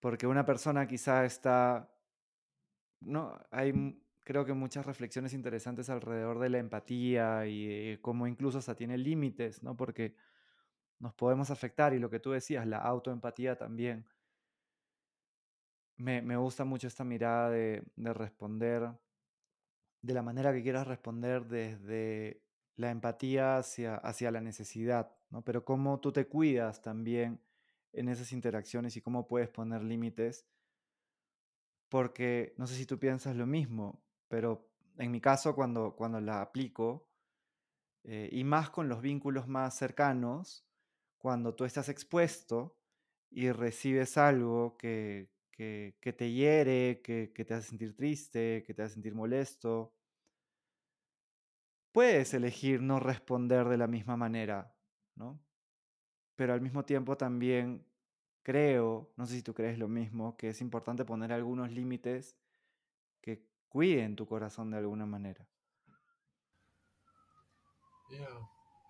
Porque 0.00 0.26
una 0.26 0.44
persona 0.44 0.88
quizá 0.88 1.24
está, 1.24 1.88
no, 2.98 3.38
hay 3.52 4.02
creo 4.24 4.44
que 4.44 4.52
muchas 4.52 4.84
reflexiones 4.84 5.34
interesantes 5.34 5.88
alrededor 5.88 6.40
de 6.40 6.48
la 6.48 6.58
empatía 6.58 7.46
y 7.46 7.90
de 7.92 8.00
cómo 8.02 8.26
incluso 8.26 8.58
hasta 8.58 8.74
tiene 8.74 8.98
límites, 8.98 9.62
¿no? 9.62 9.76
Porque 9.76 10.16
nos 10.98 11.14
podemos 11.14 11.50
afectar 11.50 11.94
y 11.94 12.00
lo 12.00 12.10
que 12.10 12.18
tú 12.18 12.32
decías, 12.32 12.66
la 12.66 12.78
autoempatía 12.78 13.56
también. 13.56 14.04
Me, 15.96 16.22
me 16.22 16.36
gusta 16.36 16.64
mucho 16.64 16.86
esta 16.86 17.04
mirada 17.04 17.50
de, 17.50 17.82
de 17.96 18.12
responder 18.12 18.90
de 20.06 20.14
la 20.14 20.22
manera 20.22 20.52
que 20.52 20.62
quieras 20.62 20.86
responder 20.86 21.46
desde 21.46 22.42
la 22.76 22.90
empatía 22.90 23.58
hacia, 23.58 23.96
hacia 23.96 24.30
la 24.30 24.40
necesidad, 24.40 25.12
¿no? 25.30 25.42
Pero 25.42 25.64
cómo 25.64 25.98
tú 25.98 26.12
te 26.12 26.28
cuidas 26.28 26.80
también 26.80 27.40
en 27.92 28.08
esas 28.08 28.32
interacciones 28.32 28.96
y 28.96 29.00
cómo 29.00 29.26
puedes 29.26 29.48
poner 29.48 29.82
límites, 29.82 30.46
porque 31.88 32.54
no 32.56 32.66
sé 32.66 32.74
si 32.76 32.86
tú 32.86 32.98
piensas 32.98 33.36
lo 33.36 33.46
mismo, 33.46 34.02
pero 34.28 34.68
en 34.98 35.10
mi 35.10 35.20
caso 35.20 35.54
cuando, 35.54 35.96
cuando 35.96 36.20
la 36.20 36.42
aplico, 36.42 37.08
eh, 38.04 38.28
y 38.30 38.44
más 38.44 38.70
con 38.70 38.88
los 38.88 39.00
vínculos 39.00 39.48
más 39.48 39.74
cercanos, 39.74 40.64
cuando 41.18 41.54
tú 41.54 41.64
estás 41.64 41.88
expuesto 41.88 42.78
y 43.30 43.50
recibes 43.50 44.16
algo 44.18 44.76
que, 44.76 45.30
que, 45.56 45.96
que 46.00 46.12
te 46.12 46.30
hiere, 46.30 47.00
que, 47.02 47.32
que 47.34 47.44
te 47.44 47.54
hace 47.54 47.70
sentir 47.70 47.96
triste, 47.96 48.62
que 48.66 48.74
te 48.74 48.82
hace 48.82 48.94
sentir 48.94 49.14
molesto, 49.14 49.94
puedes 51.92 52.34
elegir 52.34 52.82
no 52.82 53.00
responder 53.00 53.66
de 53.68 53.78
la 53.78 53.86
misma 53.86 54.16
manera, 54.16 54.74
¿no? 55.14 55.40
Pero 56.34 56.52
al 56.52 56.60
mismo 56.60 56.84
tiempo 56.84 57.16
también 57.16 57.86
creo, 58.42 59.10
no 59.16 59.26
sé 59.26 59.36
si 59.36 59.42
tú 59.42 59.54
crees 59.54 59.78
lo 59.78 59.88
mismo, 59.88 60.36
que 60.36 60.50
es 60.50 60.60
importante 60.60 61.04
poner 61.04 61.32
algunos 61.32 61.72
límites 61.72 62.36
que 63.22 63.42
cuiden 63.68 64.14
tu 64.14 64.26
corazón 64.26 64.70
de 64.70 64.76
alguna 64.76 65.06
manera. 65.06 65.48
Ya, 68.10 68.28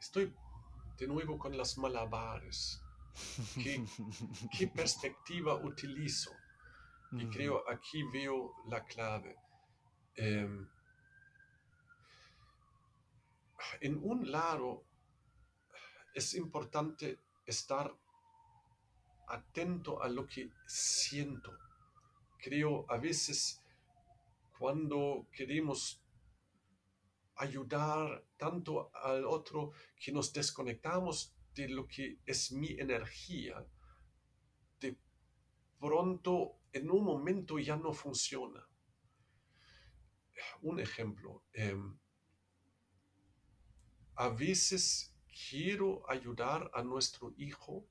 Estoy 0.01 0.35
de 0.99 1.07
nuevo 1.07 1.39
con 1.39 1.57
las 1.57 1.79
malabares. 1.79 2.83
¿Qué, 3.55 3.85
qué 4.57 4.67
perspectiva 4.75 5.55
utilizo? 5.55 6.33
Y 7.13 7.29
creo 7.29 7.69
aquí 7.69 8.03
veo 8.13 8.55
la 8.69 8.85
clave. 8.85 9.37
Em, 10.15 10.69
en 13.81 13.99
un 14.03 14.31
lado, 14.31 14.85
es 16.15 16.35
importante 16.35 17.21
estar 17.47 17.95
atento 19.29 20.03
a 20.03 20.09
lo 20.09 20.27
que 20.27 20.51
siento. 20.67 21.53
Creo 22.39 22.87
a 22.89 22.97
veces 22.99 23.63
cuando 24.59 25.29
queremos 25.33 26.03
ayudar 27.37 28.25
tanto 28.37 28.91
al 28.95 29.27
otro 29.27 29.73
que 29.99 30.13
nos 30.13 30.33
desconectamos 30.33 31.35
de 31.55 31.69
lo 31.69 31.87
que 31.87 32.19
es 32.25 32.53
mi 32.53 32.71
energía, 32.79 33.67
de 34.81 34.97
pronto 35.79 36.59
en 36.77 36.91
un 36.91 37.05
momento 37.05 37.59
ya 37.59 37.77
no 37.77 37.93
funciona. 37.93 38.67
Un 40.63 40.81
ejemplo, 40.81 41.45
em, 41.53 41.99
a 44.17 44.29
veces 44.29 45.15
quiero 45.51 46.09
ayudar 46.11 46.71
a 46.75 46.83
nuestro 46.83 47.33
hijo 47.37 47.87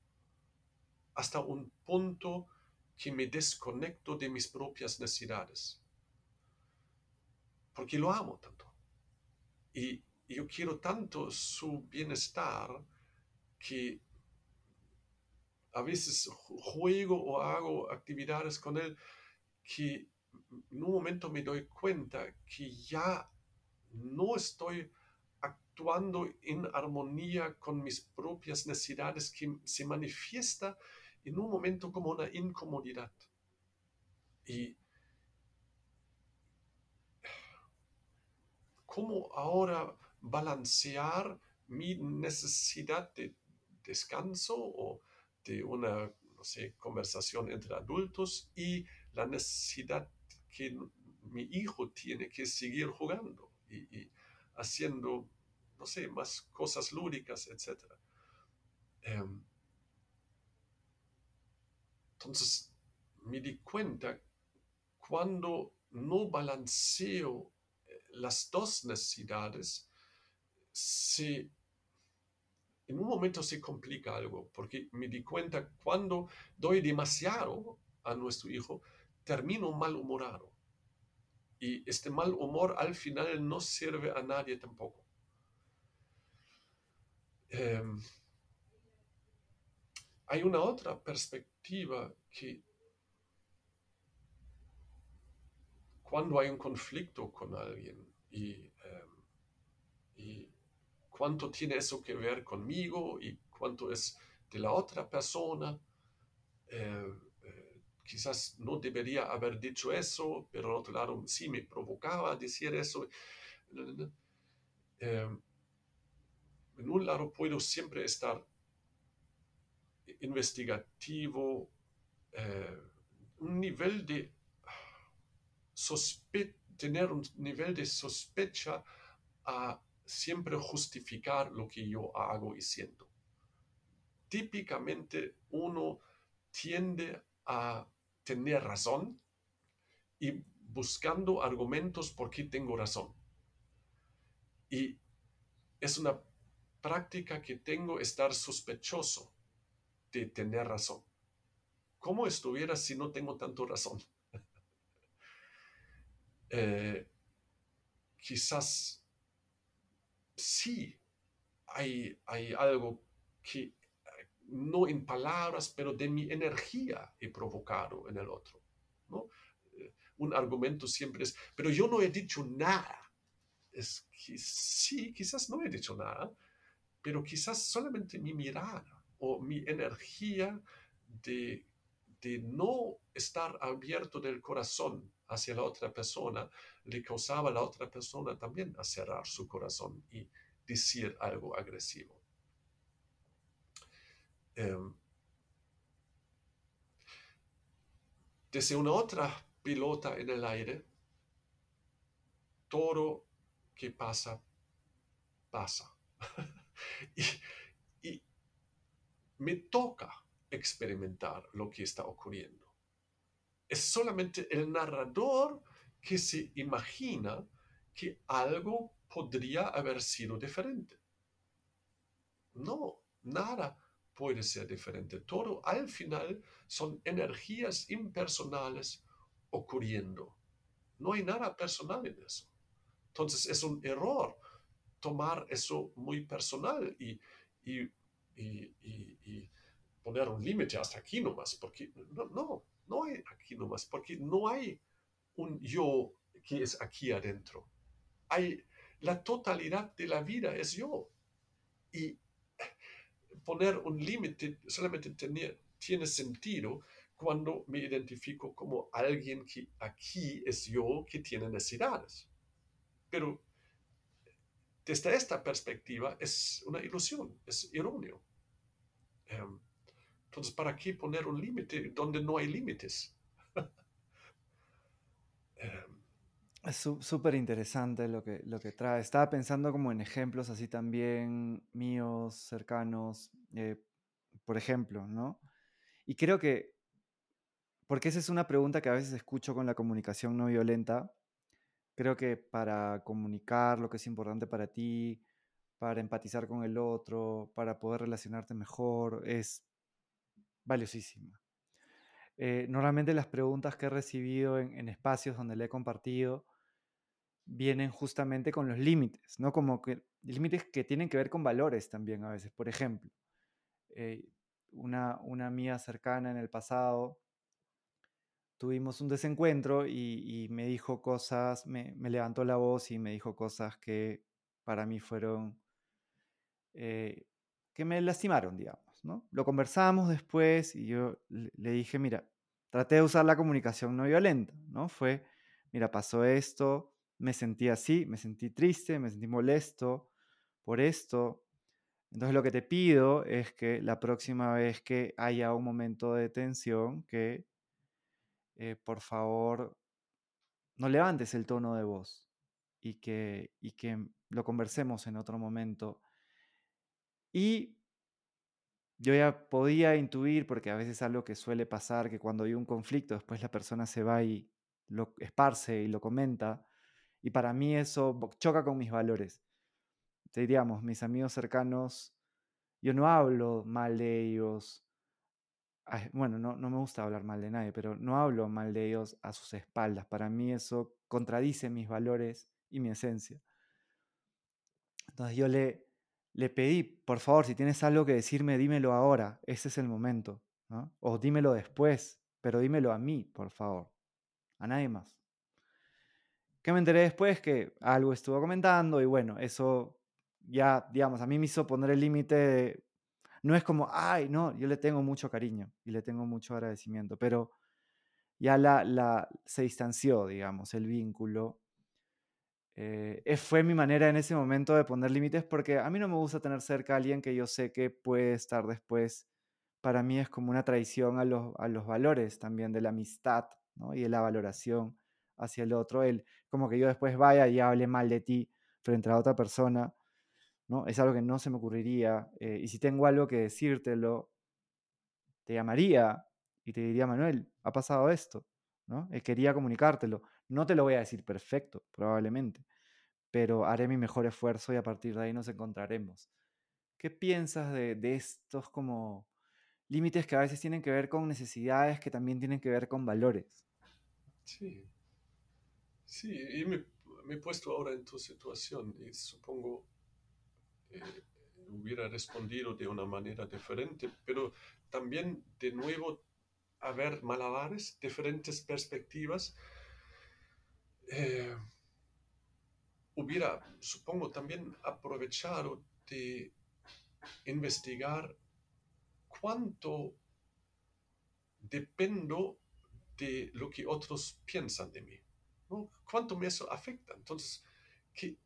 hasta 1.14 1.40
un 1.40 1.70
punto 1.84 2.46
que 2.96 3.12
me 3.12 3.26
desconecto 3.26 4.16
de 4.16 4.28
mis 4.28 4.48
propias 4.48 5.00
necesidades, 5.00 5.80
porque 7.74 7.98
lo 7.98 8.12
amo 8.12 8.38
tanto. 8.38 8.72
Y 9.72 10.02
yo 10.28 10.46
quiero 10.46 10.78
tanto 10.78 11.30
su 11.30 11.82
bienestar 11.88 12.82
que 13.58 14.00
a 15.76 15.82
veces 15.82 16.28
ju- 16.28 16.58
juego 16.72 17.16
o 17.22 17.40
hago 17.42 17.90
actividades 17.92 18.58
con 18.58 18.78
él 18.78 18.96
que 19.62 20.08
en 20.72 20.82
un 20.82 20.92
momento 20.92 21.30
me 21.30 21.42
doy 21.42 21.66
cuenta 21.66 22.34
que 22.46 22.70
ya 22.70 23.28
no 23.92 24.36
estoy 24.36 24.90
actuando 25.40 26.26
en 26.42 26.66
armonía 26.72 27.54
con 27.58 27.82
mis 27.82 28.00
propias 28.00 28.66
necesidades 28.66 29.30
que 29.30 29.54
se 29.64 29.84
manifiesta 29.84 30.78
en 31.24 31.38
un 31.38 31.50
momento 31.50 31.92
como 31.92 32.10
una 32.10 32.28
incomodidad. 32.32 33.12
Y 34.46 34.76
cómo 38.86 39.28
ahora 39.34 39.94
balancear 40.20 41.38
mi 41.68 41.94
necesidad 41.96 43.12
de 43.14 43.34
descanso 43.84 44.54
o 44.56 45.02
de 45.46 45.64
una 45.64 46.12
no 46.36 46.44
sé, 46.44 46.74
conversación 46.78 47.50
entre 47.50 47.74
adultos 47.74 48.50
y 48.54 48.84
la 49.14 49.26
necesidad 49.26 50.08
que 50.50 50.76
mi 51.22 51.42
hijo 51.50 51.90
tiene 51.90 52.28
que 52.28 52.46
seguir 52.46 52.88
jugando 52.88 53.52
y, 53.68 54.10
haciendo, 54.56 55.28
no 55.78 55.86
sé, 55.86 56.08
más 56.08 56.42
cosas 56.52 56.92
lúdicas, 56.92 57.48
etc. 57.48 57.84
Em, 59.02 59.42
entonces, 62.12 62.72
me 63.22 63.40
di 63.40 63.58
cuenta 63.58 64.20
cuando 64.98 65.74
no 65.90 66.28
balanceo 66.28 67.52
eh, 67.86 67.92
las 68.10 68.50
dos 68.50 68.84
necesidades, 68.84 69.88
se, 70.72 71.50
en 72.88 72.98
un 72.98 73.06
momento 73.06 73.42
se 73.42 73.60
complica 73.60 74.16
algo, 74.16 74.48
porque 74.52 74.88
me 74.92 75.08
di 75.08 75.22
cuenta 75.22 75.68
cuando 75.82 76.28
doy 76.56 76.80
demasiado 76.80 77.78
a 78.04 78.14
nuestro 78.14 78.50
hijo, 78.50 78.82
termino 79.24 79.72
malhumorado. 79.72 80.52
Y 81.58 81.88
este 81.88 82.10
mal 82.10 82.32
humor 82.34 82.76
al 82.78 82.94
final 82.94 83.46
no 83.48 83.60
sirve 83.60 84.12
a 84.12 84.22
nadie 84.22 84.56
tampoco. 84.56 85.02
Em, 87.48 88.00
hay 90.26 90.42
una 90.42 90.60
otra 90.60 90.98
perspectiva 90.98 92.12
que 92.30 92.62
cuando 96.02 96.38
hay 96.38 96.48
un 96.48 96.58
conflicto 96.58 97.30
con 97.30 97.54
alguien 97.54 98.06
y, 98.30 98.52
em, 98.84 99.10
y, 100.16 100.45
cuánto 101.16 101.50
tiene 101.50 101.76
eso 101.76 102.02
que 102.02 102.14
ver 102.14 102.44
conmigo 102.44 103.18
y 103.20 103.36
cuánto 103.48 103.90
es 103.90 104.18
de 104.50 104.58
la 104.58 104.72
otra 104.72 105.08
persona. 105.08 105.78
Eh, 106.68 107.12
eh, 107.42 107.82
quizás 108.04 108.56
no 108.58 108.78
debería 108.78 109.24
haber 109.24 109.58
dicho 109.58 109.92
eso, 109.92 110.48
pero 110.50 110.68
al 110.68 110.76
otro 110.76 110.92
lado 110.92 111.22
sí 111.26 111.48
me 111.48 111.62
provocaba 111.62 112.36
decir 112.36 112.74
eso. 112.74 113.08
Em, 114.98 115.40
en 116.78 116.88
un 116.88 117.06
lado 117.06 117.32
puedo 117.32 117.58
siempre 117.58 118.04
estar 118.04 118.44
investigativo, 120.20 121.70
eh, 122.32 122.78
un 123.40 123.60
nivel 123.60 124.04
de 124.04 124.32
tener 126.76 127.10
un 127.10 127.22
nivel 127.36 127.74
de 127.74 127.86
sospecha 127.86 128.82
a 129.44 129.80
siempre 130.06 130.56
justificar 130.56 131.50
lo 131.52 131.68
que 131.68 131.86
yo 131.88 132.16
hago 132.16 132.56
y 132.56 132.62
siento. 132.62 133.08
Típicamente 134.28 135.36
uno 135.50 136.00
tiende 136.50 137.22
a 137.44 137.86
tener 138.24 138.62
razón 138.62 139.20
y 140.18 140.32
buscando 140.68 141.42
argumentos 141.42 142.10
por 142.10 142.30
qué 142.30 142.44
tengo 142.44 142.76
razón. 142.76 143.12
Y 144.70 144.98
es 145.80 145.98
una 145.98 146.20
práctica 146.80 147.42
que 147.42 147.56
tengo 147.56 148.00
estar 148.00 148.32
sospechoso 148.32 149.32
de 150.12 150.26
tener 150.26 150.66
razón. 150.66 151.02
¿Cómo 151.98 152.26
estuviera 152.26 152.76
si 152.76 152.94
no 152.96 153.10
tengo 153.10 153.36
tanto 153.36 153.66
razón? 153.66 153.98
Eh, 156.48 157.08
quizás 158.16 159.04
sí 160.36 160.98
hay, 161.68 162.18
hay 162.26 162.52
algo 162.52 163.02
que 163.42 163.74
no 164.48 164.86
en 164.86 165.04
palabras, 165.04 165.72
pero 165.74 165.92
de 165.92 166.08
mi 166.08 166.30
energía 166.30 167.12
he 167.20 167.30
provocado 167.30 168.08
en 168.08 168.18
el 168.18 168.28
otro. 168.28 168.62
¿no? 169.08 169.28
Eh, 169.72 169.94
un 170.18 170.34
argumento 170.34 170.86
siempre 170.86 171.24
es, 171.24 171.36
pero 171.54 171.70
yo 171.70 171.88
no 171.88 172.00
he 172.00 172.10
dicho 172.10 172.44
nada. 172.44 173.00
Es 173.72 174.08
que 174.10 174.38
sí, 174.38 175.12
quizás 175.12 175.50
no 175.50 175.62
he 175.62 175.68
dicho 175.68 175.96
nada, 175.96 176.32
pero 177.02 177.22
quizás 177.22 177.62
solamente 177.62 178.18
mi 178.18 178.32
mirada 178.32 179.04
o 179.18 179.40
mi 179.40 179.58
energía 179.58 180.58
de, 181.22 181.64
de 182.20 182.38
no 182.38 182.98
estar 183.14 183.58
abierto 183.60 184.20
del 184.20 184.40
corazón 184.40 185.12
hacia 185.28 185.54
la 185.54 185.62
otra 185.62 185.92
persona 185.92 186.48
le 186.84 187.02
causaba 187.02 187.50
a 187.50 187.52
la 187.52 187.62
otra 187.62 187.90
persona 187.90 188.38
también 188.38 188.74
a 188.78 188.84
cerrar 188.84 189.26
su 189.26 189.48
corazón 189.48 190.04
y 190.10 190.28
decir 190.66 191.16
algo 191.20 191.56
agresivo. 191.56 192.14
Em, 194.54 194.94
desde 198.50 198.76
una 198.76 198.92
otra 198.92 199.44
pilota 199.62 200.16
en 200.16 200.30
el 200.30 200.44
aire, 200.44 200.84
todo 202.68 203.26
que 203.74 203.90
pasa, 203.90 204.40
pasa. 205.50 205.94
y 208.02 208.22
me 209.38 209.56
toca 209.56 210.10
experimentar 210.50 211.48
lo 211.52 211.68
que 211.68 211.82
está 211.82 212.04
ocurriendo 212.04 212.65
es 213.68 213.80
solamente 213.80 214.46
el 214.50 214.70
narrador 214.70 215.62
que 216.00 216.18
se 216.18 216.52
imagina 216.54 217.44
que 217.94 218.20
algo 218.28 218.92
podría 219.08 219.68
haber 219.68 220.00
sido 220.02 220.38
diferente. 220.38 220.96
No, 222.54 223.02
nada 223.24 223.78
puede 224.14 224.42
ser 224.42 224.66
diferente. 224.66 225.20
Todo 225.20 225.60
al 225.64 225.88
final 225.88 226.42
son 226.66 227.00
energías 227.04 227.90
impersonales 227.90 229.04
ocurriendo. 229.50 230.34
No 230.98 231.12
hay 231.12 231.22
nada 231.22 231.56
personal 231.56 232.06
en 232.06 232.22
eso. 232.22 232.48
Entonces 233.08 233.46
es 233.46 233.62
un 233.62 233.84
error 233.84 234.38
tomar 235.00 235.46
eso 235.48 235.92
muy 235.96 236.24
personal 236.24 236.96
y, 236.98 237.20
poner 240.02 240.28
un 240.28 240.42
límite 240.42 240.78
hasta 240.78 240.98
aquí 240.98 241.20
nomás, 241.20 241.56
porque 241.56 241.90
no, 242.12 242.26
no, 242.26 242.62
no 242.88 243.04
hay 243.04 243.22
aquí 243.32 243.54
nomás, 243.54 243.84
porque 243.86 244.16
no 244.16 244.48
hay 244.48 244.78
un 245.36 245.60
yo 245.60 246.12
que 246.42 246.62
es 246.62 246.80
aquí 246.80 247.12
adentro. 247.12 247.68
Hay 248.28 248.62
la 249.00 249.22
totalidad 249.22 249.94
de 249.94 250.06
la 250.06 250.22
vida 250.22 250.56
es 250.56 250.72
yo. 250.72 251.08
Y 251.92 252.18
poner 253.44 253.78
un 253.78 253.98
límite 253.98 254.58
solamente 254.66 255.10
tiene 255.78 256.06
sentido 256.06 256.80
cuando 257.16 257.64
me 257.68 257.78
identifico 257.78 258.54
como 258.54 258.88
alguien 258.92 259.44
que 259.46 259.68
aquí 259.80 260.42
es 260.44 260.66
yo 260.66 261.06
que 261.08 261.20
tiene 261.20 261.48
necesidades. 261.48 262.28
Pero 263.08 263.42
desde 264.84 265.14
esta 265.14 265.42
perspectiva 265.42 266.16
es 266.20 266.62
una 266.66 266.80
ilusión, 266.80 267.38
es 267.46 267.70
erróneo. 267.72 268.20
Em, 269.26 269.58
entonces, 270.36 270.52
¿para 270.52 270.76
qué 270.76 270.92
poner 270.92 271.26
un 271.26 271.40
límite 271.40 271.92
donde 271.94 272.22
no 272.22 272.36
hay 272.36 272.46
límites? 272.46 273.16
Em, 275.58 275.96
es 276.62 276.76
súper 276.76 277.34
interesante 277.34 278.06
lo 278.06 278.22
que, 278.22 278.42
lo 278.44 278.60
que 278.60 278.72
trae. 278.72 279.00
Estaba 279.00 279.30
pensando 279.30 279.72
como 279.72 279.90
en 279.90 280.02
ejemplos 280.02 280.50
así 280.50 280.68
también 280.68 281.66
míos, 281.72 282.34
cercanos, 282.34 283.30
eh, 283.54 283.82
por 284.44 284.58
ejemplo, 284.58 285.06
¿no? 285.06 285.40
Y 286.04 286.14
creo 286.14 286.38
que, 286.38 286.74
porque 287.86 288.10
esa 288.10 288.18
es 288.18 288.28
una 288.28 288.46
pregunta 288.46 288.82
que 288.82 288.90
a 288.90 288.92
veces 288.92 289.14
escucho 289.14 289.54
con 289.54 289.64
la 289.64 289.74
comunicación 289.74 290.36
no 290.36 290.46
violenta, 290.46 291.10
creo 291.94 292.14
que 292.14 292.36
para 292.36 293.02
comunicar 293.02 293.78
lo 293.78 293.88
que 293.88 293.96
es 293.96 294.06
importante 294.06 294.46
para 294.46 294.66
ti, 294.66 295.18
para 295.78 296.02
empatizar 296.02 296.46
con 296.46 296.62
el 296.62 296.76
otro, 296.76 297.50
para 297.54 297.78
poder 297.78 298.02
relacionarte 298.02 298.52
mejor, 298.52 299.22
es 299.26 299.65
valiosísima. 300.66 301.40
Eh, 302.36 302.66
normalmente 302.68 303.14
las 303.14 303.26
preguntas 303.26 303.76
que 303.76 303.86
he 303.86 303.90
recibido 303.90 304.58
en, 304.58 304.88
espacios 304.90 305.38
donde 305.38 305.56
le 305.56 305.64
he 305.64 305.68
compartido 305.70 306.44
vienen 307.46 307.90
justamente 307.90 308.52
con 308.52 308.68
los 308.68 308.78
límites, 308.78 309.40
¿no? 309.40 309.52
Como 309.52 309.80
que 309.80 310.02
límites 310.22 310.64
que 310.64 310.84
tienen 310.84 311.08
que 311.08 311.16
ver 311.16 311.30
con 311.30 311.42
valores 311.42 311.88
también 311.88 312.24
a 312.24 312.30
veces. 312.30 312.52
Por 312.52 312.68
ejemplo, 312.68 313.10
eh, 313.94 314.28
una, 314.72 315.18
una 315.22 315.46
amiga 315.46 315.78
cercana 315.78 316.30
en 316.30 316.36
el 316.36 316.50
pasado 316.50 317.18
tuvimos 318.58 319.00
un 319.00 319.08
desencuentro 319.08 319.86
y, 319.86 320.48
me 320.50 320.66
dijo 320.66 321.02
cosas, 321.02 321.66
me, 321.66 321.94
levantó 321.98 322.44
la 322.44 322.56
voz 322.56 322.90
y 322.90 322.98
me 322.98 323.12
dijo 323.12 323.36
cosas 323.36 323.76
que 323.78 324.22
para 324.64 324.86
mí 324.86 324.98
fueron, 324.98 325.58
eh, 326.74 327.26
que 327.72 327.84
me 327.84 328.00
lastimaron, 328.00 328.56
digamos. 328.56 328.85
¿No? 329.06 329.26
Lo 329.30 329.44
conversamos 329.44 330.08
después 330.08 330.74
y 330.74 330.86
yo 330.86 331.18
le 331.28 331.70
dije, 331.70 331.98
mira, 331.98 332.24
traté 332.70 332.96
de 332.96 333.02
usar 333.02 333.24
la 333.24 333.36
comunicación 333.36 333.96
no 333.96 334.04
violenta, 334.04 334.54
¿no? 334.68 334.88
Fue, 334.88 335.24
mira, 335.72 335.90
pasó 335.90 336.24
esto, 336.24 336.92
me 337.18 337.32
sentí 337.32 337.68
así, 337.68 338.04
me 338.06 338.16
sentí 338.16 338.50
triste, 338.50 338.98
me 338.98 339.10
sentí 339.10 339.26
molesto 339.26 340.10
por 340.64 340.80
esto. 340.80 341.44
Entonces 342.10 342.34
lo 342.34 342.42
que 342.42 342.50
te 342.50 342.62
pido 342.62 343.24
es 343.24 343.52
que 343.52 343.80
la 343.80 343.98
próxima 343.98 344.54
vez 344.54 344.82
que 344.82 345.14
haya 345.16 345.54
un 345.54 345.64
momento 345.64 346.14
de 346.14 346.28
tensión, 346.28 347.02
que 347.04 347.46
eh, 348.56 348.76
por 348.76 349.00
favor 349.00 349.76
no 350.76 350.88
levantes 350.88 351.34
el 351.34 351.46
tono 351.46 351.74
de 351.74 351.84
voz 351.84 352.26
y 352.80 352.94
que, 352.94 353.52
y 353.60 353.72
que 353.72 353.98
lo 354.28 354.44
conversemos 354.44 355.06
en 355.06 355.16
otro 355.16 355.38
momento. 355.38 356.00
Y 357.32 357.75
yo 358.98 359.14
ya 359.14 359.48
podía 359.48 359.96
intuir, 359.96 360.46
porque 360.46 360.70
a 360.70 360.76
veces 360.76 360.92
es 360.96 361.02
algo 361.02 361.24
que 361.24 361.34
suele 361.34 361.66
pasar, 361.66 362.08
que 362.08 362.18
cuando 362.18 362.44
hay 362.44 362.54
un 362.54 362.64
conflicto, 362.64 363.14
después 363.14 363.42
la 363.42 363.50
persona 363.50 363.86
se 363.86 364.02
va 364.02 364.22
y 364.22 364.48
lo 364.88 365.14
esparce 365.18 365.82
y 365.82 365.88
lo 365.88 366.00
comenta. 366.00 366.66
Y 367.22 367.30
para 367.30 367.52
mí 367.52 367.76
eso 367.76 368.18
choca 368.38 368.64
con 368.64 368.78
mis 368.78 368.90
valores. 368.90 369.42
Te 370.30 370.42
diríamos, 370.42 370.82
mis 370.82 371.02
amigos 371.02 371.32
cercanos, 371.32 372.14
yo 372.80 372.94
no 372.94 373.08
hablo 373.08 373.64
mal 373.66 373.98
de 373.98 374.22
ellos. 374.22 374.84
Bueno, 376.12 376.38
no, 376.38 376.56
no 376.56 376.70
me 376.70 376.76
gusta 376.78 377.04
hablar 377.04 377.22
mal 377.22 377.40
de 377.40 377.50
nadie, 377.50 377.72
pero 377.72 377.96
no 377.96 378.16
hablo 378.16 378.48
mal 378.48 378.72
de 378.72 378.86
ellos 378.88 379.16
a 379.22 379.32
sus 379.32 379.54
espaldas. 379.54 380.06
Para 380.06 380.28
mí 380.28 380.52
eso 380.52 380.96
contradice 381.08 381.70
mis 381.70 381.88
valores 381.88 382.48
y 382.70 382.80
mi 382.80 382.90
esencia. 382.90 383.40
Entonces 385.08 385.36
yo 385.36 385.48
le, 385.48 385.85
le 386.36 386.50
pedí, 386.50 386.82
por 386.82 387.18
favor, 387.18 387.46
si 387.46 387.54
tienes 387.54 387.82
algo 387.82 388.04
que 388.04 388.12
decirme, 388.12 388.58
dímelo 388.58 388.92
ahora, 388.92 389.40
ese 389.46 389.68
es 389.68 389.78
el 389.78 389.88
momento. 389.88 390.42
O 391.00 391.16
dímelo 391.16 391.54
después, 391.54 392.20
pero 392.42 392.60
dímelo 392.60 392.92
a 392.92 392.98
mí, 392.98 393.24
por 393.24 393.50
favor, 393.50 393.90
a 394.58 394.66
nadie 394.66 394.88
más. 394.90 395.06
¿Qué 396.60 396.74
me 396.74 396.78
enteré 396.78 397.00
después? 397.00 397.40
Que 397.40 397.72
algo 397.80 398.12
estuvo 398.12 398.38
comentando 398.38 399.00
y 399.00 399.06
bueno, 399.06 399.38
eso 399.38 399.98
ya, 400.40 400.86
digamos, 400.92 401.22
a 401.22 401.26
mí 401.26 401.38
me 401.38 401.46
hizo 401.46 401.66
poner 401.66 401.90
el 401.90 402.00
límite. 402.00 402.84
No 403.42 403.56
es 403.56 403.64
como, 403.64 403.88
ay, 403.90 404.28
no, 404.28 404.54
yo 404.58 404.68
le 404.68 404.76
tengo 404.76 405.02
mucho 405.02 405.30
cariño 405.30 405.72
y 405.84 405.90
le 405.90 406.02
tengo 406.02 406.26
mucho 406.26 406.52
agradecimiento, 406.52 407.16
pero 407.16 407.50
ya 408.38 408.58
la, 408.58 408.84
la, 408.84 409.26
se 409.46 409.62
distanció, 409.62 410.26
digamos, 410.26 410.74
el 410.74 410.86
vínculo 410.86 411.62
eh, 412.76 413.36
fue 413.38 413.62
mi 413.62 413.74
manera 413.74 414.08
en 414.08 414.16
ese 414.16 414.34
momento 414.34 414.76
de 414.76 414.84
poner 414.84 415.10
límites 415.10 415.44
porque 415.44 415.78
a 415.78 415.88
mí 415.90 415.98
no 415.98 416.08
me 416.08 416.16
gusta 416.16 416.40
tener 416.40 416.60
cerca 416.60 416.94
a 416.94 416.96
alguien 416.98 417.22
que 417.22 417.34
yo 417.34 417.46
sé 417.46 417.72
que 417.72 417.90
puede 417.90 418.34
estar 418.34 418.66
después. 418.66 419.26
Para 419.80 420.02
mí 420.02 420.18
es 420.18 420.28
como 420.28 420.50
una 420.50 420.64
traición 420.64 421.18
a 421.18 421.24
los, 421.24 421.54
a 421.58 421.68
los 421.68 421.86
valores 421.86 422.38
también 422.38 422.72
de 422.72 422.80
la 422.82 422.90
amistad 422.90 423.46
y 423.94 424.02
de 424.02 424.08
la 424.08 424.20
valoración 424.20 424.98
hacia 425.38 425.64
el 425.64 425.72
otro. 425.72 426.02
El, 426.02 426.24
como 426.48 426.68
que 426.68 426.78
yo 426.78 426.86
después 426.88 427.16
vaya 427.16 427.48
y 427.48 427.60
hable 427.60 427.86
mal 427.86 428.08
de 428.08 428.20
ti 428.20 428.50
frente 428.82 429.10
a 429.10 429.16
otra 429.18 429.34
persona. 429.36 429.94
¿no? 430.68 430.86
Es 430.86 430.98
algo 430.98 431.14
que 431.14 431.22
no 431.22 431.38
se 431.38 431.50
me 431.50 431.56
ocurriría. 431.56 432.30
Eh, 432.40 432.60
y 432.62 432.68
si 432.68 432.78
tengo 432.78 433.06
algo 433.06 433.26
que 433.28 433.36
decírtelo, 433.38 434.30
te 435.44 435.54
llamaría 435.54 436.26
y 436.64 436.72
te 436.72 436.80
diría, 436.80 437.06
Manuel, 437.06 437.50
ha 437.62 437.72
pasado 437.72 438.10
esto. 438.10 438.46
¿no? 438.86 439.08
Eh, 439.12 439.22
quería 439.22 439.54
comunicártelo. 439.54 440.22
No 440.48 440.66
te 440.66 440.74
lo 440.74 440.84
voy 440.84 440.94
a 440.94 441.00
decir 441.00 441.24
perfecto, 441.24 441.84
probablemente, 441.90 442.64
pero 443.30 443.64
haré 443.64 443.88
mi 443.88 443.96
mejor 443.96 444.26
esfuerzo 444.26 444.72
y 444.72 444.76
a 444.76 444.82
partir 444.82 445.14
de 445.14 445.24
ahí 445.24 445.32
nos 445.32 445.48
encontraremos. 445.48 446.30
¿Qué 446.98 447.10
piensas 447.10 447.72
de, 447.72 448.14
estos 448.14 448.70
como 448.70 449.26
límites 449.88 450.26
que 450.26 450.36
a 450.36 450.40
veces 450.40 450.60
tienen 450.60 450.82
que 450.82 450.90
ver 450.90 451.08
con 451.08 451.28
necesidades 451.28 452.00
que 452.00 452.10
también 452.10 452.38
tienen 452.38 452.60
que 452.60 452.70
ver 452.70 452.88
con 452.88 453.04
valores? 453.04 453.66
Sí, 454.44 454.84
sí, 456.04 456.40
y 456.54 456.64
me, 456.64 456.84
he 457.28 457.36
puesto 457.38 457.72
ahora 457.72 457.92
en 457.92 458.04
tu 458.04 458.18
situación 458.18 458.94
y 458.98 459.12
supongo 459.12 459.84
eh, 460.90 461.02
hubiera 461.68 462.08
respondido 462.08 462.74
de 462.74 462.86
una 462.86 463.04
manera 463.04 463.46
diferente, 463.46 464.08
pero 464.24 464.52
también 464.90 465.42
de 465.58 465.72
nuevo 465.72 466.22
a 466.80 466.92
ver 466.92 467.22
malabares, 467.22 467.98
diferentes 468.00 468.60
perspectivas 468.60 469.56
eh, 471.08 471.56
hubiera, 473.14 473.76
supongo, 473.80 474.30
también 474.30 474.76
aprovechado 474.82 475.82
de 476.08 476.52
investigar 477.44 478.36
cuánto 479.28 480.14
dependo 481.60 482.58
de 483.16 483.50
lo 483.54 483.70
que 483.70 483.86
otros 483.86 484.40
piensan 484.44 484.92
de 484.92 485.02
mí, 485.02 485.20
¿no? 485.70 485.90
cuánto 486.08 486.36
me 486.36 486.46
eso 486.46 486.70
afecta. 486.70 487.14
Entonces, 487.14 487.64
que 488.14 488.38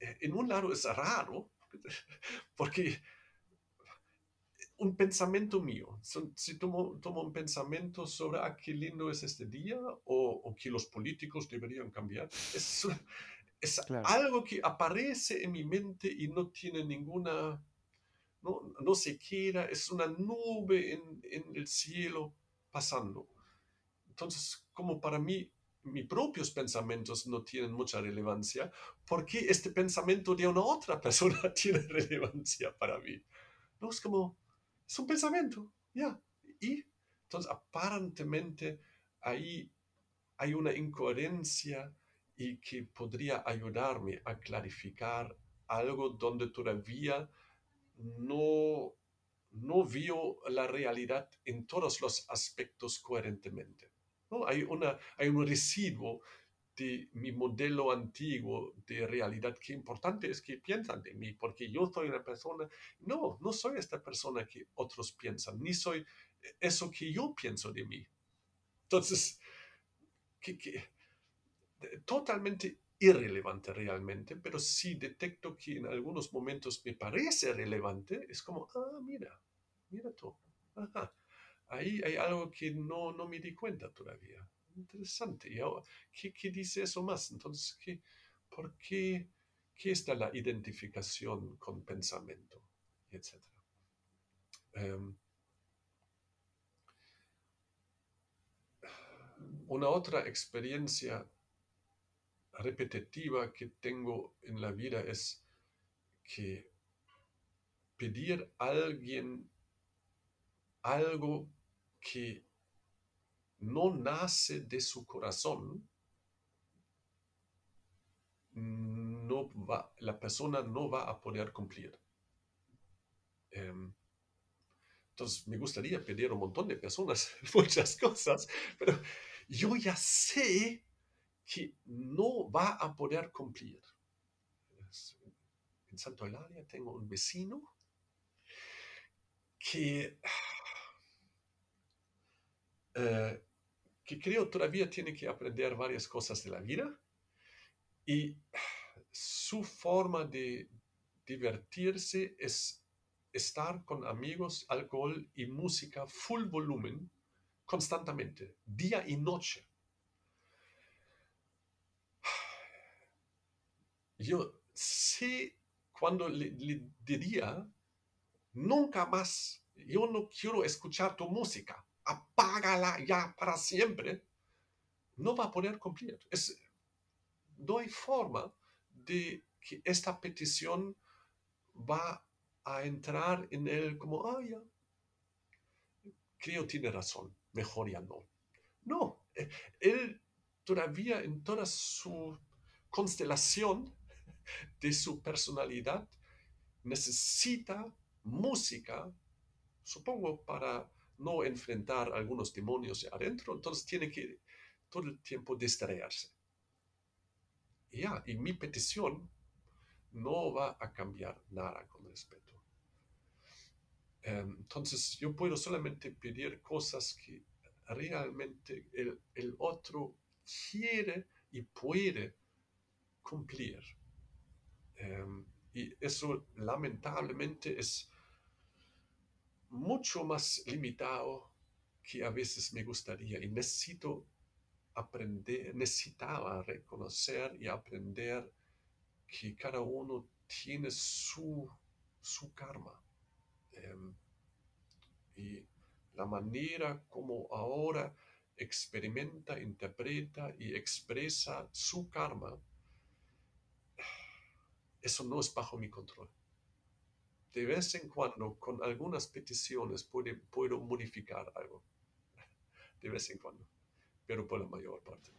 eh, 0.00 0.18
en 0.20 0.32
un 0.32 0.48
lado 0.48 0.72
es 0.72 0.84
raro, 0.84 1.50
porque 2.56 3.02
un 4.82 4.96
pensamiento 4.96 5.60
mío. 5.60 5.98
Si 6.34 6.58
tomo, 6.58 6.98
tomo, 7.00 7.22
un 7.22 7.32
pensamiento 7.32 8.06
sobre 8.06 8.40
ah, 8.40 8.56
qué 8.56 8.74
lindo 8.74 9.10
es 9.10 9.22
este 9.22 9.46
día 9.46 9.78
o, 10.04 10.54
que 10.60 10.70
los 10.70 10.86
políticos 10.86 11.48
deberían 11.48 11.90
cambiar, 11.90 12.28
es, 12.54 12.86
es 13.60 13.80
algo 14.04 14.42
que 14.42 14.60
aparece 14.62 15.44
en 15.44 15.52
mi 15.52 15.64
mente 15.64 16.12
y 16.12 16.28
no 16.28 16.48
tiene 16.48 16.84
ninguna, 16.84 17.64
no, 18.42 18.74
no 18.80 18.94
se 18.94 19.16
quiera, 19.16 19.66
es 19.66 19.90
una 19.90 20.06
nube 20.06 20.94
en, 20.94 21.20
en 21.22 21.56
el 21.56 21.66
cielo 21.66 22.34
pasando. 22.70 23.28
Entonces, 24.08 24.66
como 24.72 25.00
para 25.00 25.18
mí 25.18 25.50
mis 25.84 26.06
propios 26.06 26.50
pensamientos 26.50 27.26
no 27.26 27.42
tienen 27.42 27.72
mucha 27.72 28.00
relevancia, 28.00 28.70
¿por 29.06 29.26
qué 29.26 29.46
este 29.48 29.70
pensamiento 29.70 30.34
de 30.34 30.46
una 30.46 30.60
otra 30.60 31.00
persona 31.00 31.40
tiene 31.54 31.80
relevancia 31.80 32.76
para 32.76 32.98
mí? 32.98 33.20
No 33.80 33.90
es 33.90 34.00
como, 34.00 34.36
es 34.92 34.98
un 34.98 35.06
pensamiento, 35.06 35.72
ya. 35.94 36.20
Y 36.60 36.84
entonces 37.24 37.50
aparentemente 37.50 38.78
ahí 39.22 39.72
hay 40.36 40.52
una 40.52 40.74
incoherencia 40.74 41.96
y 42.36 42.58
que 42.58 42.82
podría 42.82 43.42
ayudarme 43.46 44.20
a 44.26 44.38
clarificar 44.38 45.34
algo 45.66 46.10
donde 46.10 46.48
todavía 46.48 47.26
no, 47.96 48.92
no 49.52 49.86
veo 49.86 50.36
la 50.50 50.66
realidad 50.66 51.26
en 51.46 51.66
todos 51.66 52.02
los 52.02 52.28
aspectos 52.28 52.98
coherentemente. 52.98 53.90
¿no? 54.30 54.46
Hay, 54.46 54.62
una, 54.62 54.98
hay 55.16 55.30
un 55.30 55.46
residuo 55.46 56.20
de 56.82 57.08
mi 57.12 57.30
modelo 57.32 57.92
antiguo 57.92 58.74
de 58.86 59.06
realidad, 59.06 59.56
qué 59.58 59.72
importante 59.72 60.28
es 60.28 60.42
que 60.42 60.58
piensan 60.58 61.02
de 61.02 61.14
mí, 61.14 61.32
porque 61.32 61.70
yo 61.70 61.86
soy 61.86 62.08
una 62.08 62.22
persona, 62.22 62.68
no, 63.00 63.38
no 63.40 63.52
soy 63.52 63.78
esta 63.78 64.02
persona 64.02 64.46
que 64.46 64.66
otros 64.74 65.12
piensan, 65.12 65.62
ni 65.62 65.72
soy 65.74 66.04
eso 66.60 66.90
que 66.90 67.12
yo 67.12 67.34
pienso 67.34 67.72
de 67.72 67.84
mí. 67.84 68.04
Entonces, 68.84 69.40
que, 70.40 70.90
totalmente 72.04 72.78
irrelevante 72.98 73.72
realmente, 73.72 74.36
pero 74.36 74.58
si 74.58 74.94
detecto 74.94 75.56
que 75.56 75.76
en 75.76 75.86
algunos 75.86 76.32
momentos 76.32 76.82
me 76.84 76.94
parece 76.94 77.52
relevante, 77.52 78.26
es 78.28 78.42
como, 78.42 78.68
ah, 78.74 79.00
mira, 79.02 79.40
mira 79.90 80.12
tú, 80.12 80.36
ahí 81.68 82.00
hay 82.04 82.16
algo 82.16 82.50
que 82.50 82.72
no, 82.72 83.12
no 83.12 83.28
me 83.28 83.40
di 83.40 83.54
cuenta 83.54 83.90
todavía 83.92 84.46
interesante. 84.76 85.48
¿Y 85.50 86.30
¿qué, 86.32 86.50
dice 86.50 86.82
eso 86.82 87.02
más? 87.02 87.30
Entonces, 87.30 87.76
¿qué, 87.80 88.00
¿por 88.48 88.76
qué, 88.76 89.28
qué 89.74 89.92
está 89.92 90.14
la 90.14 90.30
identificación 90.34 91.56
con 91.56 91.84
pensamiento? 91.84 92.62
Etcétera. 93.10 93.52
Em, 94.74 95.14
una 99.68 99.88
otra 99.88 100.26
experiencia 100.26 101.26
repetitiva 102.52 103.52
que 103.52 103.66
tengo 103.80 104.36
en 104.42 104.60
la 104.60 104.70
vida 104.70 105.00
es 105.00 105.42
que 106.24 106.70
pedir 107.96 108.50
a 108.58 108.66
alguien 108.66 109.48
algo 110.82 111.48
que 112.00 112.44
no 113.62 113.94
nace 113.94 114.60
de 114.60 114.80
su 114.80 115.06
corazón, 115.06 115.88
no 118.54 119.52
va, 119.64 119.92
la 120.00 120.18
persona 120.18 120.62
no 120.62 120.90
va 120.90 121.08
a 121.08 121.20
poder 121.20 121.52
cumplir. 121.52 121.98
Em, 123.50 123.92
entonces, 125.10 125.46
me 125.46 125.58
gustaría 125.58 126.04
pedir 126.04 126.30
a 126.30 126.34
un 126.34 126.40
montón 126.40 126.68
de 126.68 126.76
personas 126.76 127.30
muchas 127.54 127.96
cosas, 127.96 128.48
pero 128.78 129.00
yo 129.48 129.76
ya 129.76 129.94
sé 129.96 130.84
que 131.44 131.74
no 131.84 132.50
va 132.50 132.74
a 132.74 132.94
poder 132.94 133.30
cumplir. 133.30 133.80
En 135.90 135.98
Santo 135.98 136.26
Hilaria 136.26 136.66
tengo 136.66 136.92
un 136.92 137.08
vecino 137.08 137.62
que, 139.58 140.18
eh, 142.94 143.44
que 144.12 144.30
creo 144.30 144.48
todavía 144.48 144.90
tiene 144.90 145.14
que 145.14 145.26
aprender 145.26 145.74
varias 145.74 146.06
cosas 146.06 146.42
de 146.44 146.50
la 146.50 146.60
vida 146.60 147.00
y 148.04 148.36
su 149.10 149.62
forma 149.64 150.24
de 150.24 150.68
divertirse 151.24 152.34
es 152.38 152.84
estar 153.32 153.84
con 153.84 154.06
amigos, 154.06 154.66
alcohol 154.68 155.30
y 155.34 155.46
música 155.46 156.06
full 156.06 156.44
volumen 156.44 157.10
constantemente, 157.64 158.58
día 158.66 159.02
y 159.08 159.16
noche. 159.16 159.66
Yo 164.18 164.60
sé 164.74 165.56
cuando 165.98 166.28
le, 166.28 166.50
diría, 167.00 167.66
nunca 168.52 169.06
más, 169.06 169.64
yo 169.74 170.06
no 170.06 170.28
quiero 170.28 170.64
escuchar 170.64 171.16
tu 171.16 171.28
música, 171.30 171.86
apágala 172.12 172.98
ya 173.04 173.34
para 173.36 173.56
siempre, 173.56 174.22
no 175.16 175.34
va 175.34 175.44
a 175.44 175.50
poder 175.50 175.78
cumplir. 175.78 176.18
No 177.58 177.78
hay 177.78 177.88
forma 177.88 178.52
de 178.88 179.44
que 179.60 179.80
esta 179.84 180.20
petición 180.20 180.96
va 181.74 182.24
a 182.64 182.84
entrar 182.84 183.46
en 183.50 183.68
él 183.68 183.98
como, 183.98 184.26
ah, 184.26 184.40
ya, 184.42 184.62
creo 186.38 186.66
tiene 186.66 186.90
razón, 186.90 187.34
mejor 187.52 187.90
ya 187.90 188.00
no. 188.00 188.26
No, 188.84 189.24
eh, 189.34 189.48
él 189.80 190.20
todavía 190.64 191.20
en 191.20 191.42
toda 191.42 191.64
su 191.66 192.38
constelación 192.90 193.94
de 194.80 194.92
su 194.92 195.20
personalidad 195.20 196.08
necesita 196.82 197.86
música, 198.24 199.10
supongo, 199.84 200.42
para 200.42 200.88
no 201.22 201.44
enfrentar 201.44 202.12
algunos 202.12 202.52
demonios 202.52 203.06
adentro, 203.10 203.54
entonces 203.54 203.86
tiene 203.86 204.10
que 204.10 204.40
todo 204.88 205.04
el 205.04 205.18
tiempo 205.22 205.56
distraerse. 205.56 206.28
Ya, 207.92 208.22
y 208.26 208.34
mi 208.34 208.54
petición 208.54 209.28
no 210.12 210.52
va 210.52 210.76
a 210.80 210.92
cambiar 210.92 211.42
nada 211.50 211.86
con 211.88 212.04
respeto. 212.04 212.62
Em, 214.22 214.56
entonces 214.58 215.18
yo 215.18 215.34
puedo 215.34 215.56
solamente 215.56 216.12
pedir 216.12 216.60
cosas 216.62 217.14
que 217.14 217.44
realmente 217.86 218.86
el, 218.92 219.20
el 219.34 219.54
otro 219.58 220.16
quiere 220.70 221.26
y 221.50 221.62
puede 221.62 222.36
cumplir. 223.22 223.82
Em, 224.96 225.44
y 225.74 225.92
eso 226.00 226.48
lamentablemente 226.56 227.78
es 227.78 228.11
mucho 229.72 230.22
más 230.22 230.62
limitado 230.66 231.50
que 232.02 232.24
a 232.24 232.30
veces 232.30 232.72
me 232.74 232.84
gustaría 232.84 233.42
y 233.42 233.48
necesito 233.48 234.26
aprender, 234.94 235.74
necesitaba 235.74 236.62
reconocer 236.62 237.56
y 237.60 237.68
aprender 237.68 238.52
que 239.26 239.56
cada 239.56 239.80
uno 239.80 240.28
tiene 240.46 240.90
su, 240.90 241.68
su 242.20 242.52
karma. 242.52 242.92
Em, 243.72 244.14
y 245.36 245.64
la 246.14 246.26
manera 246.26 247.02
como 247.08 247.48
ahora 247.50 248.14
experimenta, 248.56 249.58
interpreta 249.58 250.54
y 250.58 250.74
expresa 250.74 251.66
su 251.72 252.10
karma, 252.10 252.58
eso 255.00 255.24
no 255.24 255.40
es 255.40 255.52
bajo 255.54 255.78
mi 255.78 255.88
control. 255.88 256.28
De 257.52 257.66
vez 257.66 257.94
en 257.94 258.08
cuando, 258.08 258.54
con 258.58 258.82
algunas 258.82 259.26
peticiones, 259.26 260.04
puedo 260.04 260.80
modificar 260.80 261.52
algo. 261.54 261.82
De 263.00 263.10
vez 263.10 263.28
en 263.30 263.38
cuando. 263.38 263.66
Pero 264.26 264.46
por 264.46 264.60
la 264.60 264.66
mayor 264.66 265.02
parte 265.02 265.32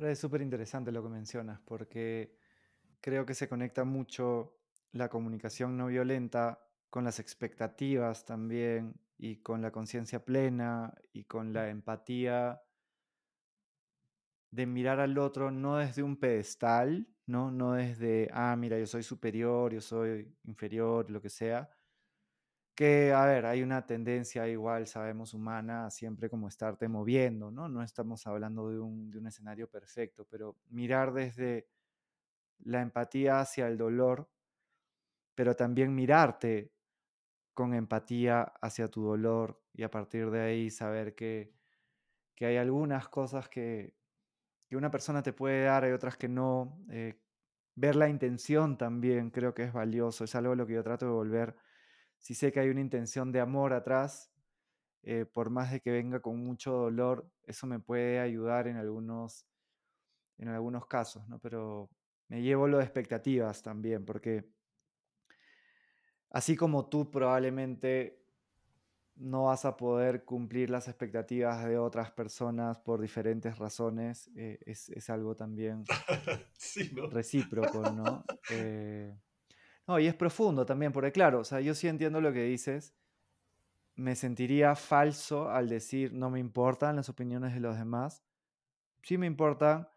no 0.00 0.08
es 0.08 0.18
súper 0.18 0.40
interesante 0.42 0.92
lo 0.92 1.02
que 1.02 1.08
mencionas, 1.08 1.60
porque 1.60 2.34
creo 3.00 3.26
que 3.26 3.34
se 3.34 3.48
conecta 3.48 3.84
mucho 3.84 4.56
la 4.92 5.08
comunicación 5.08 5.76
no 5.76 5.86
violenta 5.86 6.66
con 6.88 7.04
las 7.04 7.20
expectativas 7.20 8.24
también 8.24 8.94
y 9.18 9.36
con 9.36 9.62
la 9.62 9.70
conciencia 9.70 10.24
plena 10.24 10.94
y 11.12 11.24
con 11.24 11.52
la 11.52 11.68
empatía 11.68 12.62
de 14.50 14.66
mirar 14.66 15.00
al 15.00 15.18
otro 15.18 15.50
no 15.50 15.76
desde 15.76 16.02
un 16.02 16.16
pedestal, 16.16 17.08
¿no? 17.26 17.50
No 17.50 17.74
desde, 17.74 18.28
ah, 18.32 18.56
mira, 18.56 18.78
yo 18.78 18.86
soy 18.86 19.02
superior, 19.02 19.72
yo 19.72 19.80
soy 19.80 20.36
inferior, 20.44 21.10
lo 21.10 21.20
que 21.22 21.30
sea, 21.30 21.70
que, 22.74 23.12
a 23.12 23.26
ver, 23.26 23.46
hay 23.46 23.62
una 23.62 23.84
tendencia 23.86 24.48
igual, 24.48 24.86
sabemos, 24.86 25.34
humana, 25.34 25.90
siempre 25.90 26.30
como 26.30 26.48
estarte 26.48 26.88
moviendo, 26.88 27.50
¿no? 27.50 27.68
No 27.68 27.82
estamos 27.82 28.26
hablando 28.26 28.70
de 28.70 28.78
un, 28.80 29.10
de 29.10 29.18
un 29.18 29.26
escenario 29.26 29.68
perfecto, 29.68 30.26
pero 30.28 30.56
mirar 30.68 31.12
desde 31.12 31.68
la 32.60 32.82
empatía 32.82 33.40
hacia 33.40 33.68
el 33.68 33.78
dolor, 33.78 34.30
pero 35.34 35.54
también 35.56 35.94
mirarte 35.94 36.72
con 37.54 37.74
empatía 37.74 38.42
hacia 38.42 38.88
tu 38.88 39.04
dolor 39.04 39.62
y 39.74 39.82
a 39.84 39.90
partir 39.90 40.30
de 40.30 40.40
ahí 40.42 40.70
saber 40.70 41.14
que, 41.14 41.54
que 42.36 42.46
hay 42.46 42.56
algunas 42.56 43.08
cosas 43.08 43.48
que, 43.48 43.96
que, 44.70 44.76
una 44.76 44.90
persona 44.90 45.22
te 45.22 45.34
puede 45.34 45.64
dar, 45.64 45.84
hay 45.84 45.92
otras 45.92 46.16
que 46.16 46.28
no. 46.28 46.78
Eh, 46.90 47.20
ver 47.74 47.96
la 47.96 48.08
intención 48.08 48.78
también 48.78 49.30
creo 49.30 49.52
que 49.52 49.64
es 49.64 49.72
valioso, 49.72 50.24
es 50.24 50.34
algo 50.34 50.52
a 50.52 50.56
lo 50.56 50.66
que 50.66 50.74
yo 50.74 50.82
trato 50.82 51.06
de 51.06 51.12
volver 51.12 51.56
si 52.20 52.34
sé 52.34 52.52
que 52.52 52.60
hay 52.60 52.68
una 52.68 52.80
intención 52.80 53.32
de 53.32 53.40
amor 53.40 53.72
atrás, 53.72 54.30
eh, 55.02 55.24
por 55.24 55.50
más 55.50 55.72
de 55.72 55.80
que 55.80 55.90
venga 55.90 56.20
con 56.20 56.38
mucho 56.44 56.72
dolor, 56.72 57.28
eso 57.44 57.66
me 57.66 57.80
puede 57.80 58.20
ayudar 58.20 58.68
en 58.68 58.76
algunos, 58.76 59.46
en 60.36 60.48
algunos 60.48 60.86
casos, 60.86 61.26
¿no? 61.28 61.38
Pero 61.38 61.90
me 62.28 62.42
llevo 62.42 62.68
lo 62.68 62.78
de 62.78 62.84
expectativas 62.84 63.62
también, 63.62 64.04
porque 64.04 64.44
así 66.30 66.54
como 66.56 66.88
tú 66.88 67.10
probablemente 67.10 68.19
no 69.20 69.44
vas 69.44 69.66
a 69.66 69.76
poder 69.76 70.24
cumplir 70.24 70.70
las 70.70 70.88
expectativas 70.88 71.64
de 71.64 71.76
otras 71.76 72.10
personas 72.10 72.78
por 72.78 73.00
diferentes 73.00 73.58
razones, 73.58 74.30
eh, 74.34 74.58
es, 74.64 75.10
algo 75.10 75.36
también 75.36 75.84
recíproco, 77.10 77.90
¿no? 77.90 78.24
Eh, 78.52 79.14
no, 79.86 80.00
y 80.00 80.06
es 80.06 80.14
profundo 80.14 80.66
también, 80.66 80.92
porque 80.92 81.12
claro, 81.12 81.40
o 81.40 81.44
sea, 81.44 81.60
yo 81.60 81.74
sí 81.74 81.86
entiendo 81.86 82.20
lo 82.20 82.32
que 82.32 82.44
dices. 82.44 82.94
Me 83.94 84.16
sentiría 84.16 84.74
falso 84.74 85.50
al 85.50 85.68
decir 85.68 86.12
no 86.12 86.30
me 86.30 86.40
importan 86.40 86.96
las 86.96 87.08
opiniones 87.08 87.54
de 87.54 87.60
los 87.60 87.76
demás. 87.76 88.24
Sí 89.02 89.18
me 89.18 89.26
importan. 89.26 89.88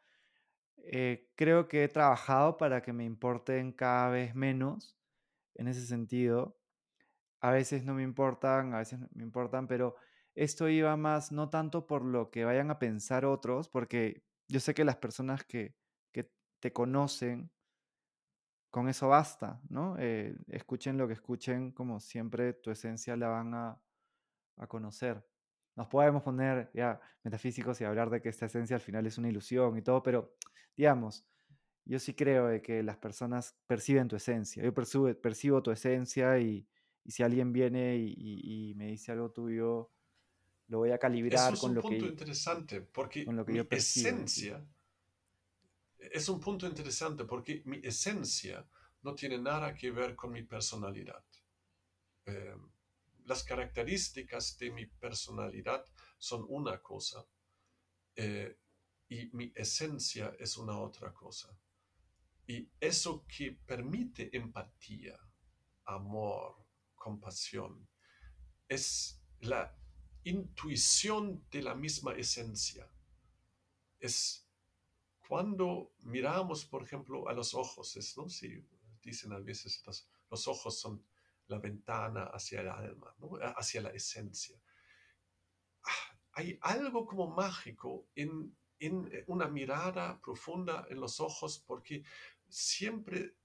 Eh, 0.78 1.32
creo 1.36 1.68
que 1.68 1.86
he 1.86 1.88
trabajado 1.88 2.58
para 2.58 2.82
que 2.82 2.92
me 2.92 3.06
importen 3.06 3.72
cada 3.72 4.10
vez 4.10 4.36
menos 4.36 4.98
en 5.56 5.68
ese 5.68 5.86
sentido. 5.86 6.58
A 7.44 7.52
veces 7.52 7.84
no 7.84 7.94
me 7.94 8.04
importan, 8.04 8.74
a 8.74 8.78
veces 8.78 9.00
me 9.14 9.22
importan, 9.22 9.68
pero 9.68 9.96
esto 10.34 10.70
iba 10.70 10.96
más 10.96 11.34
no 11.34 11.50
tanto 11.50 11.86
por 11.86 12.06
lo 12.06 12.32
que 12.32 12.46
vayan 12.46 12.72
a 12.72 12.80
pensar 12.80 13.26
otros, 13.26 13.68
porque 13.68 14.24
yo 14.48 14.62
sé 14.62 14.74
que 14.74 14.86
las 14.86 14.96
personas 14.96 15.44
que, 15.44 15.76
que 16.14 16.32
te 16.62 16.72
conocen 16.72 17.52
con 18.74 18.88
eso 18.88 19.10
basta, 19.10 19.62
¿no? 19.70 19.98
Eh, 20.00 20.36
escuchen 20.48 20.98
lo 20.98 21.06
que 21.06 21.14
escuchen, 21.14 21.74
como 21.74 22.00
siempre, 22.00 22.54
tu 22.54 22.72
esencia 22.72 23.16
la 23.16 23.28
van 23.28 23.54
a, 23.54 23.80
conocer. 24.68 25.24
Nos 25.76 25.88
podemos 25.88 26.24
poner 26.24 26.72
ya 26.74 27.00
metafísicos 27.24 27.82
y 27.82 27.84
hablar 27.84 28.10
de 28.10 28.22
que 28.22 28.30
esta 28.30 28.46
esencia 28.46 28.78
al 28.78 28.82
final 28.82 29.06
es 29.06 29.18
una 29.18 29.30
ilusión 29.30 29.78
y 29.78 29.82
todo, 29.82 30.02
pero 30.02 30.34
digamos, 30.78 31.28
yo 31.86 32.00
sí 32.00 32.16
creo 32.16 32.48
de 32.48 32.62
que 32.62 32.82
las 32.82 32.98
personas 32.98 33.56
perciben 33.68 34.08
tu 34.08 34.16
esencia. 34.16 34.64
Yo 34.64 34.74
percibo, 34.74 35.14
percibo 35.22 35.62
tu 35.62 35.72
esencia 35.72 36.40
y, 36.40 36.68
si 37.06 37.24
alguien 37.24 37.52
viene 37.52 37.98
y, 37.98 38.74
me 38.76 38.88
dice 38.88 39.12
algo 39.12 39.32
tuyo, 39.32 39.92
lo 40.68 40.80
voy 40.80 40.92
a 40.92 40.98
calibrar 40.98 41.58
con 41.58 41.76
lo 41.76 41.82
que... 41.82 41.88
Es 41.88 41.94
un 41.94 42.00
punto 42.00 42.12
interesante, 42.14 42.82
porque 42.82 43.26
con 43.26 43.36
lo 43.36 43.46
que 43.46 43.54
mi 43.54 43.68
esencia 43.70 44.66
es 46.12 46.30
un 46.30 46.40
punto 46.40 46.68
interesante 46.68 47.26
porque 47.26 47.62
mi 47.66 47.80
esencia 47.84 48.68
no 49.04 49.16
tiene 49.16 49.38
nada 49.38 49.74
que 49.74 49.92
ver 49.92 50.16
con 50.16 50.32
mi 50.32 50.44
personalidad. 50.44 51.24
Eh, 52.26 52.56
las 53.26 53.44
características 53.44 54.58
de 54.58 54.72
mi 54.72 54.86
personalidad 54.86 55.86
son 56.18 56.46
una 56.50 56.82
cosa 56.82 57.26
eh, 58.16 58.58
y 59.10 59.30
mi 59.34 59.52
esencia 59.56 60.36
es 60.40 60.58
una 60.58 60.78
otra 60.80 61.14
cosa. 61.14 61.58
Y 62.48 62.70
eso 62.80 63.26
que 63.26 63.58
permite 63.66 64.36
empatía, 64.36 65.18
amor, 65.86 66.63
compasión, 67.04 67.86
es 68.70 69.22
la 69.42 69.76
intuición 70.24 71.46
de 71.52 71.62
la 71.62 71.76
misma 71.76 72.14
esencia. 72.14 72.90
Es 74.00 74.48
cuando 75.28 75.94
miramos, 76.00 76.66
por 76.66 76.84
ejemplo, 76.84 77.28
a 77.28 77.34
los 77.34 77.54
ojos, 77.54 78.16
¿no? 78.16 78.30
Si 78.30 78.66
dicen 79.02 79.34
a 79.34 79.40
veces 79.40 79.84
los, 79.86 80.08
los 80.32 80.48
ojos 80.48 80.80
son 80.80 81.06
la 81.48 81.60
ventana 81.60 82.24
hacia 82.34 82.62
el 82.62 82.70
alma, 82.70 83.14
hacia 83.58 83.82
la 83.82 83.90
esencia. 83.90 84.58
Ah, 85.84 86.18
hay 86.34 86.58
algo 86.62 87.06
como 87.06 87.28
mágico 87.28 88.08
en, 88.16 88.56
en 88.80 89.26
una 89.28 89.50
mirada 89.50 90.22
profunda 90.22 90.88
en 90.90 91.02
los 91.02 91.20
ojos 91.20 91.60
porque 91.68 92.04
siempre 92.48 93.36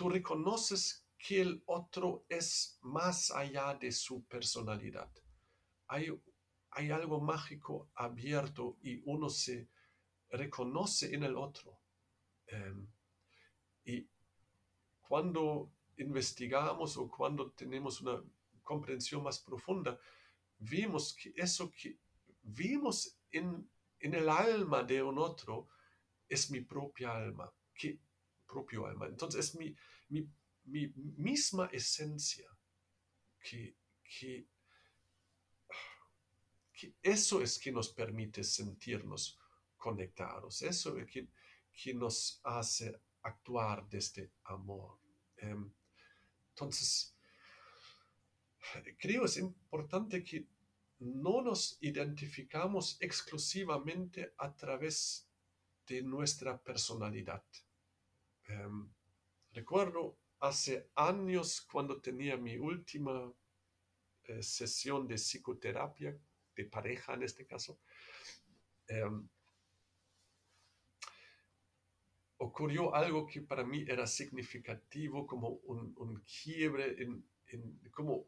tú 0.00 0.08
reconoces 0.08 1.06
que 1.18 1.42
el 1.42 1.62
otro 1.66 2.24
es 2.26 2.78
más 2.80 3.30
allá 3.32 3.74
de 3.74 3.92
su 3.92 4.24
personalidad. 4.24 5.12
Hay, 5.88 6.08
hay 6.70 6.90
algo 6.90 7.20
mágico 7.20 7.90
abierto 7.94 8.78
y 8.80 9.02
uno 9.04 9.28
se 9.28 9.68
reconoce 10.30 11.14
en 11.14 11.24
el 11.24 11.36
otro. 11.36 11.82
Em, 12.46 12.88
y 13.84 14.08
cuando 15.06 15.70
investigamos 15.98 16.96
o 16.96 17.06
cuando 17.10 17.50
tenemos 17.50 18.00
una 18.00 18.24
comprensión 18.62 19.22
más 19.22 19.38
profunda, 19.38 19.98
vimos 20.56 21.14
que 21.14 21.34
eso 21.36 21.70
que 21.70 21.98
vimos 22.40 23.18
en, 23.30 23.70
en 23.98 24.14
el 24.14 24.30
alma 24.30 24.82
de 24.82 25.02
un 25.02 25.18
otro 25.18 25.68
es 26.26 26.50
mi 26.50 26.62
propia 26.62 27.14
alma, 27.14 27.52
que 27.74 28.00
propio 28.50 28.86
alma. 28.86 29.06
Entonces 29.06 29.46
es 29.46 29.54
mi, 29.56 29.74
mi, 30.08 30.28
mi 30.64 30.92
misma 31.16 31.66
esencia 31.72 32.48
que, 33.40 33.76
que, 34.02 34.46
que, 36.72 36.94
eso 37.02 37.40
es 37.42 37.58
que 37.58 37.72
nos 37.72 37.90
permite 37.90 38.42
sentirnos 38.42 39.38
conectados, 39.76 40.62
eso 40.62 40.98
es 40.98 41.10
que, 41.10 41.28
que 41.72 41.94
nos 41.94 42.40
hace 42.44 43.00
actuar 43.22 43.88
desde 43.88 44.32
amor. 44.44 44.98
Em, 45.36 45.72
entonces, 46.50 47.16
creo 48.98 49.24
es 49.24 49.36
importante 49.38 50.22
que 50.22 50.46
no 50.98 51.40
nos 51.40 51.78
identificamos 51.80 52.98
exclusivamente 53.00 54.34
a 54.36 54.54
través 54.54 55.26
de 55.86 56.02
nuestra 56.02 56.62
personalidad. 56.62 57.42
Em, 58.50 58.88
recuerdo 59.52 60.18
hace 60.40 60.90
años 60.96 61.60
cuando 61.70 62.00
tenía 62.00 62.36
mi 62.36 62.56
última 62.56 63.32
eh, 64.24 64.42
sesión 64.42 65.06
de 65.06 65.14
psicoterapia, 65.14 66.18
de 66.56 66.64
pareja 66.64 67.14
en 67.14 67.22
este 67.22 67.46
caso, 67.46 67.80
em, 68.88 69.28
ocurrió 72.38 72.94
algo 72.94 73.26
que 73.26 73.42
para 73.42 73.64
mí 73.64 73.84
era 73.86 74.06
significativo, 74.06 75.26
como 75.26 75.60
un, 75.64 76.24
quiebre, 76.24 76.96
como, 77.92 78.26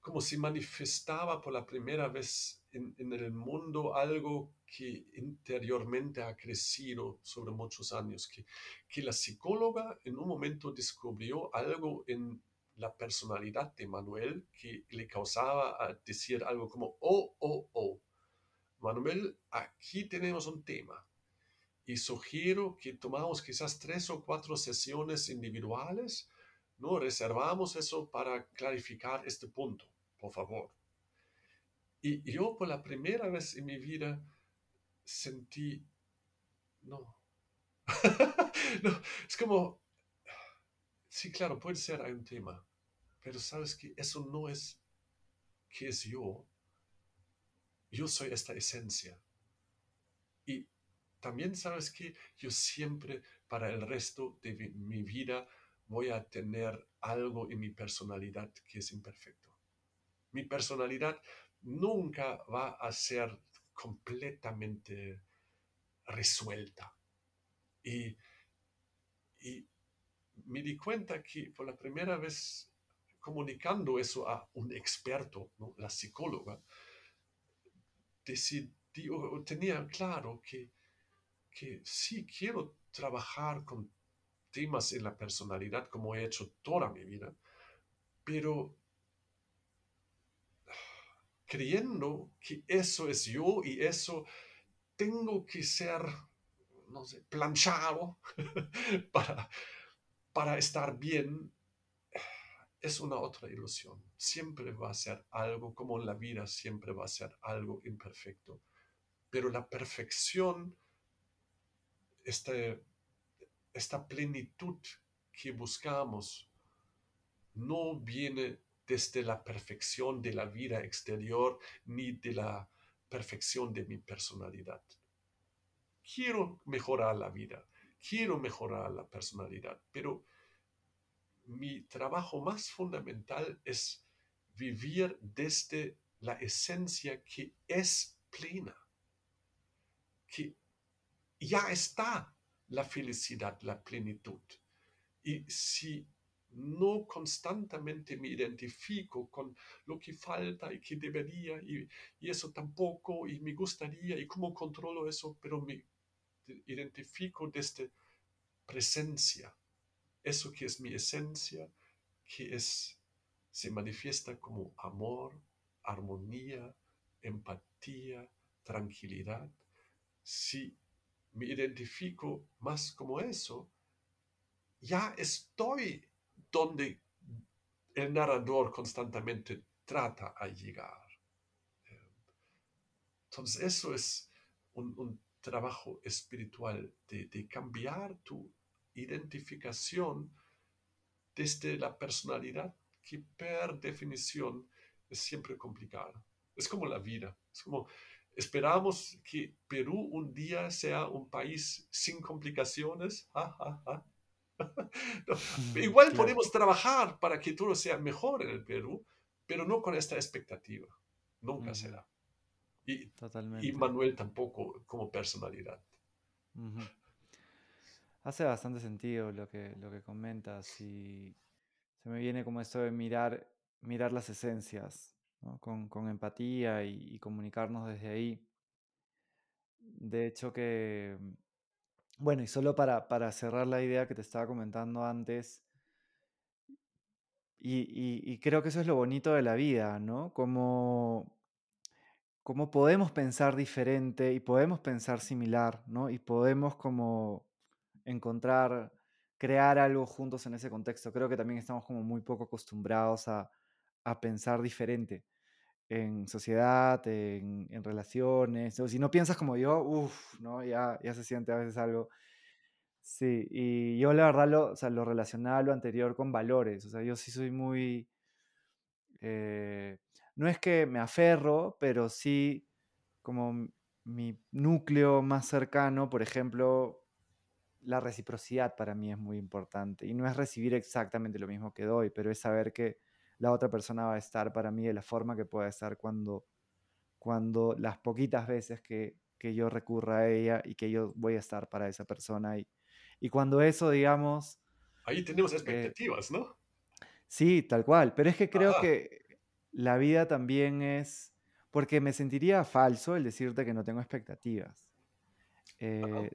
como 0.00 0.20
si 0.20 0.36
manifestaba 0.36 1.40
por 1.40 1.52
la 1.52 1.64
primera 1.64 2.08
vez 2.08 2.65
en, 2.76 2.94
en, 2.98 3.12
el 3.12 3.32
mundo 3.32 3.94
algo 3.94 4.52
que 4.66 5.06
interiormente 5.14 6.22
ha 6.22 6.36
crecido 6.36 7.18
sobre 7.22 7.52
muchos 7.52 7.92
años, 7.92 8.28
que, 8.28 8.44
que 8.88 9.02
la 9.02 9.12
psicóloga 9.12 9.98
en 10.04 10.18
un 10.18 10.28
momento 10.28 10.72
descubrió 10.72 11.54
algo 11.54 12.04
en 12.06 12.40
la 12.76 12.94
personalidad 12.94 13.74
de 13.74 13.86
Manuel 13.86 14.46
que 14.52 14.84
le 14.90 15.06
causaba 15.06 15.82
a 15.82 15.94
decir 16.04 16.44
algo 16.44 16.68
como, 16.68 16.96
oh, 17.00 17.34
oh, 17.38 17.68
oh, 17.72 18.00
Manuel, 18.80 19.36
aquí 19.50 20.04
tenemos 20.04 20.46
un 20.46 20.62
tema 20.62 21.06
y 21.86 21.96
sugiero 21.96 22.76
que 22.76 22.94
tomamos 22.94 23.40
quizás 23.40 23.78
tres 23.78 24.10
o 24.10 24.24
cuatro 24.24 24.56
sesiones 24.56 25.28
individuales, 25.28 26.28
¿no? 26.78 26.98
Reservamos 26.98 27.76
eso 27.76 28.10
para 28.10 28.44
clarificar 28.48 29.24
este 29.24 29.46
punto, 29.46 29.86
por 30.18 30.32
favor. 30.32 30.70
Y 32.02 32.30
yo 32.30 32.56
por 32.56 32.68
la 32.68 32.82
primera 32.82 33.28
vez 33.28 33.56
en 33.56 33.66
mi 33.66 33.78
vida 33.78 34.22
sentí, 35.04 35.84
no, 36.82 37.20
no, 38.82 39.02
es 39.28 39.36
como, 39.36 39.80
sí, 41.08 41.30
claro, 41.30 41.58
puede 41.58 41.76
ser 41.76 42.00
un 42.02 42.24
tema, 42.24 42.64
pero 43.20 43.38
sabes 43.38 43.74
que 43.74 43.94
eso 43.96 44.28
no 44.30 44.48
es 44.48 44.80
que 45.68 45.88
es 45.88 46.04
yo. 46.04 46.46
Yo 47.90 48.08
soy 48.08 48.30
esta 48.32 48.52
esencia. 48.52 49.18
Y 50.44 50.68
también 51.20 51.56
sabes 51.56 51.90
que 51.90 52.14
yo 52.36 52.50
siempre 52.50 53.22
para 53.48 53.72
el 53.72 53.80
resto 53.80 54.38
de 54.42 54.54
mi 54.74 55.02
vida 55.02 55.46
voy 55.88 56.10
a 56.10 56.24
tener 56.24 56.88
algo 57.00 57.50
en 57.50 57.60
mi 57.60 57.70
personalidad 57.70 58.52
que 58.52 58.78
es 58.80 58.92
imperfecto. 58.92 59.48
Mi 60.32 60.44
personalidad 60.44 61.20
nunca 61.66 62.42
va 62.44 62.70
a 62.80 62.90
ser 62.90 63.38
completamente 63.72 65.20
resuelta. 66.06 66.92
Y, 67.82 68.16
y 69.40 69.68
me 70.46 70.62
di 70.62 70.76
cuenta 70.76 71.22
que 71.22 71.52
por 71.54 71.66
la 71.66 71.76
primera 71.76 72.16
vez 72.16 72.70
comunicando 73.20 73.98
eso 73.98 74.28
a 74.28 74.48
un 74.54 74.72
experto, 74.72 75.50
la 75.76 75.90
psicóloga, 75.90 76.60
decidí, 78.24 78.72
tenía 79.44 79.86
claro 79.86 80.40
que 80.40 80.70
que 81.56 81.80
sí 81.84 82.26
quiero 82.26 82.76
trabajar 82.90 83.64
con 83.64 83.90
temas 84.50 84.92
en 84.92 85.04
la 85.04 85.16
personalidad 85.16 85.88
como 85.88 86.14
he 86.14 86.22
hecho 86.22 86.52
toda 86.60 86.90
mi 86.90 87.02
vida, 87.02 87.34
pero 88.22 88.76
creyendo 91.46 92.30
que 92.40 92.62
eso 92.66 93.08
es 93.08 93.24
yo 93.24 93.62
y 93.64 93.80
eso 93.82 94.24
tengo 94.96 95.44
que 95.44 95.62
ser, 95.62 96.02
planchado 97.28 98.18
para, 99.12 99.48
para 100.32 100.58
estar 100.58 100.96
bien, 100.98 101.52
es 102.80 103.00
una 103.00 103.16
otra 103.16 103.48
ilusión. 103.48 104.02
Siempre 104.16 104.72
va 104.72 104.90
a 104.90 104.94
ser 104.94 105.26
algo, 105.30 105.74
como 105.74 105.98
en 105.98 106.06
la 106.06 106.14
vida 106.14 106.46
siempre 106.46 106.92
va 106.92 107.04
a 107.04 107.08
ser 107.08 107.36
algo 107.42 107.80
imperfecto. 107.84 108.62
Pero 109.30 109.50
la 109.50 109.68
perfección 109.68 110.76
este, 112.26 112.82
esta 113.72 114.06
plenitud 114.06 114.78
que 115.32 115.52
buscamos 115.52 116.50
no 117.54 118.00
viene 118.00 118.58
desde 118.86 119.22
la 119.22 119.42
perfección 119.42 120.22
de 120.22 120.32
la 120.32 120.46
vida 120.46 120.80
exterior 120.80 121.58
ni 121.86 122.12
de 122.12 122.34
la 122.34 122.70
perfección 123.08 123.72
de 123.72 123.84
mi 123.84 123.98
personalidad. 123.98 124.82
Quiero 126.14 126.60
mejorar 126.64 127.16
la 127.16 127.30
vida, 127.30 127.68
quiero 128.08 128.38
mejorar 128.38 128.90
la 128.92 129.08
personalidad, 129.08 129.80
pero 129.90 130.24
mi 131.44 131.82
trabajo 131.82 132.40
más 132.40 132.70
fundamental 132.70 133.60
es 133.64 134.04
vivir 134.54 135.18
desde 135.20 135.98
la 136.20 136.34
esencia 136.34 137.22
que 137.22 137.54
es 137.66 138.18
plena, 138.30 138.76
que 140.26 140.56
ya 141.38 141.70
está 141.70 142.34
la 142.68 142.84
felicidad, 142.84 143.60
la 143.62 143.82
plenitud. 143.82 144.40
Y 145.22 145.44
si 145.48 146.06
no 146.56 147.06
constantemente 147.06 148.16
me 148.16 148.28
identifico 148.28 149.30
con 149.30 149.54
lo 149.86 149.98
que 149.98 150.14
falta 150.14 150.72
y 150.72 150.80
que 150.80 150.96
debería 150.96 151.60
y, 151.62 151.88
eso 152.20 152.50
tampoco 152.52 153.26
y 153.26 153.40
me 153.40 153.52
gustaría 153.52 154.18
y 154.18 154.26
cómo 154.26 154.52
controlo 154.54 155.08
eso, 155.08 155.36
pero 155.40 155.60
me 155.60 155.84
identifico 156.66 157.48
desde 157.48 157.90
presencia, 158.64 159.54
eso 160.22 160.50
que 160.52 160.64
es 160.64 160.80
mi 160.80 160.94
esencia, 160.94 161.70
que 162.24 162.54
es 162.54 162.98
se 163.50 163.70
manifiesta 163.70 164.38
como 164.38 164.74
amor, 164.76 165.40
armonía, 165.82 166.74
empatía, 167.22 168.28
tranquilidad. 168.64 169.48
Si 170.22 170.76
me 171.32 171.46
identifico 171.46 172.48
más 172.58 172.92
como 172.92 173.20
eso, 173.20 173.70
ya 174.80 175.14
estoy 175.16 176.04
donde 176.56 177.02
el 177.94 178.14
narrador 178.14 178.70
constantemente 178.70 179.64
trata 179.84 180.34
a 180.36 180.46
llegar. 180.48 181.06
Entonces 183.30 183.62
eso 183.62 183.94
es 183.94 184.30
un, 184.72 185.20
trabajo 185.40 186.00
espiritual 186.02 186.92
de, 187.06 187.46
cambiar 187.48 188.16
tu 188.24 188.52
identificación 188.94 190.32
desde 191.36 191.76
la 191.76 191.96
personalidad 191.96 192.74
que 193.00 193.20
per 193.36 193.78
definición 193.78 194.68
es 195.08 195.20
siempre 195.20 195.56
complicada. 195.56 196.20
Es 196.56 196.66
como 196.66 196.86
la 196.86 196.98
vida, 196.98 197.38
es 197.52 197.62
como 197.62 197.86
Esperamos 198.36 199.18
que 199.24 199.56
Perú 199.66 199.98
un 200.12 200.34
día 200.34 200.70
sea 200.70 201.08
un 201.08 201.30
país 201.30 201.88
sin 201.90 202.20
complicaciones. 202.20 203.30
igual 205.76 206.12
podemos 206.12 206.50
trabajar 206.50 207.18
para 207.18 207.38
que 207.38 207.52
todo 207.52 207.74
sea 207.74 207.98
mejor 207.98 208.42
en 208.42 208.50
el 208.50 208.64
Perú, 208.64 209.04
pero 209.46 209.66
no 209.66 209.82
con 209.82 209.94
esta 209.94 210.14
expectativa. 210.16 210.88
Nunca 211.40 211.74
será. 211.74 212.06
Y, 212.84 213.08
Totalmente. 213.10 213.66
y 213.66 213.72
Manuel 213.72 214.14
tampoco 214.14 214.82
como 214.86 215.10
personalidad. 215.10 215.80
Hace 218.22 218.44
bastante 218.44 218.80
sentido 218.80 219.32
lo 219.32 219.48
que, 219.48 219.76
lo 219.76 219.90
que 219.90 220.02
comentas 220.02 220.80
y 220.80 221.36
se 222.02 222.08
me 222.08 222.18
viene 222.18 222.44
como 222.44 222.60
esto 222.60 222.80
de 222.80 222.90
mirar, 222.90 223.48
mirar 223.82 224.12
las 224.12 224.28
esencias 224.30 225.16
con, 225.60 226.08
empatía 226.08 226.84
y, 226.84 227.18
comunicarnos 227.18 227.88
desde 227.88 228.08
ahí. 228.08 228.46
De 229.78 230.26
hecho 230.26 230.52
que, 230.52 231.16
bueno, 232.18 232.42
y 232.42 232.46
solo 232.46 232.74
para, 232.74 233.08
para 233.08 233.30
cerrar 233.32 233.66
la 233.66 233.82
idea 233.82 234.06
que 234.06 234.14
te 234.14 234.22
estaba 234.22 234.46
comentando 234.46 235.04
antes, 235.04 235.62
y, 237.58 238.38
creo 238.38 238.62
que 238.62 238.68
eso 238.68 238.80
es 238.80 238.86
lo 238.86 238.94
bonito 238.94 239.34
de 239.34 239.42
la 239.42 239.54
vida, 239.54 239.98
¿no? 239.98 240.32
Como, 240.32 241.36
como 242.42 242.70
podemos 242.70 243.10
pensar 243.10 243.56
diferente 243.56 244.32
y 244.32 244.40
podemos 244.40 244.80
pensar 244.80 245.20
similar, 245.20 245.82
¿no? 245.86 246.10
Y 246.10 246.18
podemos 246.18 246.76
como 246.76 247.46
encontrar, 248.04 248.92
crear 249.38 249.78
algo 249.78 250.06
juntos 250.06 250.46
en 250.46 250.54
ese 250.54 250.70
contexto. 250.70 251.12
Creo 251.12 251.28
que 251.28 251.36
también 251.36 251.58
estamos 251.58 251.84
como 251.84 252.02
muy 252.02 252.20
poco 252.20 252.44
acostumbrados 252.44 253.26
a, 253.28 253.50
a 254.04 254.20
pensar 254.20 254.62
diferente 254.62 255.24
en 255.88 256.26
sociedad, 256.28 257.06
en, 257.06 257.68
en 257.70 257.84
relaciones. 257.84 258.78
O 258.80 258.88
si 258.88 258.98
no 258.98 259.10
piensas 259.10 259.36
como 259.36 259.56
yo, 259.56 259.82
uff, 259.82 260.40
¿no? 260.40 260.64
Ya, 260.64 260.98
ya 261.02 261.14
se 261.14 261.24
siente 261.24 261.52
a 261.52 261.56
veces 261.56 261.78
algo. 261.78 262.08
Sí, 263.02 263.46
y 263.50 263.98
yo 263.98 264.12
la 264.12 264.26
verdad 264.26 264.48
lo, 264.48 264.72
o 264.72 264.76
sea, 264.76 264.90
lo 264.90 265.04
relacionaba 265.04 265.62
lo 265.62 265.72
anterior 265.72 266.16
con 266.16 266.32
valores. 266.32 266.84
O 266.86 266.90
sea, 266.90 267.02
yo 267.02 267.16
sí 267.16 267.30
soy 267.30 267.50
muy... 267.50 268.08
Eh, 269.20 269.98
no 270.34 270.48
es 270.48 270.58
que 270.58 270.86
me 270.86 270.98
aferro, 270.98 271.76
pero 271.80 272.08
sí 272.08 272.68
como 273.22 273.68
mi 274.04 274.38
núcleo 274.52 275.22
más 275.22 275.46
cercano, 275.46 276.08
por 276.10 276.22
ejemplo, 276.22 277.04
la 277.80 278.00
reciprocidad 278.00 278.74
para 278.76 278.94
mí 278.94 279.12
es 279.12 279.18
muy 279.18 279.38
importante. 279.38 280.06
Y 280.06 280.14
no 280.14 280.26
es 280.26 280.36
recibir 280.36 280.74
exactamente 280.74 281.38
lo 281.38 281.46
mismo 281.46 281.72
que 281.72 281.84
doy, 281.84 282.10
pero 282.10 282.30
es 282.30 282.40
saber 282.40 282.72
que 282.72 282.98
la 283.38 283.52
otra 283.52 283.68
persona 283.68 284.06
va 284.06 284.14
a 284.14 284.18
estar 284.18 284.52
para 284.52 284.70
mí 284.70 284.86
de 284.86 284.94
la 284.94 285.02
forma 285.02 285.36
que 285.36 285.44
pueda 285.44 285.68
estar 285.68 285.96
cuando, 285.96 286.46
cuando 287.18 287.74
las 287.78 287.98
poquitas 287.98 288.46
veces 288.46 288.80
que, 288.80 289.16
que 289.38 289.54
yo 289.54 289.68
recurra 289.68 290.18
a 290.18 290.28
ella 290.28 290.62
y 290.64 290.74
que 290.74 290.90
yo 290.90 291.12
voy 291.16 291.36
a 291.36 291.40
estar 291.40 291.68
para 291.68 291.88
esa 291.88 292.04
persona. 292.04 292.58
Y, 292.58 292.66
y 293.20 293.28
cuando 293.28 293.60
eso, 293.60 293.90
digamos... 293.90 294.58
Ahí 295.04 295.24
tenemos 295.24 295.52
eh, 295.52 295.56
expectativas, 295.56 296.30
¿no? 296.30 296.56
Sí, 297.26 297.62
tal 297.62 297.84
cual. 297.84 298.14
Pero 298.14 298.30
es 298.30 298.36
que 298.36 298.48
creo 298.48 298.74
que 298.80 299.38
la 299.72 299.98
vida 299.98 300.26
también 300.26 300.82
es... 300.82 301.32
Porque 301.70 302.00
me 302.00 302.12
sentiría 302.12 302.64
falso 302.64 303.16
el 303.16 303.24
decirte 303.24 303.64
que 303.64 303.74
no 303.74 303.84
tengo 303.84 304.00
expectativas. 304.00 304.88
Eh, 305.78 306.30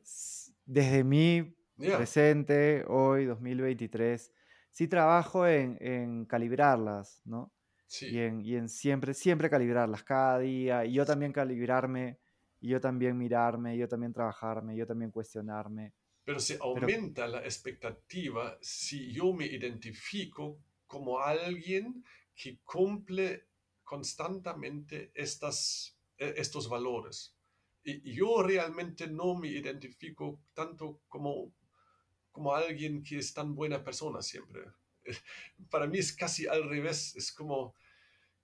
desde 0.65 1.03
mi 1.03 1.55
presente, 1.75 2.85
hoy, 2.87 3.25
2023, 3.25 4.31
sí 4.71 4.87
trabajo 4.87 5.45
en, 5.47 6.25
calibrarlas, 6.25 7.21
¿no? 7.25 7.51
Sí. 7.87 8.07
Y, 8.07 8.19
en, 8.19 8.41
y 8.41 8.55
en, 8.55 8.69
siempre, 8.69 9.13
siempre 9.13 9.49
calibrarlas 9.49 10.03
cada 10.03 10.39
día, 10.39 10.85
y 10.85 10.93
yo 10.93 11.05
también 11.05 11.33
calibrarme, 11.33 12.19
y 12.59 12.69
yo 12.69 12.79
también 12.79 13.17
mirarme, 13.17 13.75
y 13.75 13.79
yo 13.79 13.87
también 13.87 14.13
trabajarme, 14.13 14.75
y 14.75 14.77
yo 14.77 14.87
también 14.87 15.11
cuestionarme. 15.11 15.93
Pero 16.23 16.39
se 16.39 16.57
aumenta 16.61 17.27
la 17.27 17.39
expectativa 17.39 18.57
si 18.61 19.11
yo 19.11 19.33
me 19.33 19.45
identifico 19.45 20.59
como 20.85 21.19
alguien 21.19 22.03
que 22.35 22.59
cumple 22.63 23.47
constantemente 23.83 25.11
estas, 25.15 25.97
e, 26.17 26.33
estos 26.37 26.69
valores. 26.69 27.35
Y 27.83 28.13
yo 28.13 28.43
realmente 28.43 29.07
no 29.07 29.35
me 29.35 29.47
identifico 29.47 30.39
tanto 30.53 31.01
como 31.07 31.51
como 32.31 32.53
alguien 32.55 33.03
que 33.03 33.17
es 33.17 33.33
tan 33.33 33.55
buena 33.55 33.83
persona 33.83 34.21
siempre. 34.21 34.63
Para 35.69 35.87
mí 35.87 35.99
es 35.99 36.13
casi 36.13 36.47
al 36.47 36.67
revés, 36.67 37.15
es 37.15 37.31
como 37.31 37.75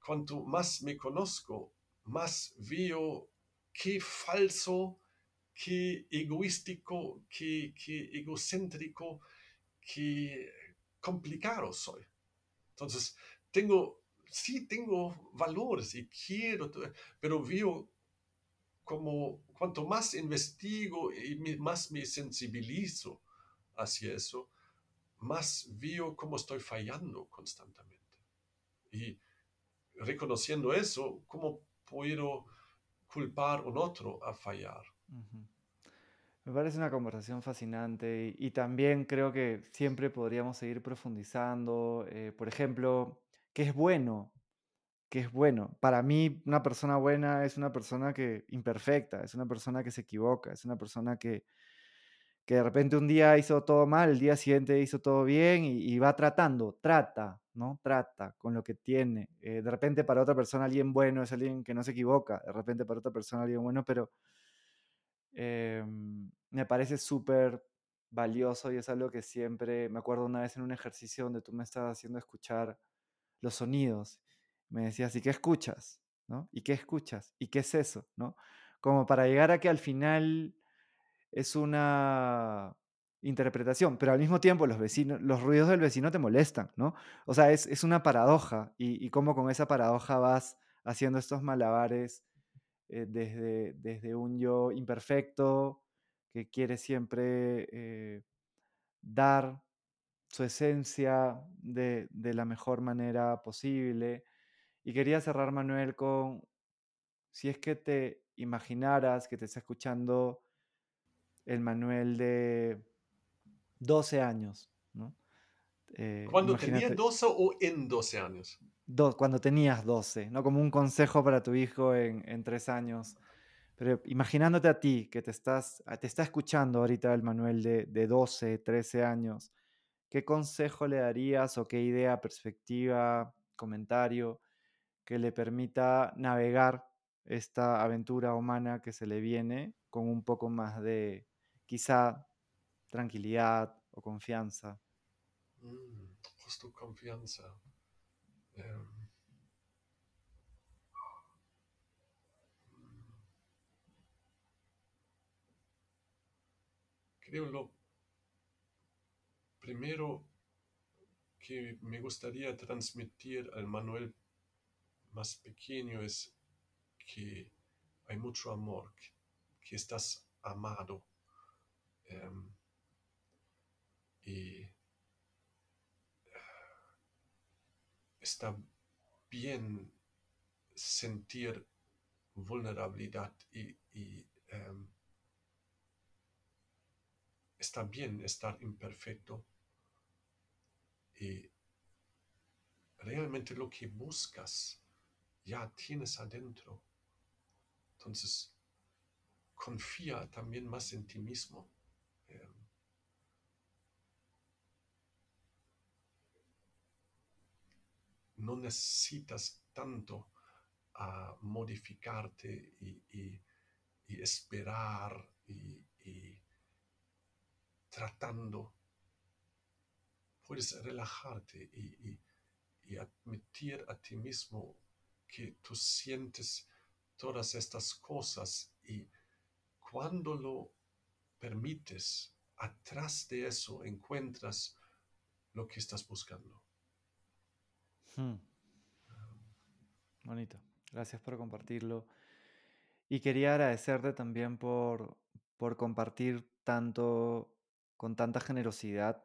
cuanto 0.05 0.43
más 0.43 0.81
me 0.83 0.95
conozco, 0.95 1.73
más 2.03 2.53
veo 2.57 3.29
qué 3.73 3.99
falso, 3.99 4.99
qué 5.53 6.07
egoístico, 6.09 7.23
qué, 7.29 7.73
qué 7.73 8.09
egocéntrico, 8.13 9.21
qué 9.81 10.49
complicado 10.99 11.73
soy. 11.73 12.05
Entonces, 12.71 13.15
tengo, 13.51 14.03
sí 14.29 14.67
tengo 14.67 15.31
valores 15.33 15.95
y 15.95 16.07
quiero, 16.07 16.71
pero 17.19 17.43
veo 17.43 17.89
como 18.83 19.43
cuanto 19.57 19.85
más 19.85 20.13
investigo 20.13 21.11
y 21.11 21.35
más 21.57 21.91
me 21.91 22.05
sensibilizo 22.05 23.21
hacia 23.77 24.13
eso, 24.13 24.49
más 25.19 25.69
veo 25.73 26.15
cómo 26.15 26.35
estoy 26.35 26.59
fallando 26.59 27.25
constantemente. 27.25 28.05
Y 28.91 29.19
reconociendo 29.95 30.73
eso, 30.73 31.23
¿cómo 31.27 31.61
puedo 31.85 32.45
culpar 33.11 33.59
a 33.59 33.63
un 33.63 33.77
otro 33.77 34.23
a 34.23 34.33
fallar? 34.33 34.83
Me 36.43 36.53
parece 36.53 36.77
una 36.77 36.89
conversación 36.89 37.41
fascinante 37.41 38.35
y, 38.37 38.51
también 38.51 39.05
creo 39.05 39.31
que 39.31 39.67
siempre 39.73 40.09
podríamos 40.09 40.57
seguir 40.57 40.81
profundizando. 40.81 42.05
Eh, 42.09 42.31
por 42.31 42.47
ejemplo, 42.47 43.21
¿qué 43.53 43.63
es 43.63 43.73
bueno? 43.73 44.31
¿Qué 45.09 45.19
es 45.19 45.31
bueno? 45.31 45.77
Para 45.79 46.01
mí, 46.01 46.41
una 46.45 46.63
persona 46.63 46.97
buena 46.97 47.45
es 47.45 47.57
una 47.57 47.71
persona 47.71 48.13
que 48.13 48.45
imperfecta, 48.49 49.23
es 49.23 49.35
una 49.35 49.45
persona 49.45 49.83
que 49.83 49.91
se 49.91 50.01
equivoca, 50.01 50.51
es 50.51 50.65
una 50.65 50.77
persona 50.77 51.17
que, 51.17 51.45
que 52.47 52.55
de 52.55 52.63
repente 52.63 52.95
un 52.95 53.09
día 53.09 53.37
hizo 53.37 53.61
todo 53.65 53.85
mal, 53.85 54.09
el 54.09 54.19
día 54.19 54.37
siguiente 54.37 54.79
hizo 54.79 54.99
todo 54.99 55.25
bien 55.25 55.65
y, 55.65 55.99
va 55.99 56.15
tratando, 56.15 56.79
trata, 56.79 57.41
¿no? 57.55 57.77
Trata 57.83 58.35
con 58.37 58.53
lo 58.53 58.63
que 58.63 58.73
tiene. 58.73 59.27
Eh, 59.41 59.61
de 59.61 59.69
repente 59.69 60.05
para 60.05 60.21
otra 60.21 60.33
persona 60.33 60.63
alguien 60.63 60.93
bueno 60.93 61.23
es 61.23 61.33
alguien 61.33 61.61
que 61.61 61.73
no 61.73 61.83
se 61.83 61.91
equivoca, 61.91 62.41
de 62.45 62.53
repente 62.53 62.85
para 62.85 63.01
otra 63.01 63.11
persona 63.11 63.43
alguien 63.43 63.61
bueno, 63.61 63.83
pero 63.83 64.11
em, 65.33 66.31
me 66.51 66.65
parece 66.65 66.97
súper 66.97 67.61
valioso 68.11 68.71
y 68.71 68.77
es 68.77 68.87
algo 68.87 69.11
que 69.11 69.21
siempre, 69.21 69.89
me 69.89 69.99
acuerdo 69.99 70.23
una 70.23 70.39
vez 70.39 70.55
en 70.55 70.63
un 70.63 70.71
ejercicio 70.71 71.25
donde 71.25 71.41
tú 71.41 71.51
me 71.51 71.65
estabas 71.65 71.97
haciendo 71.97 72.17
escuchar 72.17 72.79
los 73.41 73.55
sonidos, 73.55 74.21
me 74.69 74.85
decías, 74.85 75.13
¿y 75.17 75.21
qué 75.21 75.31
escuchas? 75.31 76.01
¿no? 76.27 76.47
¿Y 76.53 76.61
qué 76.61 76.71
escuchas? 76.71 77.35
¿Y 77.39 77.49
qué 77.49 77.59
es 77.59 77.75
eso? 77.75 78.07
¿no? 78.15 78.37
Como 78.79 79.05
para 79.05 79.27
llegar 79.27 79.51
a 79.51 79.59
que 79.59 79.67
al 79.67 79.79
final 79.79 80.55
es 81.31 81.55
una 81.55 82.75
interpretación, 83.21 83.97
pero 83.97 84.13
al 84.13 84.19
mismo 84.19 84.39
tiempo 84.39 84.67
los, 84.67 84.77
vecinos, 84.77 85.21
los 85.21 85.41
ruidos 85.41 85.69
del 85.69 85.79
vecino 85.79 86.11
te 86.11 86.19
molestan, 86.19 86.71
¿no? 86.75 86.95
O 87.25 87.33
sea, 87.33 87.51
es, 87.51 87.83
una 87.83 88.03
paradoja 88.03 88.73
y, 88.77 89.05
y, 89.05 89.09
cómo 89.09 89.35
con 89.35 89.49
esa 89.49 89.67
paradoja 89.67 90.17
vas 90.17 90.57
haciendo 90.83 91.19
estos 91.19 91.41
malabares 91.41 92.23
eh, 92.89 93.05
desde, 93.07 93.73
desde 93.73 94.15
un 94.15 94.39
yo 94.39 94.71
imperfecto 94.71 95.83
que 96.31 96.49
quiere 96.49 96.77
siempre 96.77 97.67
eh, 97.71 98.23
dar 99.01 99.61
su 100.27 100.43
esencia 100.43 101.41
de, 101.57 102.07
de 102.11 102.33
la 102.33 102.45
mejor 102.45 102.81
manera 102.81 103.41
posible. 103.41 104.23
Y 104.83 104.93
quería 104.93 105.19
cerrar, 105.19 105.51
Manuel, 105.51 105.95
con, 105.95 106.41
si 107.31 107.49
es 107.49 107.57
que 107.57 107.75
te 107.75 108.23
imaginaras 108.37 109.27
que 109.27 109.37
te 109.37 109.45
está 109.45 109.59
escuchando 109.59 110.41
el 111.47 111.59
Manuel 111.61 112.17
de 112.17 112.79
12 113.79 114.21
años. 114.21 114.69
¿no? 114.93 115.15
Eh, 115.93 116.27
¿Cuando 116.29 116.55
tenías 116.55 116.95
12 116.95 117.25
o 117.27 117.55
en 117.59 117.87
12 117.87 118.19
años? 118.19 118.59
cuando 119.17 119.39
tenías 119.39 119.83
12, 119.83 120.29
¿no? 120.29 120.41
Como 120.43 120.61
un 120.61 120.71
consejo 120.71 121.21
para 121.21 121.43
tu 121.43 121.53
hijo 121.53 121.93
en, 121.93 122.23
en 122.25 122.43
tres 122.45 122.69
años. 122.69 123.17
Pero 123.75 124.01
imaginándote 124.05 124.69
a 124.69 124.79
ti, 124.79 125.09
que 125.11 125.21
te, 125.21 125.31
estás, 125.31 125.83
te 125.99 126.07
está 126.07 126.23
escuchando 126.23 126.79
ahorita 126.79 127.13
el 127.13 127.21
Manuel 127.21 127.61
de, 127.61 127.85
de 127.85 128.07
12, 128.07 128.59
13 128.59 129.03
años, 129.03 129.51
¿qué 130.09 130.23
consejo 130.23 130.87
le 130.87 130.99
darías 130.99 131.57
o 131.57 131.67
qué 131.67 131.81
idea, 131.81 132.21
perspectiva, 132.21 133.35
comentario 133.57 134.39
que 135.03 135.19
le 135.19 135.33
permita 135.33 136.13
navegar 136.15 136.85
esta 137.25 137.83
aventura 137.83 138.35
humana 138.35 138.81
que 138.81 138.93
se 138.93 139.05
le 139.05 139.19
viene 139.19 139.73
con 139.89 140.07
un 140.07 140.23
poco 140.23 140.49
más 140.49 140.81
de, 140.81 141.26
quizá 141.67 142.25
tranquilidad 142.89 143.75
o 143.91 144.01
confianza. 144.01 144.79
Mm, 145.61 146.15
justo 146.43 146.71
confianza. 146.71 147.43
Em. 148.55 149.07
creo 157.27 157.45
lo 157.45 157.71
primero 159.59 160.25
que 161.37 161.77
me 161.81 161.99
gustaría 161.99 162.55
transmitir 162.55 163.51
al 163.53 163.67
Manuel 163.67 164.15
más 165.11 165.35
pequeño 165.35 166.01
es 166.01 166.33
que 166.97 167.51
hay 168.07 168.17
mucho 168.17 168.51
amor, 168.51 168.93
que, 169.61 169.75
estás 169.75 170.25
amado. 170.41 171.03
Em, 172.09 172.49
y 174.25 174.69
está 178.19 178.55
bien 179.29 179.91
sentir 180.75 181.65
vulnerabilidad 182.35 183.33
y, 183.51 183.75
em, 184.47 184.87
está 187.57 187.83
bien 187.83 188.23
estar 188.23 188.57
imperfecto 188.61 189.45
y 191.19 191.49
realmente 192.99 193.55
lo 193.55 193.69
que 193.69 193.87
buscas 193.87 194.81
ya 195.43 195.71
tienes 195.75 196.19
adentro. 196.19 196.83
Entonces, 197.93 198.53
confía 199.55 200.29
también 200.29 200.67
más 200.67 200.93
en 200.93 201.07
ti 201.07 201.19
mismo. 201.19 201.69
No 208.47 208.55
necesitas 208.55 209.61
tanto 209.73 210.29
a 210.93 211.35
modificarte 211.41 212.75
y, 212.79 213.41
esperar 214.07 215.29
y, 215.47 216.39
tratando. 217.89 218.73
Puedes 220.45 220.81
relajarte 220.81 221.69
y, 221.73 222.17
admitir 222.97 223.83
a 223.89 223.95
ti 223.95 224.15
mismo 224.15 224.77
que 225.27 225.57
tú 225.61 225.75
sientes 225.75 226.69
todas 227.17 227.53
estas 227.53 227.93
cosas 227.95 228.71
y 228.85 229.05
cuando 229.77 230.35
lo 230.35 230.71
permites, 231.37 232.33
atrás 232.55 233.27
de 233.27 233.47
eso 233.47 233.83
encuentras 233.83 234.77
lo 235.51 235.67
que 235.67 235.79
estás 235.79 236.07
buscando. 236.07 236.66
Hmm. 238.17 238.33
Bonito. 240.23 240.59
Gracias 240.91 241.21
por 241.21 241.37
compartirlo. 241.37 242.07
Y 243.07 243.19
quería 243.19 243.53
agradecerte 243.53 244.11
también 244.11 244.57
por, 244.57 245.15
por 245.55 245.77
compartir 245.77 246.49
tanto, 246.63 247.55
con 247.95 248.15
tanta 248.15 248.39
generosidad. 248.39 249.23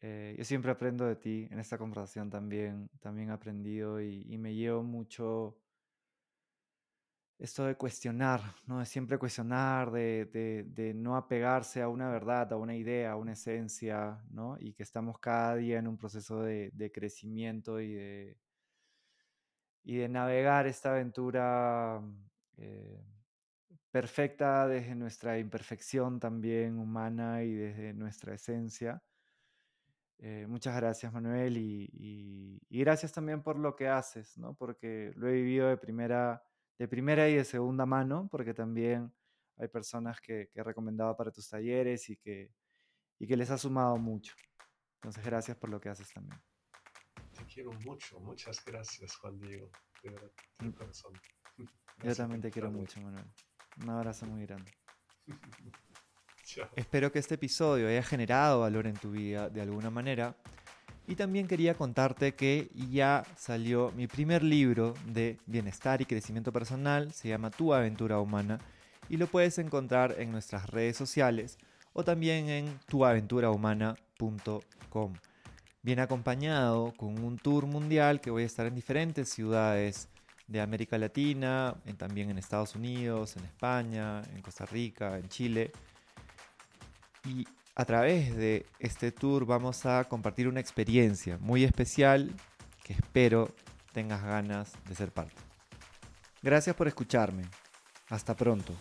Eh, 0.00 0.34
yo 0.36 0.44
siempre 0.44 0.70
aprendo 0.70 1.06
de 1.06 1.16
ti, 1.16 1.48
en 1.50 1.58
esta 1.58 1.78
conversación 1.78 2.28
también, 2.28 2.90
también 3.00 3.30
he 3.30 3.32
aprendido 3.32 4.02
y, 4.02 4.36
me 4.36 4.54
llevo 4.54 4.82
mucho 4.82 5.58
esto 7.38 7.66
de 7.66 7.76
cuestionar, 7.76 8.40
¿no? 8.66 8.78
De 8.78 8.86
siempre 8.86 9.18
cuestionar, 9.18 9.90
de, 9.90 10.64
de, 10.66 10.94
no 10.94 11.16
apegarse 11.16 11.82
a 11.82 11.88
una 11.88 12.08
verdad, 12.08 12.52
a 12.52 12.56
una 12.56 12.76
idea, 12.76 13.12
a 13.12 13.16
una 13.16 13.32
esencia, 13.32 14.22
¿no? 14.30 14.56
Y 14.58 14.72
que 14.72 14.82
estamos 14.82 15.18
cada 15.18 15.56
día 15.56 15.78
en 15.78 15.88
un 15.88 15.98
proceso 15.98 16.42
de, 16.42 16.70
de 16.72 16.92
crecimiento 16.92 17.80
y 17.80 17.92
de, 17.94 18.38
y 19.84 19.96
de 19.96 20.08
navegar 20.08 20.66
esta 20.66 20.92
aventura 20.92 22.00
eh, 22.56 23.04
perfecta 23.90 24.66
desde 24.66 24.94
nuestra 24.94 25.38
imperfección 25.38 26.18
también 26.18 26.78
humana 26.78 27.42
y 27.42 27.52
desde 27.52 27.92
nuestra 27.92 28.34
esencia. 28.34 29.02
Eh, 30.18 30.46
muchas 30.48 30.74
gracias 30.76 31.12
Manuel 31.12 31.56
y, 31.58 32.60
gracias 32.70 33.12
también 33.12 33.42
por 33.42 33.58
lo 33.58 33.76
que 33.76 33.88
haces, 33.88 34.38
¿no? 34.38 34.54
porque 34.54 35.12
lo 35.16 35.28
he 35.28 35.34
vivido 35.34 35.68
de 35.68 35.76
primera, 35.76 36.42
de 36.78 36.88
primera 36.88 37.28
y 37.28 37.34
de 37.34 37.44
segunda 37.44 37.86
mano, 37.86 38.28
porque 38.30 38.54
también 38.54 39.12
hay 39.56 39.68
personas 39.68 40.20
que, 40.20 40.48
que 40.52 40.60
he 40.60 40.64
recomendado 40.64 41.16
para 41.16 41.30
tus 41.30 41.48
talleres 41.48 42.08
y 42.10 42.16
que, 42.16 42.50
y 43.18 43.26
que 43.26 43.36
les 43.36 43.50
ha 43.50 43.58
sumado 43.58 43.96
mucho. 43.96 44.34
Entonces 44.96 45.24
gracias 45.24 45.56
por 45.56 45.70
lo 45.70 45.80
que 45.80 45.88
haces 45.88 46.12
también 46.12 46.40
quiero 47.44 47.72
mucho. 47.72 48.18
Muchas 48.20 48.64
gracias, 48.64 49.16
Juan 49.16 49.38
Diego. 49.38 49.70
De 50.02 50.10
verdad, 50.10 50.30
de 50.60 50.68
mm. 50.68 50.72
corazón. 50.72 51.12
Yo 52.02 52.14
también 52.14 52.40
te 52.40 52.50
quiero 52.50 52.70
mucho, 52.70 53.00
Manuel. 53.00 53.26
Un 53.82 53.90
abrazo 53.90 54.26
muy 54.26 54.46
grande. 54.46 54.72
Espero 56.76 57.10
que 57.10 57.18
este 57.18 57.36
episodio 57.36 57.88
haya 57.88 58.02
generado 58.02 58.60
valor 58.60 58.86
en 58.86 58.94
tu 58.94 59.10
vida 59.10 59.48
de 59.48 59.62
alguna 59.62 59.90
manera. 59.90 60.36
Y 61.06 61.16
también 61.16 61.46
quería 61.46 61.74
contarte 61.74 62.34
que 62.34 62.70
ya 62.90 63.24
salió 63.36 63.92
mi 63.96 64.06
primer 64.06 64.42
libro 64.42 64.94
de 65.06 65.36
bienestar 65.46 66.00
y 66.00 66.06
crecimiento 66.06 66.50
personal. 66.52 67.12
Se 67.12 67.28
llama 67.28 67.50
Tu 67.50 67.74
aventura 67.74 68.20
humana. 68.20 68.58
Y 69.10 69.18
lo 69.18 69.26
puedes 69.26 69.58
encontrar 69.58 70.14
en 70.18 70.32
nuestras 70.32 70.70
redes 70.70 70.96
sociales 70.96 71.58
o 71.92 72.04
también 72.04 72.48
en 72.48 72.78
tuaventurahumana.com 72.86 75.12
bien 75.84 76.00
acompañado 76.00 76.94
con 76.96 77.22
un 77.22 77.36
tour 77.36 77.66
mundial 77.66 78.22
que 78.22 78.30
voy 78.30 78.44
a 78.44 78.46
estar 78.46 78.66
en 78.66 78.74
diferentes 78.74 79.28
ciudades 79.28 80.08
de 80.46 80.62
América 80.62 80.96
Latina, 80.96 81.74
también 81.98 82.30
en 82.30 82.38
Estados 82.38 82.74
Unidos, 82.74 83.36
en 83.36 83.44
España, 83.44 84.22
en 84.34 84.40
Costa 84.40 84.64
Rica, 84.64 85.18
en 85.18 85.28
Chile. 85.28 85.72
Y 87.26 87.46
a 87.74 87.84
través 87.84 88.36
de 88.36 88.66
este 88.78 89.10
tour 89.10 89.46
vamos 89.46 89.84
a 89.86 90.04
compartir 90.04 90.48
una 90.48 90.60
experiencia 90.60 91.38
muy 91.38 91.64
especial 91.64 92.32
que 92.84 92.92
espero 92.92 93.54
tengas 93.92 94.22
ganas 94.22 94.72
de 94.88 94.94
ser 94.94 95.12
parte. 95.12 95.36
Gracias 96.42 96.76
por 96.76 96.88
escucharme. 96.88 97.44
Hasta 98.10 98.36
pronto. 98.36 98.74